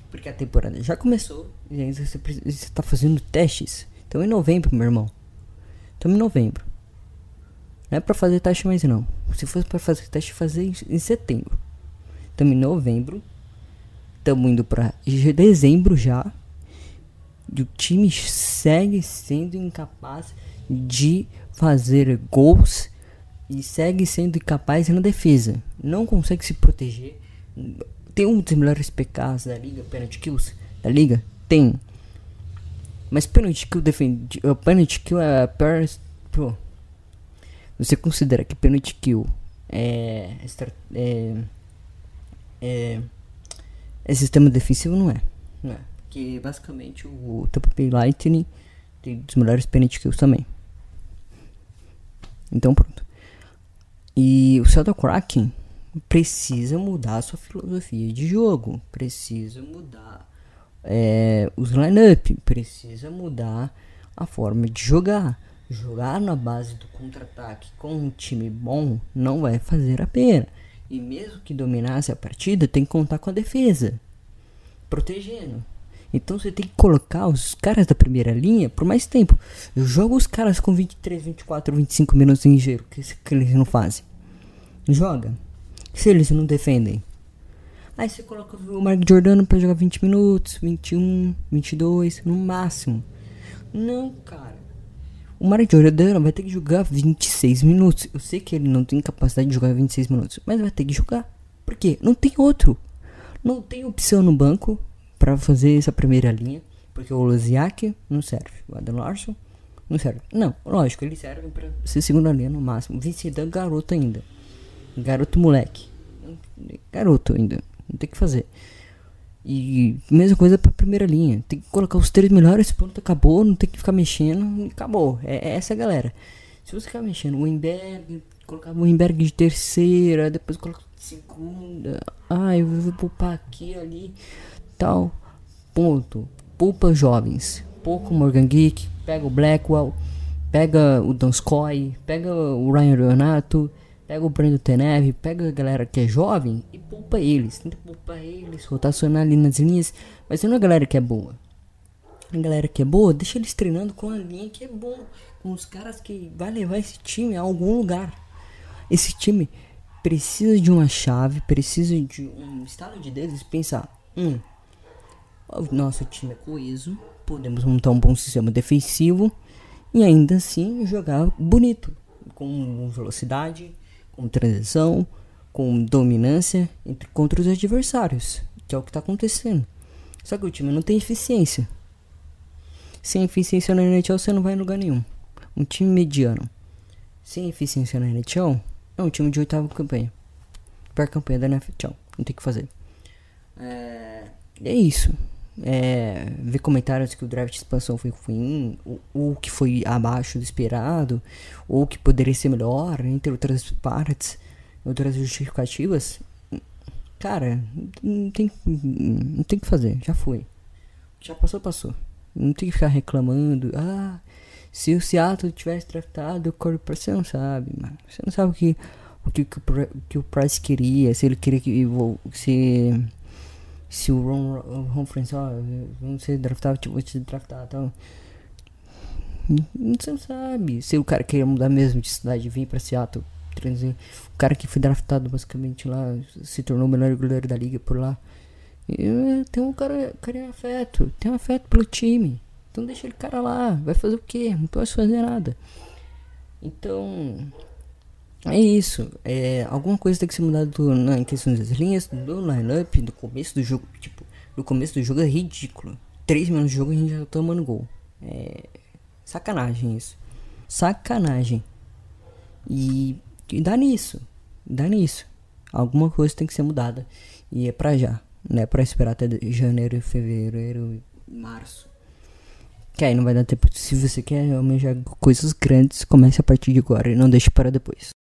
Porque 0.09 0.29
a 0.29 0.33
temporada 0.33 0.81
já 0.81 0.95
começou 0.95 1.51
e 1.69 1.81
ainda 1.81 2.03
você, 2.05 2.17
pre- 2.17 2.41
você 2.45 2.69
tá 2.73 2.81
fazendo 2.81 3.19
testes. 3.21 3.85
Então 4.07 4.23
em 4.23 4.27
novembro, 4.27 4.73
meu 4.73 4.85
irmão. 4.85 5.11
Estamos 5.93 6.15
em 6.15 6.19
novembro. 6.19 6.65
Não 7.91 7.97
é 7.97 7.99
pra 8.01 8.15
fazer 8.15 8.39
teste 8.39 8.65
mais 8.65 8.83
não. 8.83 9.05
Se 9.35 9.45
fosse 9.45 9.65
pra 9.67 9.77
fazer 9.79 10.07
teste, 10.07 10.33
fazer 10.33 10.63
em, 10.63 10.73
em 10.89 10.99
setembro. 10.99 11.59
Estamos 12.31 12.53
em 12.53 12.57
novembro. 12.57 13.21
Estamos 14.19 14.49
indo 14.49 14.63
já- 15.05 15.31
dezembro 15.31 15.95
já. 15.97 16.31
E 17.53 17.61
o 17.61 17.67
time 17.77 18.09
segue 18.11 19.01
sendo 19.01 19.55
incapaz 19.55 20.27
de 20.69 21.25
fazer 21.53 22.17
gols 22.29 22.89
e 23.49 23.63
segue 23.63 24.05
sendo 24.05 24.37
incapaz 24.37 24.89
na 24.89 24.99
defesa. 24.99 25.61
Não 25.81 26.05
consegue 26.05 26.45
se 26.45 26.53
proteger. 26.53 27.17
Tem 28.13 28.25
um 28.25 28.41
dos 28.41 28.53
melhores 28.53 28.89
PKs 28.89 29.45
da 29.45 29.57
liga, 29.57 29.83
penalty 29.83 30.19
kills 30.19 30.53
da 30.81 30.89
liga? 30.89 31.23
Tem. 31.47 31.73
Mas 33.09 33.25
penalty 33.25 33.65
kill 33.67 33.81
defende, 33.81 34.41
penalty 34.63 34.99
kill 34.99 35.19
é 35.19 35.43
a 35.43 35.47
pior, 35.47 35.87
pô. 36.31 36.53
Você 37.79 37.95
considera 37.95 38.43
que 38.43 38.55
penalty 38.55 38.95
kill 38.95 39.25
é 39.69 40.35
é, 40.93 41.43
é, 42.61 43.01
é 44.03 44.15
sistema 44.15 44.49
defensivo 44.49 44.95
não 44.95 45.11
é, 45.11 45.21
não 45.61 45.73
é. 45.73 45.79
Porque 45.97 46.39
basicamente 46.39 47.07
o 47.07 47.47
Tampa 47.51 47.69
Bay 47.75 47.89
Lightning 47.89 48.45
tem 49.01 49.19
dos 49.19 49.35
melhores 49.35 49.65
penalty 49.65 49.99
kills 49.99 50.17
também. 50.17 50.45
Então 52.51 52.73
pronto. 52.73 53.06
E 54.19 54.59
o 54.59 54.65
Seattle 54.65 54.95
Kraken 54.95 55.53
precisa 56.09 56.79
mudar 56.79 57.17
a 57.17 57.21
sua 57.21 57.37
filosofia 57.37 58.11
de 58.11 58.25
jogo, 58.25 58.81
precisa 58.91 59.61
mudar 59.61 60.27
é, 60.83 61.51
os 61.55 61.69
lineup, 61.69 62.31
precisa 62.43 63.11
mudar 63.11 63.71
a 64.15 64.25
forma 64.25 64.65
de 64.65 64.83
jogar. 64.83 65.39
Jogar 65.69 66.19
na 66.19 66.35
base 66.35 66.73
do 66.73 66.87
contra-ataque 66.87 67.69
com 67.77 67.93
um 67.93 68.09
time 68.09 68.49
bom 68.49 68.99
não 69.13 69.41
vai 69.41 69.59
fazer 69.59 70.01
a 70.01 70.07
pena. 70.07 70.47
E 70.89 70.99
mesmo 70.99 71.41
que 71.41 71.53
dominasse 71.53 72.11
a 72.11 72.15
partida, 72.15 72.67
tem 72.67 72.85
que 72.85 72.89
contar 72.89 73.19
com 73.19 73.29
a 73.29 73.33
defesa, 73.33 73.99
protegendo. 74.89 75.63
Então 76.11 76.39
você 76.39 76.51
tem 76.51 76.65
que 76.65 76.73
colocar 76.75 77.27
os 77.27 77.53
caras 77.53 77.85
da 77.85 77.93
primeira 77.93 78.31
linha 78.31 78.67
por 78.67 78.85
mais 78.85 79.05
tempo. 79.05 79.37
Eu 79.75 79.85
jogo 79.85 80.15
os 80.15 80.25
caras 80.25 80.59
com 80.59 80.73
23, 80.73 81.21
24, 81.21 81.75
25 81.75 82.17
minutos 82.17 82.45
em 82.47 82.57
que, 82.57 82.79
que 83.23 83.35
eles 83.35 83.53
não 83.53 83.65
fazem. 83.65 84.06
Joga. 84.87 85.33
Se 85.93 86.09
eles 86.09 86.31
não 86.31 86.45
defendem. 86.45 87.03
Aí 87.97 88.07
você 88.07 88.21
coloca 88.21 88.55
o 88.55 88.81
Mark 88.81 89.01
Jordano 89.07 89.45
pra 89.45 89.57
jogar 89.57 89.73
20 89.73 90.03
minutos, 90.03 90.59
21, 90.61 91.33
22, 91.51 92.21
no 92.23 92.35
máximo. 92.35 93.03
Não, 93.73 94.13
cara. 94.23 94.55
O 95.39 95.47
Mark 95.47 95.71
Jordano 95.71 96.21
vai 96.21 96.31
ter 96.31 96.43
que 96.43 96.49
jogar 96.49 96.83
26 96.83 97.63
minutos. 97.63 98.07
Eu 98.13 98.19
sei 98.19 98.39
que 98.39 98.55
ele 98.55 98.67
não 98.67 98.83
tem 98.83 99.01
capacidade 99.01 99.47
de 99.47 99.55
jogar 99.55 99.73
26 99.73 100.07
minutos, 100.07 100.39
mas 100.45 100.61
vai 100.61 100.71
ter 100.71 100.85
que 100.85 100.93
jogar. 100.93 101.27
Por 101.65 101.75
quê? 101.75 101.97
Não 102.01 102.13
tem 102.13 102.31
outro. 102.37 102.77
Não 103.43 103.61
tem 103.61 103.83
opção 103.83 104.21
no 104.21 104.31
banco 104.35 104.79
pra 105.17 105.35
fazer 105.35 105.77
essa 105.77 105.91
primeira 105.91 106.31
linha. 106.31 106.61
Porque 106.93 107.13
o 107.13 107.23
Loziak 107.23 107.95
não 108.09 108.21
serve. 108.21 108.63
O 108.67 108.77
Adam 108.77 108.95
Larson 108.95 109.35
não 109.89 109.97
serve. 109.97 110.21
Não, 110.33 110.55
lógico, 110.65 111.05
eles 111.05 111.19
servem 111.19 111.49
pra 111.49 111.69
ser 111.85 112.01
segunda 112.01 112.31
linha 112.31 112.49
no 112.49 112.61
máximo. 112.61 112.99
Vince 112.99 113.29
Dunn, 113.29 113.49
garoto 113.49 113.93
ainda. 113.93 114.23
Garoto 114.97 115.39
moleque. 115.39 115.87
Garoto 116.91 117.33
ainda. 117.33 117.59
Não 117.89 117.97
tem 117.97 118.07
o 118.07 118.11
que 118.11 118.17
fazer. 118.17 118.45
E 119.45 119.97
mesma 120.11 120.35
coisa 120.35 120.57
pra 120.57 120.71
primeira 120.71 121.05
linha. 121.05 121.43
Tem 121.47 121.59
que 121.59 121.69
colocar 121.69 121.97
os 121.97 122.09
três 122.09 122.31
melhores, 122.31 122.71
pronto, 122.71 122.99
acabou. 122.99 123.43
Não 123.45 123.55
tem 123.55 123.69
que 123.69 123.77
ficar 123.77 123.91
mexendo. 123.91 124.65
Acabou. 124.65 125.19
É, 125.23 125.49
é 125.49 125.55
essa 125.55 125.73
galera. 125.73 126.13
Se 126.65 126.73
você 126.73 126.87
ficar 126.87 127.01
mexendo, 127.01 127.35
o 127.35 127.43
Wimberg, 127.43 128.21
colocar 128.45 128.71
o 128.71 128.81
Wimberg 128.81 129.23
de 129.23 129.31
terceira, 129.31 130.29
depois 130.29 130.57
coloca 130.57 130.81
de 130.97 131.01
segunda. 131.01 132.01
Ah, 132.29 132.57
eu 132.57 132.67
vou 132.67 132.91
poupar 132.91 133.35
aqui, 133.35 133.73
ali, 133.75 134.13
tal. 134.77 135.09
Ponto. 135.73 136.27
Poupa 136.57 136.93
jovens. 136.93 137.63
Pouco 137.81 138.13
Morgan 138.13 138.45
Geek, 138.47 138.89
pega 139.05 139.25
o 139.25 139.29
Blackwell, 139.29 139.93
pega 140.51 141.01
o 141.01 141.13
Donskoy, 141.13 141.95
pega 142.05 142.35
o 142.35 142.69
Ryan 142.69 142.95
Leonato, 142.95 143.71
pega 144.07 144.25
o 144.25 144.29
Brandon 144.29 144.57
Teneve, 144.57 145.11
pega 145.13 145.49
a 145.49 145.51
galera 145.51 145.85
que 145.85 145.99
é 145.99 146.07
jovem 146.07 146.63
e 146.71 146.79
poupa 146.79 147.19
eles. 147.19 147.59
Tenta 147.59 147.77
poupar 147.85 148.17
eles, 148.17 148.65
rotacionar 148.65 149.23
ali 149.23 149.35
nas 149.35 149.59
linhas. 149.59 149.93
Mas 150.29 150.41
não 150.43 150.53
é 150.53 150.55
a 150.55 150.59
galera 150.59 150.85
que 150.85 150.95
é 150.95 151.01
boa. 151.01 151.35
A 152.33 152.37
galera 152.37 152.67
que 152.67 152.81
é 152.81 152.85
boa, 152.85 153.13
deixa 153.13 153.37
eles 153.37 153.53
treinando 153.53 153.93
com 153.93 154.09
a 154.09 154.17
linha 154.17 154.49
que 154.49 154.63
é 154.63 154.67
bom. 154.67 154.99
Com 155.43 155.51
os 155.51 155.65
caras 155.65 155.99
que 155.99 156.31
vai 156.35 156.49
levar 156.49 156.77
esse 156.77 156.97
time 156.99 157.35
a 157.35 157.41
algum 157.41 157.77
lugar. 157.77 158.13
Esse 158.89 159.13
time 159.17 159.49
precisa 160.01 160.59
de 160.59 160.71
uma 160.71 160.87
chave, 160.87 161.41
precisa 161.41 161.99
de 161.99 162.29
um 162.29 162.63
estalo 162.63 162.99
de 163.01 163.11
dedos 163.11 163.43
pensar. 163.43 163.93
Hum, 164.15 164.39
nosso 165.71 166.05
time 166.05 166.31
é 166.31 166.35
coeso, 166.35 166.97
podemos 167.25 167.63
montar 167.65 167.91
um 167.91 167.99
bom 167.99 168.15
sistema 168.15 168.49
defensivo 168.49 169.31
e 169.93 170.03
ainda 170.03 170.37
assim 170.37 170.85
jogar 170.85 171.27
bonito, 171.37 171.95
com 172.33 172.89
velocidade, 172.89 173.75
com 174.17 174.27
transição, 174.27 175.07
com 175.53 175.85
dominância 175.85 176.69
entre, 176.85 177.07
contra 177.09 177.39
os 177.39 177.47
adversários, 177.47 178.41
que 178.67 178.75
é 178.75 178.77
o 178.77 178.81
que 178.81 178.91
tá 178.91 178.99
acontecendo. 178.99 179.65
Só 180.23 180.37
que 180.37 180.45
o 180.45 180.51
time 180.51 180.73
não 180.73 180.81
tem 180.81 180.97
eficiência. 180.97 181.69
Sem 183.01 183.23
eficiência 183.23 183.73
na 183.73 183.83
NHL 183.83 184.19
você 184.19 184.33
não 184.33 184.41
vai 184.41 184.53
em 184.53 184.57
lugar 184.57 184.77
nenhum. 184.77 185.01
Um 185.55 185.63
time 185.63 185.89
mediano, 185.89 186.49
sem 187.23 187.47
eficiência 187.47 187.99
na 187.99 188.07
NHL, 188.07 188.59
é 188.97 189.03
um 189.03 189.09
time 189.09 189.31
de 189.31 189.39
oitava 189.39 189.67
campanha. 189.69 190.11
Pior 190.93 191.07
campanha 191.07 191.39
da 191.39 191.47
NHL, 191.47 191.95
não 192.17 192.25
tem 192.25 192.33
o 192.33 192.35
que 192.35 192.43
fazer. 192.43 192.67
É, 193.59 194.23
é 194.63 194.73
isso. 194.73 195.13
É, 195.63 196.31
ver 196.39 196.59
comentários 196.59 197.15
que 197.15 197.25
o 197.25 197.27
draft 197.27 197.51
de 197.51 197.57
expansão 197.57 197.97
foi 197.97 198.11
ruim, 198.11 198.77
ou, 198.85 198.99
ou 199.13 199.35
que 199.35 199.49
foi 199.49 199.83
abaixo 199.85 200.37
do 200.37 200.43
esperado, 200.43 201.21
ou 201.67 201.87
que 201.87 201.97
poderia 201.97 202.33
ser 202.33 202.49
melhor, 202.49 203.03
entre 203.03 203.31
outras 203.31 203.71
partes, 203.71 204.37
outras 204.85 205.15
justificativas. 205.15 206.19
Cara, 207.19 207.63
não 208.03 208.29
tem, 208.29 208.51
não 208.65 209.43
tem 209.43 209.57
que 209.57 209.67
fazer, 209.67 209.97
já 210.05 210.13
foi. 210.13 210.45
Já 211.19 211.33
passou, 211.33 211.59
passou. 211.59 211.93
Não 212.35 212.53
tem 212.53 212.69
que 212.69 212.73
ficar 212.73 212.87
reclamando. 212.87 213.71
Ah, 213.75 214.19
se 214.71 214.93
o 214.93 215.01
Seattle 215.01 215.51
tivesse 215.51 215.87
draftado 215.87 216.51
o 216.51 216.53
Corey 216.53 216.77
Price, 216.77 217.03
você 217.03 217.11
não 217.11 217.23
sabe, 217.23 217.71
mano. 217.75 217.97
Você 218.07 218.21
não 218.23 218.31
sabe 218.31 218.51
o 218.51 218.53
que 218.53 218.77
o 219.27 219.31
que, 219.31 219.45
que 220.07 220.17
o 220.17 220.23
Price 220.23 220.59
queria, 220.59 221.13
se 221.13 221.25
ele 221.25 221.35
queria 221.35 221.59
que 221.59 221.85
se 222.31 223.05
se 223.89 224.11
o 224.11 224.21
Ron, 224.21 224.59
Ron 224.89 225.05
Francis, 225.05 225.33
ó, 225.33 225.49
vamos 226.01 226.23
ser 226.23 226.37
draftado, 226.37 226.77
tipo, 226.77 226.93
vou 226.93 227.01
te 227.01 227.19
draftar, 227.19 227.65
então 227.67 227.91
você 229.97 230.11
não 230.11 230.17
sabe 230.17 230.81
se 230.81 230.97
o 230.97 231.03
cara 231.05 231.23
queria 231.23 231.45
mudar 231.45 231.69
mesmo 231.69 232.01
de 232.01 232.09
cidade, 232.09 232.49
vir 232.49 232.67
pra 232.67 232.79
Seattle, 232.79 233.23
o 233.57 234.37
cara 234.37 234.53
que 234.53 234.67
foi 234.67 234.81
draftado 234.81 235.29
basicamente 235.29 235.87
lá, 235.87 236.15
se 236.43 236.61
tornou 236.61 236.85
o 236.85 236.89
melhor 236.89 237.15
goleiro 237.15 237.47
da 237.47 237.55
liga 237.55 237.79
por 237.79 237.97
lá. 237.97 238.17
E, 238.87 239.43
tem 239.51 239.63
um 239.63 239.73
cara, 239.73 240.13
cara 240.21 240.37
em 240.37 240.47
afeto, 240.47 241.11
tem 241.19 241.31
um 241.31 241.35
afeto 241.35 241.67
pelo 241.67 241.83
time. 241.83 242.41
Então 242.71 242.85
deixa 242.85 243.07
ele 243.07 243.15
cara 243.15 243.41
lá, 243.41 243.71
vai 243.71 243.95
fazer 243.95 244.15
o 244.15 244.19
quê? 244.19 244.55
Não 244.55 244.67
pode 244.67 244.93
fazer 244.93 245.21
nada. 245.21 245.57
Então, 246.61 247.51
é 248.51 248.59
isso. 248.59 249.11
É, 249.23 249.65
alguma 249.69 249.97
coisa 249.97 250.19
tem 250.19 250.27
que 250.27 250.33
ser 250.33 250.41
mudada 250.41 250.71
na 250.95 251.23
questão 251.25 251.53
das 251.53 251.69
linhas, 251.69 252.07
do 252.07 252.39
lineup, 252.39 252.95
do 252.95 253.11
começo 253.11 253.55
do 253.55 253.63
jogo. 253.63 253.85
Tipo, 253.99 254.23
no 254.55 254.63
começo 254.63 254.95
do 254.95 255.03
jogo 255.03 255.21
é 255.21 255.27
ridículo. 255.27 255.97
3 256.25 256.49
minutos 256.49 256.71
de 256.71 256.77
jogo 256.77 256.91
a 256.91 256.95
gente 256.95 257.09
já 257.09 257.19
tá 257.19 257.25
tomando 257.25 257.63
gol. 257.63 257.87
É 258.21 258.63
sacanagem 259.27 259.97
isso. 259.97 260.17
Sacanagem. 260.67 261.63
E, 262.69 263.15
e 263.51 263.61
dá 263.61 263.75
nisso. 263.77 264.21
Dá 264.65 264.87
nisso. 264.87 265.25
Alguma 265.71 266.09
coisa 266.09 266.35
tem 266.35 266.47
que 266.47 266.53
ser 266.53 266.63
mudada. 266.63 267.05
E 267.51 267.67
é 267.67 267.71
pra 267.71 267.97
já. 267.97 268.19
Não 268.49 268.61
é 268.61 268.65
pra 268.65 268.81
esperar 268.81 269.11
até 269.11 269.27
janeiro, 269.51 270.01
fevereiro, 270.01 271.01
março. 271.27 271.89
Que 272.93 273.05
aí 273.05 273.13
não 273.13 273.23
vai 273.23 273.33
dar 273.33 273.43
tempo. 273.43 273.67
Se 273.71 273.95
você 273.95 274.21
quer 274.21 274.53
almejar 274.53 274.95
coisas 275.19 275.53
grandes, 275.53 276.03
comece 276.03 276.41
a 276.41 276.43
partir 276.43 276.73
de 276.73 276.79
agora 276.79 277.11
e 277.11 277.15
não 277.15 277.29
deixe 277.29 277.51
para 277.51 277.69
depois. 277.69 278.16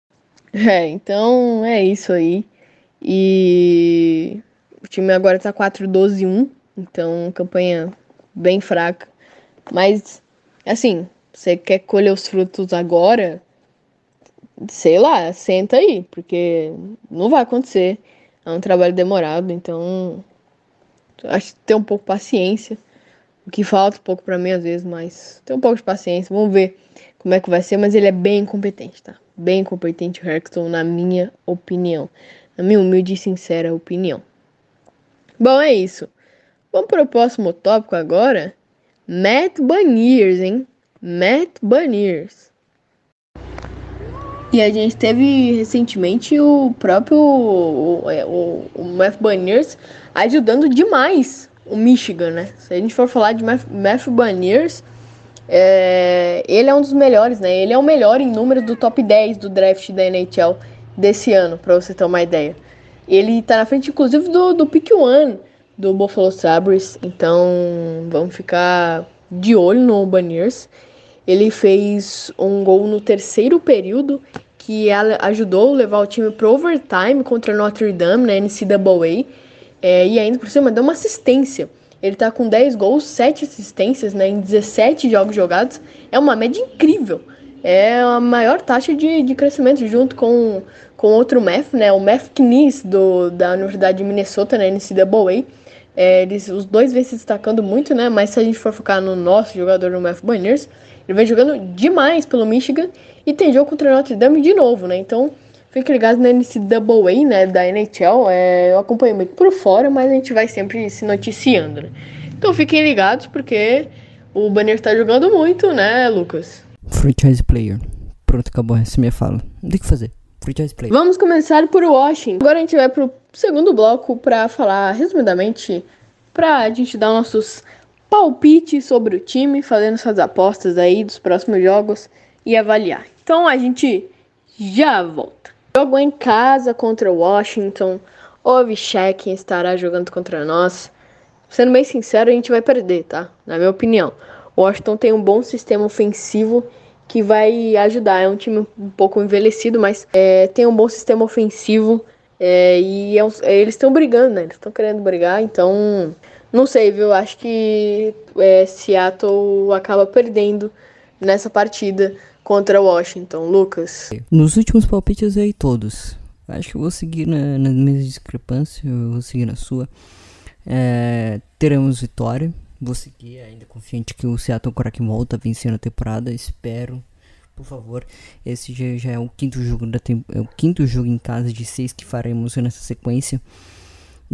É, 0.55 0.87
então 0.87 1.65
é 1.65 1.83
isso 1.83 2.13
aí. 2.13 2.45
E 3.01 4.41
o 4.83 4.87
time 4.87 5.13
agora 5.13 5.39
tá 5.39 5.53
4-12-1, 5.53 6.49
então 6.77 7.33
campanha 7.35 7.93
bem 8.35 8.61
fraca. 8.61 9.09
Mas, 9.73 10.23
assim, 10.67 11.09
você 11.33 11.57
quer 11.57 11.81
colher 11.81 12.13
os 12.13 12.29
frutos 12.29 12.73
agora, 12.73 13.43
sei 14.69 14.99
lá, 14.99 15.33
senta 15.33 15.77
aí, 15.77 16.07
porque 16.11 16.73
não 17.11 17.31
vai 17.31 17.43
acontecer. 17.43 17.99
É 18.45 18.51
um 18.51 18.61
trabalho 18.61 18.93
demorado, 18.93 19.53
então 19.53 20.23
acho 21.25 21.55
que 21.55 21.61
ter 21.61 21.75
um 21.75 21.83
pouco 21.83 22.05
de 22.05 22.09
paciência. 22.09 22.77
O 23.47 23.51
que 23.51 23.65
falta 23.65 23.97
um 23.99 24.03
pouco 24.03 24.23
para 24.23 24.39
mim 24.39 24.53
às 24.53 24.63
vezes, 24.63 24.87
mas 24.87 25.43
tem 25.45 25.57
um 25.57 25.61
pouco 25.61 25.77
de 25.77 25.83
paciência. 25.83 26.35
Vamos 26.35 26.53
ver 26.53 26.79
como 27.23 27.35
é 27.35 27.41
que 27.41 27.49
vai 27.49 27.63
ser, 27.63 27.77
mas 27.77 27.95
ele 27.95 28.07
é 28.07 28.13
bem 28.13 28.45
competente, 28.45 29.03
tá? 29.03 29.15
Bem 29.37 29.63
competente 29.63 30.21
o 30.57 30.69
na 30.69 30.83
minha 30.83 31.33
opinião. 31.47 32.09
Na 32.57 32.65
minha 32.65 32.81
humilde 32.81 33.15
e 33.15 33.17
sincera 33.17 33.73
opinião. 33.73 34.21
Bom, 35.39 35.61
é 35.61 35.73
isso. 35.73 36.09
Vamos 36.73 36.89
para 36.89 37.03
o 37.03 37.07
próximo 37.07 37.53
tópico 37.53 37.95
agora. 37.95 38.55
Matt 39.07 39.61
Baniers, 39.61 40.41
hein? 40.41 40.67
Matt 41.01 41.51
Baniers. 41.63 42.51
E 44.53 44.61
a 44.61 44.71
gente 44.71 44.97
teve 44.97 45.53
recentemente 45.53 46.39
o 46.39 46.75
próprio 46.79 47.17
o, 47.17 48.05
o, 48.05 48.71
o 48.75 48.85
Matt 48.85 49.17
Baniers 49.19 49.79
ajudando 50.15 50.69
demais 50.69 51.49
o 51.65 51.77
Michigan, 51.77 52.33
né? 52.33 52.53
Se 52.59 52.75
a 52.75 52.77
gente 52.77 52.95
for 52.95 53.09
falar 53.09 53.33
de 53.33 53.45
Matthew 53.45 54.13
Baniers, 54.13 54.83
é, 55.49 56.43
ele 56.49 56.71
é 56.71 56.75
um 56.75 56.81
dos 56.81 56.93
melhores, 56.93 57.41
né? 57.41 57.63
Ele 57.63 57.73
é 57.73 57.79
o 57.79 57.83
melhor 57.83 58.21
em 58.21 58.31
número 58.31 58.65
do 58.65 58.77
top 58.77 59.03
10 59.03 59.37
do 59.39 59.49
draft 59.49 59.91
da 59.91 60.05
NHL 60.05 60.57
desse 60.97 61.33
ano, 61.33 61.59
para 61.59 61.75
você 61.75 61.95
ter 61.95 62.05
uma 62.05 62.23
ideia. 62.23 62.57
Ele 63.09 63.43
tá 63.43 63.57
na 63.59 63.67
frente, 63.67 63.91
inclusive, 63.91 64.29
do, 64.29 64.53
do 64.55 64.67
pick 64.67 64.91
one 64.93 65.39
do 65.77 65.93
Buffalo 65.93 66.31
Sabres, 66.31 66.99
então 67.03 68.07
vamos 68.09 68.35
ficar 68.35 69.07
de 69.31 69.57
olho 69.57 69.81
no 69.81 70.07
Baniers. 70.07 70.69
Ele 71.27 71.51
fez 71.51 72.31
um 72.39 72.63
gol 72.63 72.87
no 72.87 73.01
terceiro 73.01 73.59
período 73.59 74.21
que 74.59 74.91
ajudou 74.91 75.75
a 75.75 75.77
levar 75.77 75.99
o 76.01 76.07
time 76.07 76.31
pro 76.31 76.53
overtime 76.53 77.25
contra 77.25 77.55
Notre 77.55 77.93
Dame 77.93 78.27
na 78.27 78.35
NCAA. 78.35 79.27
É, 79.81 80.07
e 80.07 80.19
ainda 80.19 80.39
por 80.39 80.49
cima 80.49 80.71
deu 80.71 80.83
uma 80.83 80.93
assistência. 80.93 81.69
Ele 82.03 82.17
tá 82.17 82.31
com 82.31 82.49
10 82.49 82.75
gols, 82.75 83.05
7 83.05 83.45
assistências 83.45 84.13
né, 84.13 84.29
em 84.29 84.41
17 84.41 85.09
jogos 85.09 85.37
jogados. 85.37 85.81
É 86.11 86.19
uma 86.19 86.35
média 86.35 86.61
incrível. 86.61 87.21
É 87.63 88.01
a 88.01 88.19
maior 88.19 88.61
taxa 88.61 88.93
de, 88.93 89.23
de 89.23 89.35
crescimento 89.37 89.87
junto 89.87 90.17
com, 90.17 90.63
com 90.97 91.07
outro 91.09 91.41
MEF, 91.41 91.77
né? 91.77 91.93
O 91.93 92.01
MEF 92.01 92.31
Knies 92.31 92.83
do, 92.83 93.31
da 93.31 93.53
Universidade 93.53 93.99
de 93.99 94.05
Minnesota, 94.05 94.59
né, 94.59 94.69
NCAA. 94.69 95.45
É, 95.97 96.23
eles, 96.23 96.49
os 96.49 96.65
dois 96.65 96.93
vêm 96.93 97.05
se 97.05 97.15
destacando 97.15 97.63
muito, 97.63 97.95
né? 97.95 98.09
Mas 98.09 98.31
se 98.31 98.41
a 98.41 98.43
gente 98.43 98.59
for 98.59 98.73
focar 98.73 99.01
no 99.01 99.15
nosso 99.15 99.57
jogador, 99.57 99.93
no 99.93 100.01
MEF 100.01 100.27
Banners, 100.27 100.69
ele 101.07 101.17
vem 101.17 101.27
jogando 101.27 101.57
demais 101.75 102.27
pelo 102.27 102.45
Michigan 102.45 102.89
e 103.25 103.33
tem 103.33 103.53
jogo 103.53 103.71
contra 103.71 103.95
Notre 103.95 104.17
Dame 104.17 104.41
de 104.41 104.55
novo, 104.55 104.89
né? 104.89 104.97
Então, 104.97 105.31
Fique 105.73 105.91
ligado 105.91 106.21
na 106.21 106.29
NCAA, 106.29 107.27
né, 107.27 107.47
da 107.47 107.67
NHL. 107.67 108.29
É, 108.29 108.73
eu 108.73 108.79
acompanho 108.79 109.17
muito 109.17 109.35
por 109.35 109.51
fora, 109.51 109.89
mas 109.89 110.11
a 110.11 110.15
gente 110.15 110.33
vai 110.35 110.47
sempre 110.47 110.89
se 110.91 111.03
noticiando, 111.07 111.83
né? 111.83 111.91
Então 112.37 112.53
fiquem 112.53 112.83
ligados, 112.83 113.27
porque 113.27 113.89
o 114.35 114.51
Banner 114.51 114.75
está 114.75 114.95
jogando 114.95 115.31
muito, 115.31 115.73
né, 115.73 116.11
Lucas? 116.11 116.63
Franchise 116.89 117.43
player. 117.43 117.79
Pronto, 118.27 118.49
acabou 118.49 118.77
essa 118.77 119.01
minha 119.01 119.11
fala. 119.11 119.41
Não 119.63 119.71
tem 119.71 119.79
o 119.79 119.81
que 119.81 119.87
fazer. 119.87 120.13
Franchise 120.43 120.75
player. 120.75 120.93
Vamos 120.93 121.17
começar 121.17 121.67
por 121.69 121.83
Washington. 121.83 122.45
Agora 122.45 122.59
a 122.59 122.61
gente 122.61 122.77
vai 122.77 122.91
pro 122.91 123.11
segundo 123.33 123.73
bloco 123.73 124.15
para 124.17 124.49
falar 124.49 124.93
resumidamente, 124.93 125.83
para 126.35 126.59
a 126.59 126.71
gente 126.71 126.99
dar 126.99 127.09
nossos 127.09 127.63
palpites 128.11 128.85
sobre 128.85 129.17
o 129.17 129.21
time, 129.21 129.63
fazendo 129.63 129.97
suas 129.97 130.19
apostas 130.19 130.77
aí 130.77 131.03
dos 131.03 131.19
próximos 131.19 131.63
jogos 131.63 132.11
e 132.45 132.55
avaliar. 132.55 133.07
Então 133.23 133.47
a 133.49 133.57
gente 133.57 134.05
já 134.59 135.03
volta. 135.03 135.52
Jogo 135.75 135.99
em 135.99 136.11
casa 136.11 136.75
contra 136.75 137.11
o 137.11 137.21
Washington. 137.21 137.99
O 138.45 138.51
Ovechek 138.51 139.33
estará 139.33 139.75
jogando 139.75 140.13
contra 140.13 140.45
nós. 140.45 140.93
Sendo 141.49 141.73
bem 141.73 141.83
sincero, 141.83 142.29
a 142.29 142.33
gente 142.33 142.51
vai 142.51 142.61
perder, 142.61 143.05
tá? 143.05 143.31
Na 143.47 143.57
minha 143.57 143.71
opinião. 143.71 144.13
O 144.55 144.63
Washington 144.63 144.99
tem 144.99 145.15
um 145.15 145.23
bom 145.23 145.43
sistema 145.43 145.83
ofensivo 145.87 146.63
que 147.09 147.23
vai 147.23 147.75
ajudar. 147.77 148.21
É 148.21 148.29
um 148.29 148.37
time 148.37 148.67
um 148.79 148.91
pouco 148.91 149.23
envelhecido, 149.23 149.81
mas 149.81 150.07
é, 150.13 150.47
tem 150.49 150.67
um 150.67 150.77
bom 150.77 150.89
sistema 150.91 151.25
ofensivo. 151.25 152.05
É, 152.39 152.79
e 152.79 153.17
é 153.17 153.25
um, 153.25 153.31
é, 153.41 153.57
eles 153.57 153.75
estão 153.75 153.91
brigando, 153.91 154.35
né? 154.35 154.43
Eles 154.43 154.57
estão 154.57 154.71
querendo 154.71 155.01
brigar, 155.01 155.43
então. 155.43 156.15
Não 156.53 156.67
sei, 156.67 156.91
viu? 156.91 157.15
Acho 157.15 157.39
que 157.39 158.15
é, 158.37 158.67
Seattle 158.67 159.73
acaba 159.73 160.05
perdendo 160.05 160.71
nessa 161.19 161.49
partida 161.49 162.15
contra 162.43 162.81
Washington, 162.81 163.51
Lucas? 163.51 164.11
Nos 164.31 164.57
últimos 164.57 164.87
palpites 164.87 165.37
aí 165.37 165.53
todos. 165.53 166.17
Acho 166.47 166.71
que 166.71 166.77
eu 166.77 166.81
vou 166.81 166.91
seguir 166.91 167.27
na, 167.27 167.59
na 167.59 167.71
mesma 167.71 168.03
discrepância, 168.03 168.87
eu 168.87 169.13
vou 169.13 169.23
seguir 169.23 169.47
na 169.47 169.57
sua. 169.57 169.89
É, 170.67 171.41
teremos 171.59 172.01
vitória. 172.01 172.53
Vou 172.81 172.95
seguir 172.95 173.41
ainda 173.41 173.65
confiante 173.65 174.13
que 174.13 174.27
o 174.27 174.37
Seattle 174.37 174.75
Kraken 174.75 175.07
volta 175.07 175.39
vencendo 175.39 175.75
a 175.75 175.79
temporada. 175.79 176.33
Espero, 176.33 177.03
por 177.55 177.65
favor. 177.65 178.05
Esse 178.45 178.73
já, 178.73 178.97
já 178.97 179.13
é 179.13 179.19
o 179.19 179.29
quinto 179.29 179.63
jogo 179.63 179.87
da 179.87 180.01
é 180.35 180.41
o 180.41 180.47
quinto 180.47 180.85
jogo 180.87 181.07
em 181.07 181.19
casa 181.19 181.53
de 181.53 181.65
seis 181.65 181.93
que 181.93 182.05
faremos 182.05 182.57
nessa 182.57 182.81
sequência. 182.81 183.41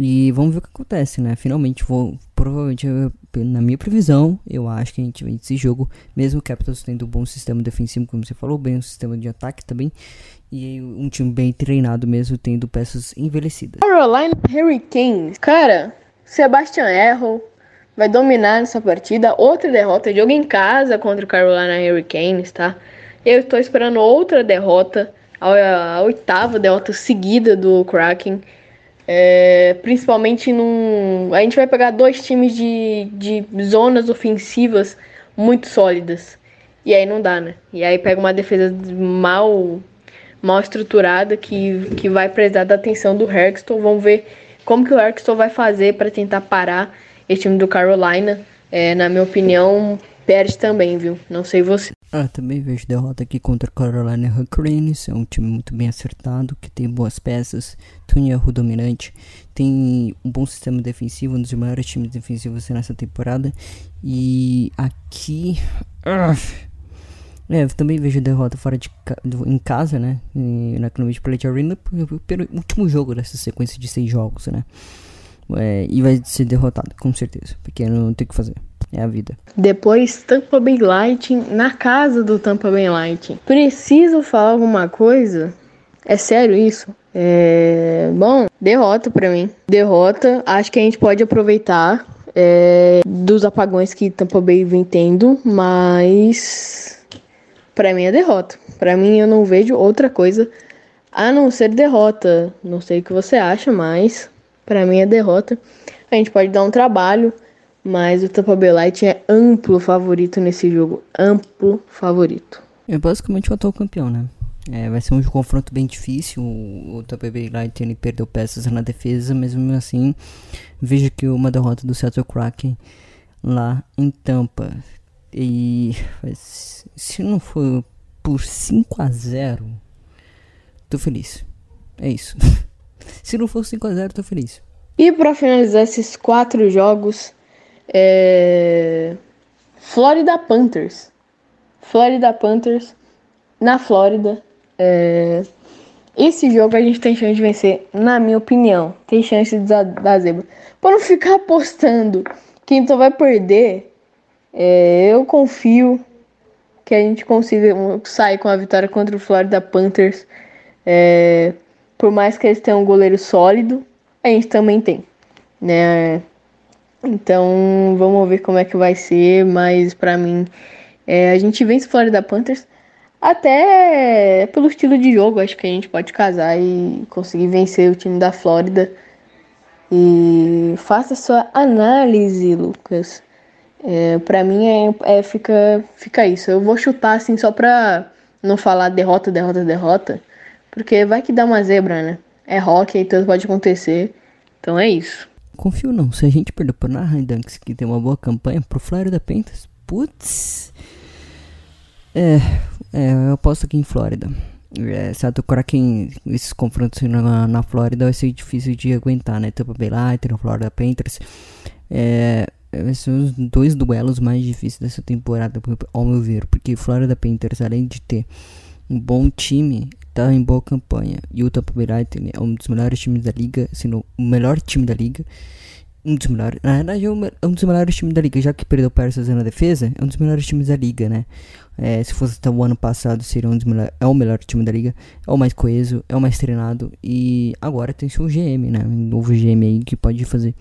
E 0.01 0.31
vamos 0.31 0.53
ver 0.53 0.59
o 0.59 0.61
que 0.61 0.69
acontece, 0.73 1.19
né? 1.19 1.35
Finalmente 1.35 1.83
vou. 1.83 2.17
Provavelmente, 2.33 2.87
na 3.35 3.61
minha 3.61 3.77
previsão, 3.77 4.39
eu 4.49 4.65
acho 4.65 4.93
que 4.93 5.01
a 5.01 5.03
gente 5.03 5.25
vence 5.25 5.43
esse 5.43 5.57
jogo. 5.57 5.89
Mesmo 6.15 6.39
o 6.39 6.41
Capitals 6.41 6.81
tendo 6.81 7.03
um 7.03 7.07
bom 7.07 7.25
sistema 7.25 7.61
defensivo, 7.61 8.07
como 8.07 8.25
você 8.25 8.33
falou, 8.33 8.57
bem 8.57 8.77
um 8.77 8.81
sistema 8.81 9.17
de 9.17 9.27
ataque 9.27 9.65
também. 9.65 9.91
E 10.49 10.81
um 10.81 11.09
time 11.09 11.33
bem 11.33 11.51
treinado 11.51 12.07
mesmo, 12.07 12.37
tendo 12.37 12.65
peças 12.65 13.13
envelhecidas. 13.17 13.81
Carolina 13.81 14.33
Hurricanes. 14.49 15.37
Cara, 15.37 15.93
Sebastian 16.23 16.89
Errol 16.89 17.43
vai 17.97 18.07
dominar 18.07 18.61
nessa 18.61 18.79
partida. 18.79 19.35
Outra 19.37 19.69
derrota, 19.69 20.15
jogo 20.15 20.31
em 20.31 20.43
casa 20.43 20.97
contra 20.97 21.25
o 21.25 21.27
Carolina 21.27 21.77
Hurricanes, 21.91 22.53
tá? 22.53 22.77
Eu 23.25 23.41
estou 23.41 23.59
esperando 23.59 23.99
outra 23.99 24.45
derrota, 24.45 25.13
a 25.41 26.01
oitava 26.03 26.57
derrota 26.57 26.93
seguida 26.93 27.53
do 27.53 27.83
Kraken. 27.83 28.41
É, 29.11 29.75
principalmente 29.81 30.53
num. 30.53 31.33
A 31.33 31.41
gente 31.41 31.55
vai 31.55 31.65
pegar 31.65 31.89
dois 31.89 32.23
times 32.23 32.55
de, 32.55 33.07
de 33.11 33.43
zonas 33.63 34.07
ofensivas 34.07 34.95
muito 35.35 35.67
sólidas. 35.67 36.37
E 36.85 36.93
aí 36.93 37.07
não 37.07 37.19
dá, 37.19 37.41
né? 37.41 37.55
E 37.73 37.83
aí 37.83 37.97
pega 37.97 38.19
uma 38.19 38.31
defesa 38.31 38.71
mal 38.93 39.81
mal 40.43 40.59
estruturada 40.59 41.35
que, 41.35 41.89
que 41.97 42.07
vai 42.07 42.29
precisar 42.29 42.65
da 42.65 42.75
atenção 42.75 43.17
do 43.17 43.27
Herkston. 43.29 43.81
Vamos 43.81 44.03
ver 44.03 44.27
como 44.63 44.85
que 44.85 44.93
o 44.93 44.99
Herkston 44.99 45.35
vai 45.35 45.49
fazer 45.49 45.95
para 45.95 46.11
tentar 46.11 46.41
parar 46.41 46.95
esse 47.27 47.41
time 47.41 47.57
do 47.57 47.67
Carolina. 47.67 48.39
É, 48.71 48.93
na 48.93 49.09
minha 49.09 49.23
opinião, 49.23 49.97
perde 50.23 50.55
também, 50.55 50.99
viu? 50.99 51.17
Não 51.27 51.43
sei 51.43 51.63
você. 51.63 51.98
Ah, 52.11 52.27
também 52.27 52.59
vejo 52.59 52.87
derrota 52.87 53.21
aqui 53.21 53.39
contra 53.39 53.69
Carolina 53.69 54.29
Hurricanes. 54.29 55.07
É 55.07 55.13
um 55.13 55.25
time 55.25 55.47
muito 55.47 55.75
bem 55.75 55.87
acertado, 55.87 56.57
que 56.59 56.69
tem 56.69 56.89
boas 56.89 57.19
peças, 57.19 57.77
erro 58.15 58.51
dominante, 58.51 59.13
tem 59.53 60.15
um 60.25 60.31
bom 60.31 60.45
sistema 60.45 60.81
defensivo, 60.81 61.35
um 61.35 61.41
dos 61.41 61.53
maiores 61.53 61.85
times 61.85 62.09
defensivos 62.09 62.67
nessa 62.69 62.93
temporada. 62.95 63.53
E 64.03 64.71
aqui. 64.75 65.59
Ah, 66.03 66.35
é, 67.47 67.65
também 67.67 67.99
vejo 67.99 68.21
derrota 68.21 68.57
fora 68.57 68.77
de 68.77 68.89
em 69.45 69.57
casa, 69.57 69.99
né? 69.99 70.19
Na 70.79 70.89
Climate 70.89 71.21
Plate 71.21 71.47
Arena 71.47 71.75
pelo 71.75 72.47
último 72.53 72.87
jogo 72.87 73.15
dessa 73.15 73.37
sequência 73.37 73.79
de 73.79 73.87
seis 73.87 74.09
jogos, 74.09 74.47
né? 74.47 74.63
É, 75.57 75.87
e 75.89 76.01
vai 76.01 76.21
ser 76.23 76.45
derrotado, 76.45 76.95
com 76.99 77.11
certeza, 77.13 77.55
porque 77.63 77.87
não 77.89 78.13
tem 78.13 78.25
o 78.25 78.27
que 78.27 78.35
fazer. 78.35 78.55
É 78.91 79.01
a 79.01 79.07
vida. 79.07 79.37
Depois, 79.55 80.23
Tampa 80.23 80.59
Bay 80.59 80.77
Lightning 80.77 81.45
na 81.51 81.71
casa 81.71 82.23
do 82.23 82.39
Tampa 82.39 82.71
Bay 82.71 82.89
Lightning. 82.89 83.39
Preciso 83.45 84.23
falar 84.23 84.51
alguma 84.51 84.89
coisa? 84.89 85.53
É 86.05 86.17
sério 86.17 86.55
isso? 86.55 86.87
É... 87.13 88.09
Bom, 88.13 88.47
derrota 88.59 89.11
para 89.11 89.29
mim. 89.29 89.49
Derrota. 89.67 90.43
Acho 90.45 90.71
que 90.71 90.79
a 90.79 90.81
gente 90.81 90.97
pode 90.97 91.21
aproveitar 91.21 92.05
é... 92.35 93.01
dos 93.05 93.45
apagões 93.45 93.93
que 93.93 94.09
Tampa 94.09 94.41
Bay 94.41 94.63
vem 94.63 94.83
tendo, 94.83 95.39
mas 95.43 97.05
para 97.75 97.93
mim 97.93 98.05
é 98.05 98.11
derrota. 98.11 98.57
Para 98.79 98.97
mim 98.97 99.19
eu 99.19 99.27
não 99.27 99.45
vejo 99.45 99.75
outra 99.75 100.09
coisa 100.09 100.49
a 101.11 101.31
não 101.31 101.51
ser 101.51 101.69
derrota. 101.69 102.53
Não 102.63 102.81
sei 102.81 102.99
o 102.99 103.03
que 103.03 103.13
você 103.13 103.35
acha, 103.35 103.71
mas 103.71 104.29
para 104.65 104.85
mim 104.85 104.99
é 104.99 105.05
derrota. 105.05 105.57
A 106.11 106.15
gente 106.15 106.31
pode 106.31 106.49
dar 106.49 106.63
um 106.63 106.71
trabalho, 106.71 107.31
mas 107.83 108.23
o 108.23 108.29
Tampa 108.29 108.55
Bay 108.55 108.71
Light 108.71 109.05
é 109.05 109.23
amplo 109.27 109.79
favorito 109.79 110.39
nesse 110.39 110.69
jogo, 110.71 111.03
amplo 111.17 111.81
favorito. 111.87 112.61
É 112.87 112.97
basicamente 112.97 113.49
o 113.51 113.53
atual 113.53 113.73
campeão, 113.73 114.09
né? 114.09 114.25
É, 114.71 114.89
vai 114.89 115.01
ser 115.01 115.13
um 115.13 115.23
confronto 115.23 115.73
bem 115.73 115.85
difícil. 115.85 116.43
O, 116.43 116.97
o 116.97 117.03
Tampa 117.03 117.29
Bay 117.31 117.49
Light 117.49 117.81
ele 117.81 117.95
perdeu 117.95 118.27
peças 118.27 118.65
na 118.67 118.81
defesa, 118.81 119.33
mas 119.33 119.55
mesmo 119.55 119.73
assim 119.73 120.13
vejo 120.81 121.09
que 121.11 121.27
uma 121.27 121.49
derrota 121.49 121.87
do 121.87 121.95
Seattle 121.95 122.25
Kraken 122.25 122.77
lá 123.43 123.83
em 123.97 124.11
Tampa 124.11 124.75
e 125.33 125.95
se 126.95 127.23
não 127.23 127.39
for 127.39 127.83
por 128.21 128.41
5 128.41 129.01
a 129.01 129.09
0 129.09 129.65
tô 130.89 130.97
feliz. 130.97 131.45
É 131.97 132.09
isso. 132.09 132.35
se 133.23 133.37
não 133.37 133.47
for 133.47 133.65
5 133.65 133.87
a 133.87 133.93
0 133.93 134.13
tô 134.13 134.23
feliz. 134.23 134.61
E 134.97 135.11
para 135.11 135.33
finalizar 135.33 135.83
esses 135.83 136.15
quatro 136.15 136.69
jogos, 136.69 137.33
é... 137.93 139.15
Florida 139.75 140.37
Panthers. 140.37 141.11
Florida 141.81 142.33
Panthers 142.33 142.95
na 143.59 143.79
Flórida. 143.79 144.41
É... 144.77 145.43
Esse 146.17 146.51
jogo 146.51 146.75
a 146.75 146.81
gente 146.81 146.99
tem 146.99 147.15
chance 147.15 147.35
de 147.35 147.41
vencer, 147.41 147.87
na 147.93 148.19
minha 148.19 148.37
opinião. 148.37 148.93
Tem 149.07 149.23
chance 149.23 149.57
de 149.57 149.65
dar 149.65 150.19
zebra. 150.19 150.45
Para 150.81 150.91
não 150.91 150.99
ficar 150.99 151.35
apostando 151.35 152.23
quem 152.69 152.79
então 152.79 152.99
vai 152.99 153.09
perder, 153.09 153.91
é, 154.53 155.09
eu 155.11 155.25
confio 155.25 155.99
que 156.85 156.93
a 156.93 156.99
gente 156.99 157.25
consiga 157.25 157.73
sair 158.03 158.37
com 158.37 158.47
a 158.47 158.55
vitória 158.55 158.87
contra 158.87 159.15
o 159.15 159.19
Florida 159.19 159.59
Panthers. 159.59 160.27
É, 160.85 161.53
por 161.97 162.11
mais 162.11 162.37
que 162.37 162.45
eles 162.45 162.59
tenham 162.59 162.81
um 162.81 162.85
goleiro 162.85 163.17
sólido, 163.17 163.83
a 164.23 164.27
gente 164.27 164.47
também 164.47 164.79
tem, 164.79 165.03
né? 165.59 166.21
Então 167.03 167.95
vamos 167.97 168.27
ver 168.27 168.39
como 168.39 168.57
é 168.57 168.65
que 168.65 168.75
vai 168.75 168.95
ser, 168.95 169.45
mas 169.45 169.93
para 169.93 170.17
mim 170.17 170.45
é, 171.07 171.31
a 171.31 171.39
gente 171.39 171.63
vence 171.63 171.87
o 171.87 171.89
Florida 171.89 172.21
Panthers 172.21 172.67
até 173.21 174.47
pelo 174.53 174.67
estilo 174.67 174.97
de 174.97 175.13
jogo, 175.13 175.39
acho 175.39 175.57
que 175.57 175.67
a 175.67 175.69
gente 175.69 175.89
pode 175.89 176.13
casar 176.13 176.57
e 176.57 177.05
conseguir 177.09 177.47
vencer 177.47 177.91
o 177.91 177.95
time 177.95 178.19
da 178.19 178.31
Flórida. 178.31 178.91
E 179.91 180.75
faça 180.77 181.15
sua 181.15 181.49
análise, 181.53 182.55
Lucas. 182.55 183.23
É, 183.83 184.19
para 184.19 184.43
mim 184.43 184.67
é, 184.67 185.17
é, 185.19 185.23
fica, 185.23 185.83
fica 185.95 186.25
isso. 186.27 186.51
Eu 186.51 186.61
vou 186.61 186.77
chutar 186.77 187.13
assim 187.17 187.37
só 187.37 187.51
pra 187.51 188.11
não 188.41 188.57
falar 188.57 188.89
derrota, 188.89 189.31
derrota, 189.31 189.65
derrota. 189.65 190.21
Porque 190.71 191.05
vai 191.05 191.21
que 191.21 191.31
dá 191.33 191.45
uma 191.45 191.63
zebra, 191.63 192.01
né? 192.03 192.17
É 192.47 192.57
rock 192.59 192.97
e 192.97 193.05
tudo 193.05 193.25
pode 193.25 193.45
acontecer. 193.45 194.13
Então 194.59 194.77
é 194.79 194.89
isso. 194.89 195.28
Confio 195.59 195.91
não. 195.91 196.09
Se 196.09 196.25
a 196.25 196.29
gente 196.29 196.53
perder 196.53 196.71
pro 196.71 196.89
Anaheim 196.89 197.25
Ducks, 197.25 197.57
que 197.57 197.75
tem 197.75 197.85
uma 197.85 197.99
boa 197.99 198.15
campanha, 198.15 198.61
pro 198.61 198.79
Florida 198.79 199.19
Panthers, 199.19 199.67
putz. 199.85 200.71
É, 202.15 202.37
é, 202.93 203.11
eu 203.11 203.33
aposto 203.33 203.65
aqui 203.65 203.75
em 203.75 203.83
Flórida. 203.83 204.29
É, 204.79 205.13
Seattle 205.13 205.43
Kraken, 205.45 206.11
esses 206.27 206.53
confrontos 206.53 207.01
na, 207.01 207.45
na 207.45 207.61
Flórida 207.61 208.05
vai 208.05 208.13
ser 208.13 208.31
difícil 208.31 208.73
de 208.73 208.93
aguentar, 208.93 209.37
né? 209.41 209.51
Tampa 209.51 209.73
Bay 209.77 209.89
Lightning, 209.89 210.37
Florida 210.37 210.71
Panthers. 210.71 211.19
É, 211.91 212.47
vai 212.71 212.93
ser 212.93 213.11
os 213.11 213.33
dois 213.33 213.75
duelos 213.75 214.17
mais 214.17 214.41
difíceis 214.41 214.79
dessa 214.79 215.01
temporada, 215.01 215.61
ao 215.91 216.05
meu 216.05 216.21
ver, 216.21 216.47
porque 216.47 216.77
Florida 216.77 217.17
Panthers, 217.17 217.59
além 217.59 217.85
de 217.85 217.99
ter 217.99 218.25
um 218.89 218.97
bom 218.97 219.29
time, 219.29 219.89
tá 220.27 220.33
em 220.33 220.41
boa 220.41 220.61
campanha. 220.61 221.17
E 221.33 221.43
o 221.43 221.49
Tampa 221.49 221.73
Bay 221.73 221.85
Lightning 221.85 222.31
é 222.33 222.39
um 222.39 222.53
dos 222.53 222.67
melhores 222.67 222.99
times 222.99 223.23
da 223.23 223.31
liga, 223.31 223.69
sendo 223.71 224.05
o 224.17 224.21
melhor 224.21 224.59
time 224.59 224.85
da 224.85 224.93
liga. 224.93 225.25
Um 226.03 226.15
dos 226.15 226.27
melhores, 226.27 226.59
na 226.63 226.77
verdade 226.77 227.05
é 227.05 227.11
um 227.11 227.51
dos 227.51 227.63
melhores 227.63 227.95
times 227.95 228.13
da 228.13 228.21
liga, 228.21 228.41
já 228.41 228.53
que 228.53 228.65
perdeu 228.65 228.89
Persa 228.89 229.21
na 229.35 229.43
defesa, 229.43 229.91
é 229.95 230.03
um 230.03 230.07
dos 230.07 230.15
melhores 230.17 230.45
times 230.45 230.67
da 230.67 230.75
liga, 230.75 231.09
né? 231.09 231.25
É, 231.77 232.03
se 232.03 232.13
fosse 232.13 232.37
até 232.37 232.49
o 232.49 232.63
ano 232.63 232.75
passado, 232.75 233.23
seria 233.23 233.49
um 233.49 233.55
dos 233.55 233.65
melhores, 233.65 233.91
é 233.99 234.05
o 234.05 234.13
melhor 234.13 234.37
time 234.39 234.63
da 234.63 234.71
liga, 234.71 234.95
é 235.27 235.31
o 235.31 235.37
mais 235.37 235.53
coeso, 235.53 236.03
é 236.07 236.15
o 236.15 236.21
mais 236.21 236.37
treinado 236.37 236.91
e 237.03 237.53
agora 237.61 237.93
tem 237.93 238.07
seu 238.07 238.25
GM, 238.27 238.71
né? 238.71 238.79
Um 238.85 239.07
novo 239.09 239.33
GM 239.33 239.65
aí 239.65 239.79
que 239.79 239.95
pode 239.95 240.23
fazer 240.25 240.55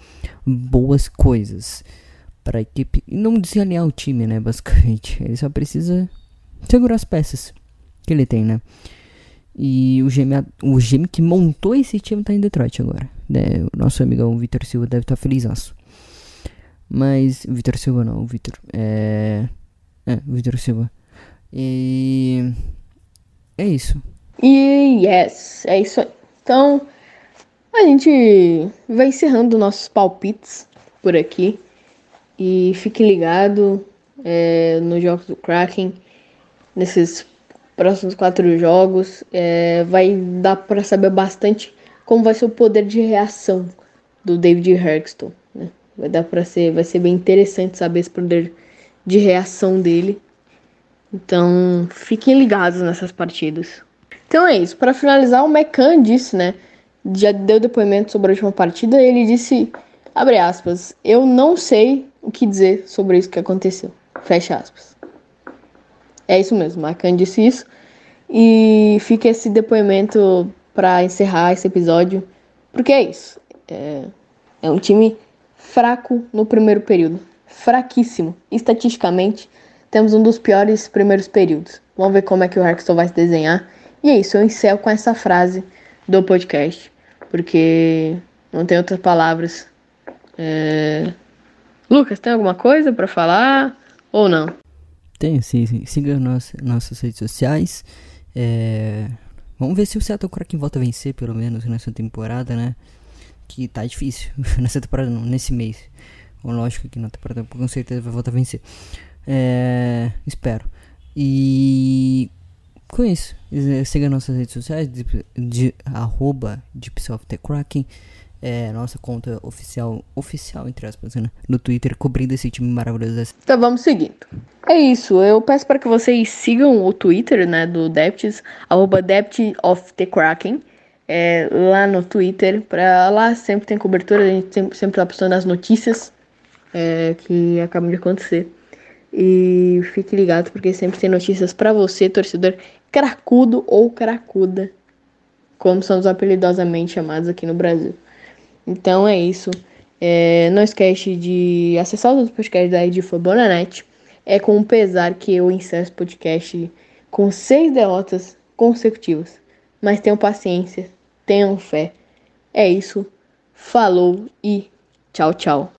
boas 0.44 1.08
coisas 1.08 1.84
para 2.42 2.58
a 2.58 2.62
equipe 2.62 3.02
e 3.06 3.16
não 3.16 3.38
desalinhar 3.38 3.86
o 3.86 3.92
time, 3.92 4.26
né? 4.26 4.40
Basicamente, 4.40 5.22
ele 5.22 5.36
só 5.36 5.48
precisa 5.48 6.08
segurar 6.68 6.96
as 6.96 7.04
peças 7.04 7.52
que 8.06 8.12
ele 8.12 8.26
tem, 8.26 8.44
né? 8.44 8.60
E 9.60 10.00
o 10.04 10.06
GM, 10.06 10.46
o 10.62 10.78
GM 10.78 11.08
que 11.10 11.20
montou 11.20 11.74
esse 11.74 11.98
time 11.98 12.22
tá 12.22 12.32
em 12.32 12.38
Detroit 12.38 12.80
agora. 12.80 13.10
Né? 13.28 13.66
O 13.72 13.76
nosso 13.76 14.00
amigão 14.04 14.38
Vitor 14.38 14.64
Silva 14.64 14.86
deve 14.86 15.02
estar 15.02 15.16
tá 15.16 15.20
feliz. 15.20 15.44
Mas. 16.88 17.44
Vitor 17.48 17.76
Silva 17.76 18.04
não, 18.04 18.22
o 18.22 18.26
Vitor. 18.26 18.54
É. 18.72 19.48
É, 20.06 20.20
Vitor 20.24 20.56
Silva. 20.58 20.88
E. 21.52 22.52
É 23.58 23.66
isso. 23.66 24.00
E 24.40 25.04
yes, 25.04 25.64
é 25.66 25.80
isso 25.80 26.00
aí. 26.00 26.08
Então, 26.44 26.86
a 27.74 27.82
gente 27.82 28.70
vai 28.88 29.08
encerrando 29.08 29.58
nossos 29.58 29.88
palpites 29.88 30.68
por 31.02 31.16
aqui. 31.16 31.58
E 32.38 32.72
fique 32.76 33.02
ligado 33.02 33.84
é, 34.24 34.78
nos 34.80 35.02
jogos 35.02 35.26
do 35.26 35.34
Kraken, 35.34 35.92
nesses 36.76 37.26
próximos 37.78 38.16
quatro 38.16 38.58
jogos. 38.58 39.22
É, 39.32 39.84
vai 39.84 40.14
dar 40.16 40.56
para 40.56 40.82
saber 40.82 41.10
bastante 41.10 41.72
como 42.04 42.24
vai 42.24 42.34
ser 42.34 42.46
o 42.46 42.50
poder 42.50 42.84
de 42.84 43.00
reação 43.00 43.66
do 44.24 44.36
David 44.36 44.72
Herkston. 44.72 45.30
Né? 45.54 45.68
Vai 45.96 46.08
dar 46.08 46.24
para 46.24 46.44
ser, 46.44 46.72
vai 46.72 46.82
ser 46.82 46.98
bem 46.98 47.14
interessante 47.14 47.78
saber 47.78 48.00
esse 48.00 48.10
poder 48.10 48.52
de 49.06 49.18
reação 49.18 49.80
dele. 49.80 50.20
Então, 51.14 51.88
fiquem 51.90 52.38
ligados 52.38 52.82
nessas 52.82 53.12
partidas. 53.12 53.82
Então 54.26 54.46
é 54.46 54.58
isso. 54.58 54.76
Para 54.76 54.92
finalizar, 54.92 55.44
o 55.44 55.48
Mecan 55.48 56.02
disse, 56.02 56.36
né? 56.36 56.54
Já 57.14 57.32
deu 57.32 57.60
depoimento 57.60 58.12
sobre 58.12 58.32
a 58.32 58.34
última 58.34 58.52
partida. 58.52 59.00
Ele 59.00 59.24
disse, 59.24 59.72
abre 60.14 60.36
aspas, 60.36 60.94
eu 61.04 61.24
não 61.24 61.56
sei 61.56 62.06
o 62.20 62.30
que 62.30 62.44
dizer 62.44 62.84
sobre 62.86 63.16
isso 63.16 63.30
que 63.30 63.38
aconteceu. 63.38 63.90
Fecha 64.24 64.56
aspas. 64.56 64.97
É 66.28 66.38
isso 66.38 66.54
mesmo, 66.54 66.82
Macan 66.82 67.16
disse 67.16 67.44
isso. 67.44 67.64
E 68.28 68.98
fica 69.00 69.28
esse 69.28 69.48
depoimento 69.48 70.52
para 70.74 71.02
encerrar 71.02 71.54
esse 71.54 71.66
episódio, 71.66 72.22
porque 72.70 72.92
é 72.92 73.02
isso. 73.02 73.40
É, 73.66 74.04
é 74.62 74.70
um 74.70 74.78
time 74.78 75.16
fraco 75.56 76.24
no 76.32 76.44
primeiro 76.44 76.82
período, 76.82 77.18
fraquíssimo. 77.46 78.36
Estatisticamente, 78.52 79.48
temos 79.90 80.12
um 80.12 80.22
dos 80.22 80.38
piores 80.38 80.86
primeiros 80.86 81.26
períodos. 81.26 81.80
Vamos 81.96 82.12
ver 82.12 82.22
como 82.22 82.44
é 82.44 82.48
que 82.48 82.60
o 82.60 82.66
Hexton 82.66 82.94
vai 82.94 83.08
se 83.08 83.14
desenhar. 83.14 83.66
E 84.02 84.10
é 84.10 84.18
isso, 84.18 84.36
eu 84.36 84.44
encerro 84.44 84.78
com 84.78 84.90
essa 84.90 85.14
frase 85.14 85.64
do 86.06 86.22
podcast, 86.22 86.92
porque 87.30 88.16
não 88.52 88.66
tem 88.66 88.76
outras 88.76 89.00
palavras. 89.00 89.66
É... 90.36 91.12
Lucas, 91.90 92.18
tem 92.18 92.34
alguma 92.34 92.54
coisa 92.54 92.92
para 92.92 93.08
falar 93.08 93.76
ou 94.12 94.28
não? 94.28 94.52
Tem, 95.18 95.40
sim. 95.40 95.84
Siga 95.84 96.18
nossa, 96.18 96.56
nossas 96.62 97.00
redes 97.00 97.18
sociais. 97.18 97.84
É... 98.34 99.10
Vamos 99.58 99.76
ver 99.76 99.86
se 99.86 99.98
o 99.98 100.00
Seattle 100.00 100.30
Kraken 100.30 100.60
volta 100.60 100.78
a 100.78 100.82
vencer, 100.82 101.14
pelo 101.14 101.34
menos, 101.34 101.64
nessa 101.64 101.90
temporada, 101.90 102.54
né? 102.54 102.76
Que 103.48 103.66
tá 103.66 103.84
difícil. 103.84 104.30
nessa 104.58 104.80
temporada 104.80 105.10
não, 105.10 105.22
nesse 105.22 105.52
mês. 105.52 105.78
Lógico 106.44 106.88
que 106.88 106.98
na 106.98 107.10
temporada 107.10 107.42
com 107.44 107.68
certeza 107.68 108.00
vai 108.00 108.12
voltar 108.12 108.30
a 108.30 108.34
vencer. 108.34 108.60
É... 109.26 110.12
Espero. 110.26 110.70
E 111.16 112.30
com 112.88 113.04
isso, 113.04 113.36
siga 113.84 114.08
nossas 114.08 114.36
redes 114.36 114.52
sociais 114.54 114.88
de, 114.88 115.04
de 115.36 115.74
arroba 115.84 116.62
Kraken 117.42 117.84
é 118.40 118.72
nossa 118.72 118.98
conta 118.98 119.38
oficial, 119.42 120.04
oficial 120.14 120.68
entre 120.68 120.86
aspas, 120.86 121.14
né, 121.14 121.30
no 121.48 121.58
Twitter, 121.58 121.96
cobrindo 121.96 122.34
esse 122.34 122.50
time 122.50 122.68
maravilhoso. 122.68 123.34
Então 123.42 123.58
vamos 123.58 123.80
seguindo. 123.80 124.14
É 124.68 124.76
isso, 124.76 125.22
eu 125.22 125.40
peço 125.40 125.66
para 125.66 125.78
que 125.78 125.88
vocês 125.88 126.28
sigam 126.28 126.84
o 126.84 126.92
Twitter, 126.92 127.48
né, 127.48 127.66
do 127.66 127.88
Depths, 127.88 128.42
arroba 128.68 128.98
of 129.62 129.94
the 129.94 130.06
Kraken, 130.06 130.62
é, 131.08 131.48
lá 131.50 131.86
no 131.86 132.02
Twitter, 132.02 132.60
para 132.60 133.08
lá 133.08 133.34
sempre 133.34 133.66
tem 133.66 133.78
cobertura, 133.78 134.22
a 134.22 134.28
gente 134.28 134.52
sempre, 134.52 134.76
sempre 134.76 134.96
tá 134.96 135.06
postando 135.06 135.34
as 135.34 135.44
notícias 135.44 136.12
é, 136.74 137.14
que 137.18 137.58
acabam 137.60 137.88
de 137.90 137.96
acontecer. 137.96 138.52
E 139.10 139.80
fique 139.94 140.14
ligado 140.14 140.50
porque 140.52 140.72
sempre 140.74 141.00
tem 141.00 141.08
notícias 141.08 141.54
para 141.54 141.72
você, 141.72 142.10
torcedor 142.10 142.54
cracudo 142.92 143.64
ou 143.66 143.90
cracuda, 143.90 144.70
como 145.58 145.82
somos 145.82 146.06
apelidosamente 146.06 146.92
chamados 146.92 147.28
aqui 147.28 147.46
no 147.46 147.54
Brasil. 147.54 147.94
Então 148.68 149.08
é 149.08 149.18
isso. 149.18 149.50
É, 149.98 150.50
não 150.50 150.62
esquece 150.62 151.16
de 151.16 151.76
acessar 151.80 152.12
os 152.12 152.18
outros 152.18 152.36
podcasts 152.36 152.70
da 152.70 152.86
Ed 152.86 153.00
Bonanet. 153.18 153.82
É 154.26 154.38
com 154.38 154.62
pesar 154.62 155.14
que 155.14 155.34
eu 155.34 155.50
encerro 155.50 155.84
esse 155.84 155.92
podcast 155.92 156.70
com 157.10 157.30
seis 157.30 157.72
derrotas 157.72 158.36
consecutivas. 158.54 159.40
Mas 159.80 160.00
tenham 160.00 160.18
paciência, 160.18 160.90
tenham 161.24 161.56
fé. 161.56 161.92
É 162.52 162.68
isso. 162.68 163.06
Falou 163.54 164.26
e 164.44 164.70
tchau, 165.14 165.32
tchau. 165.32 165.77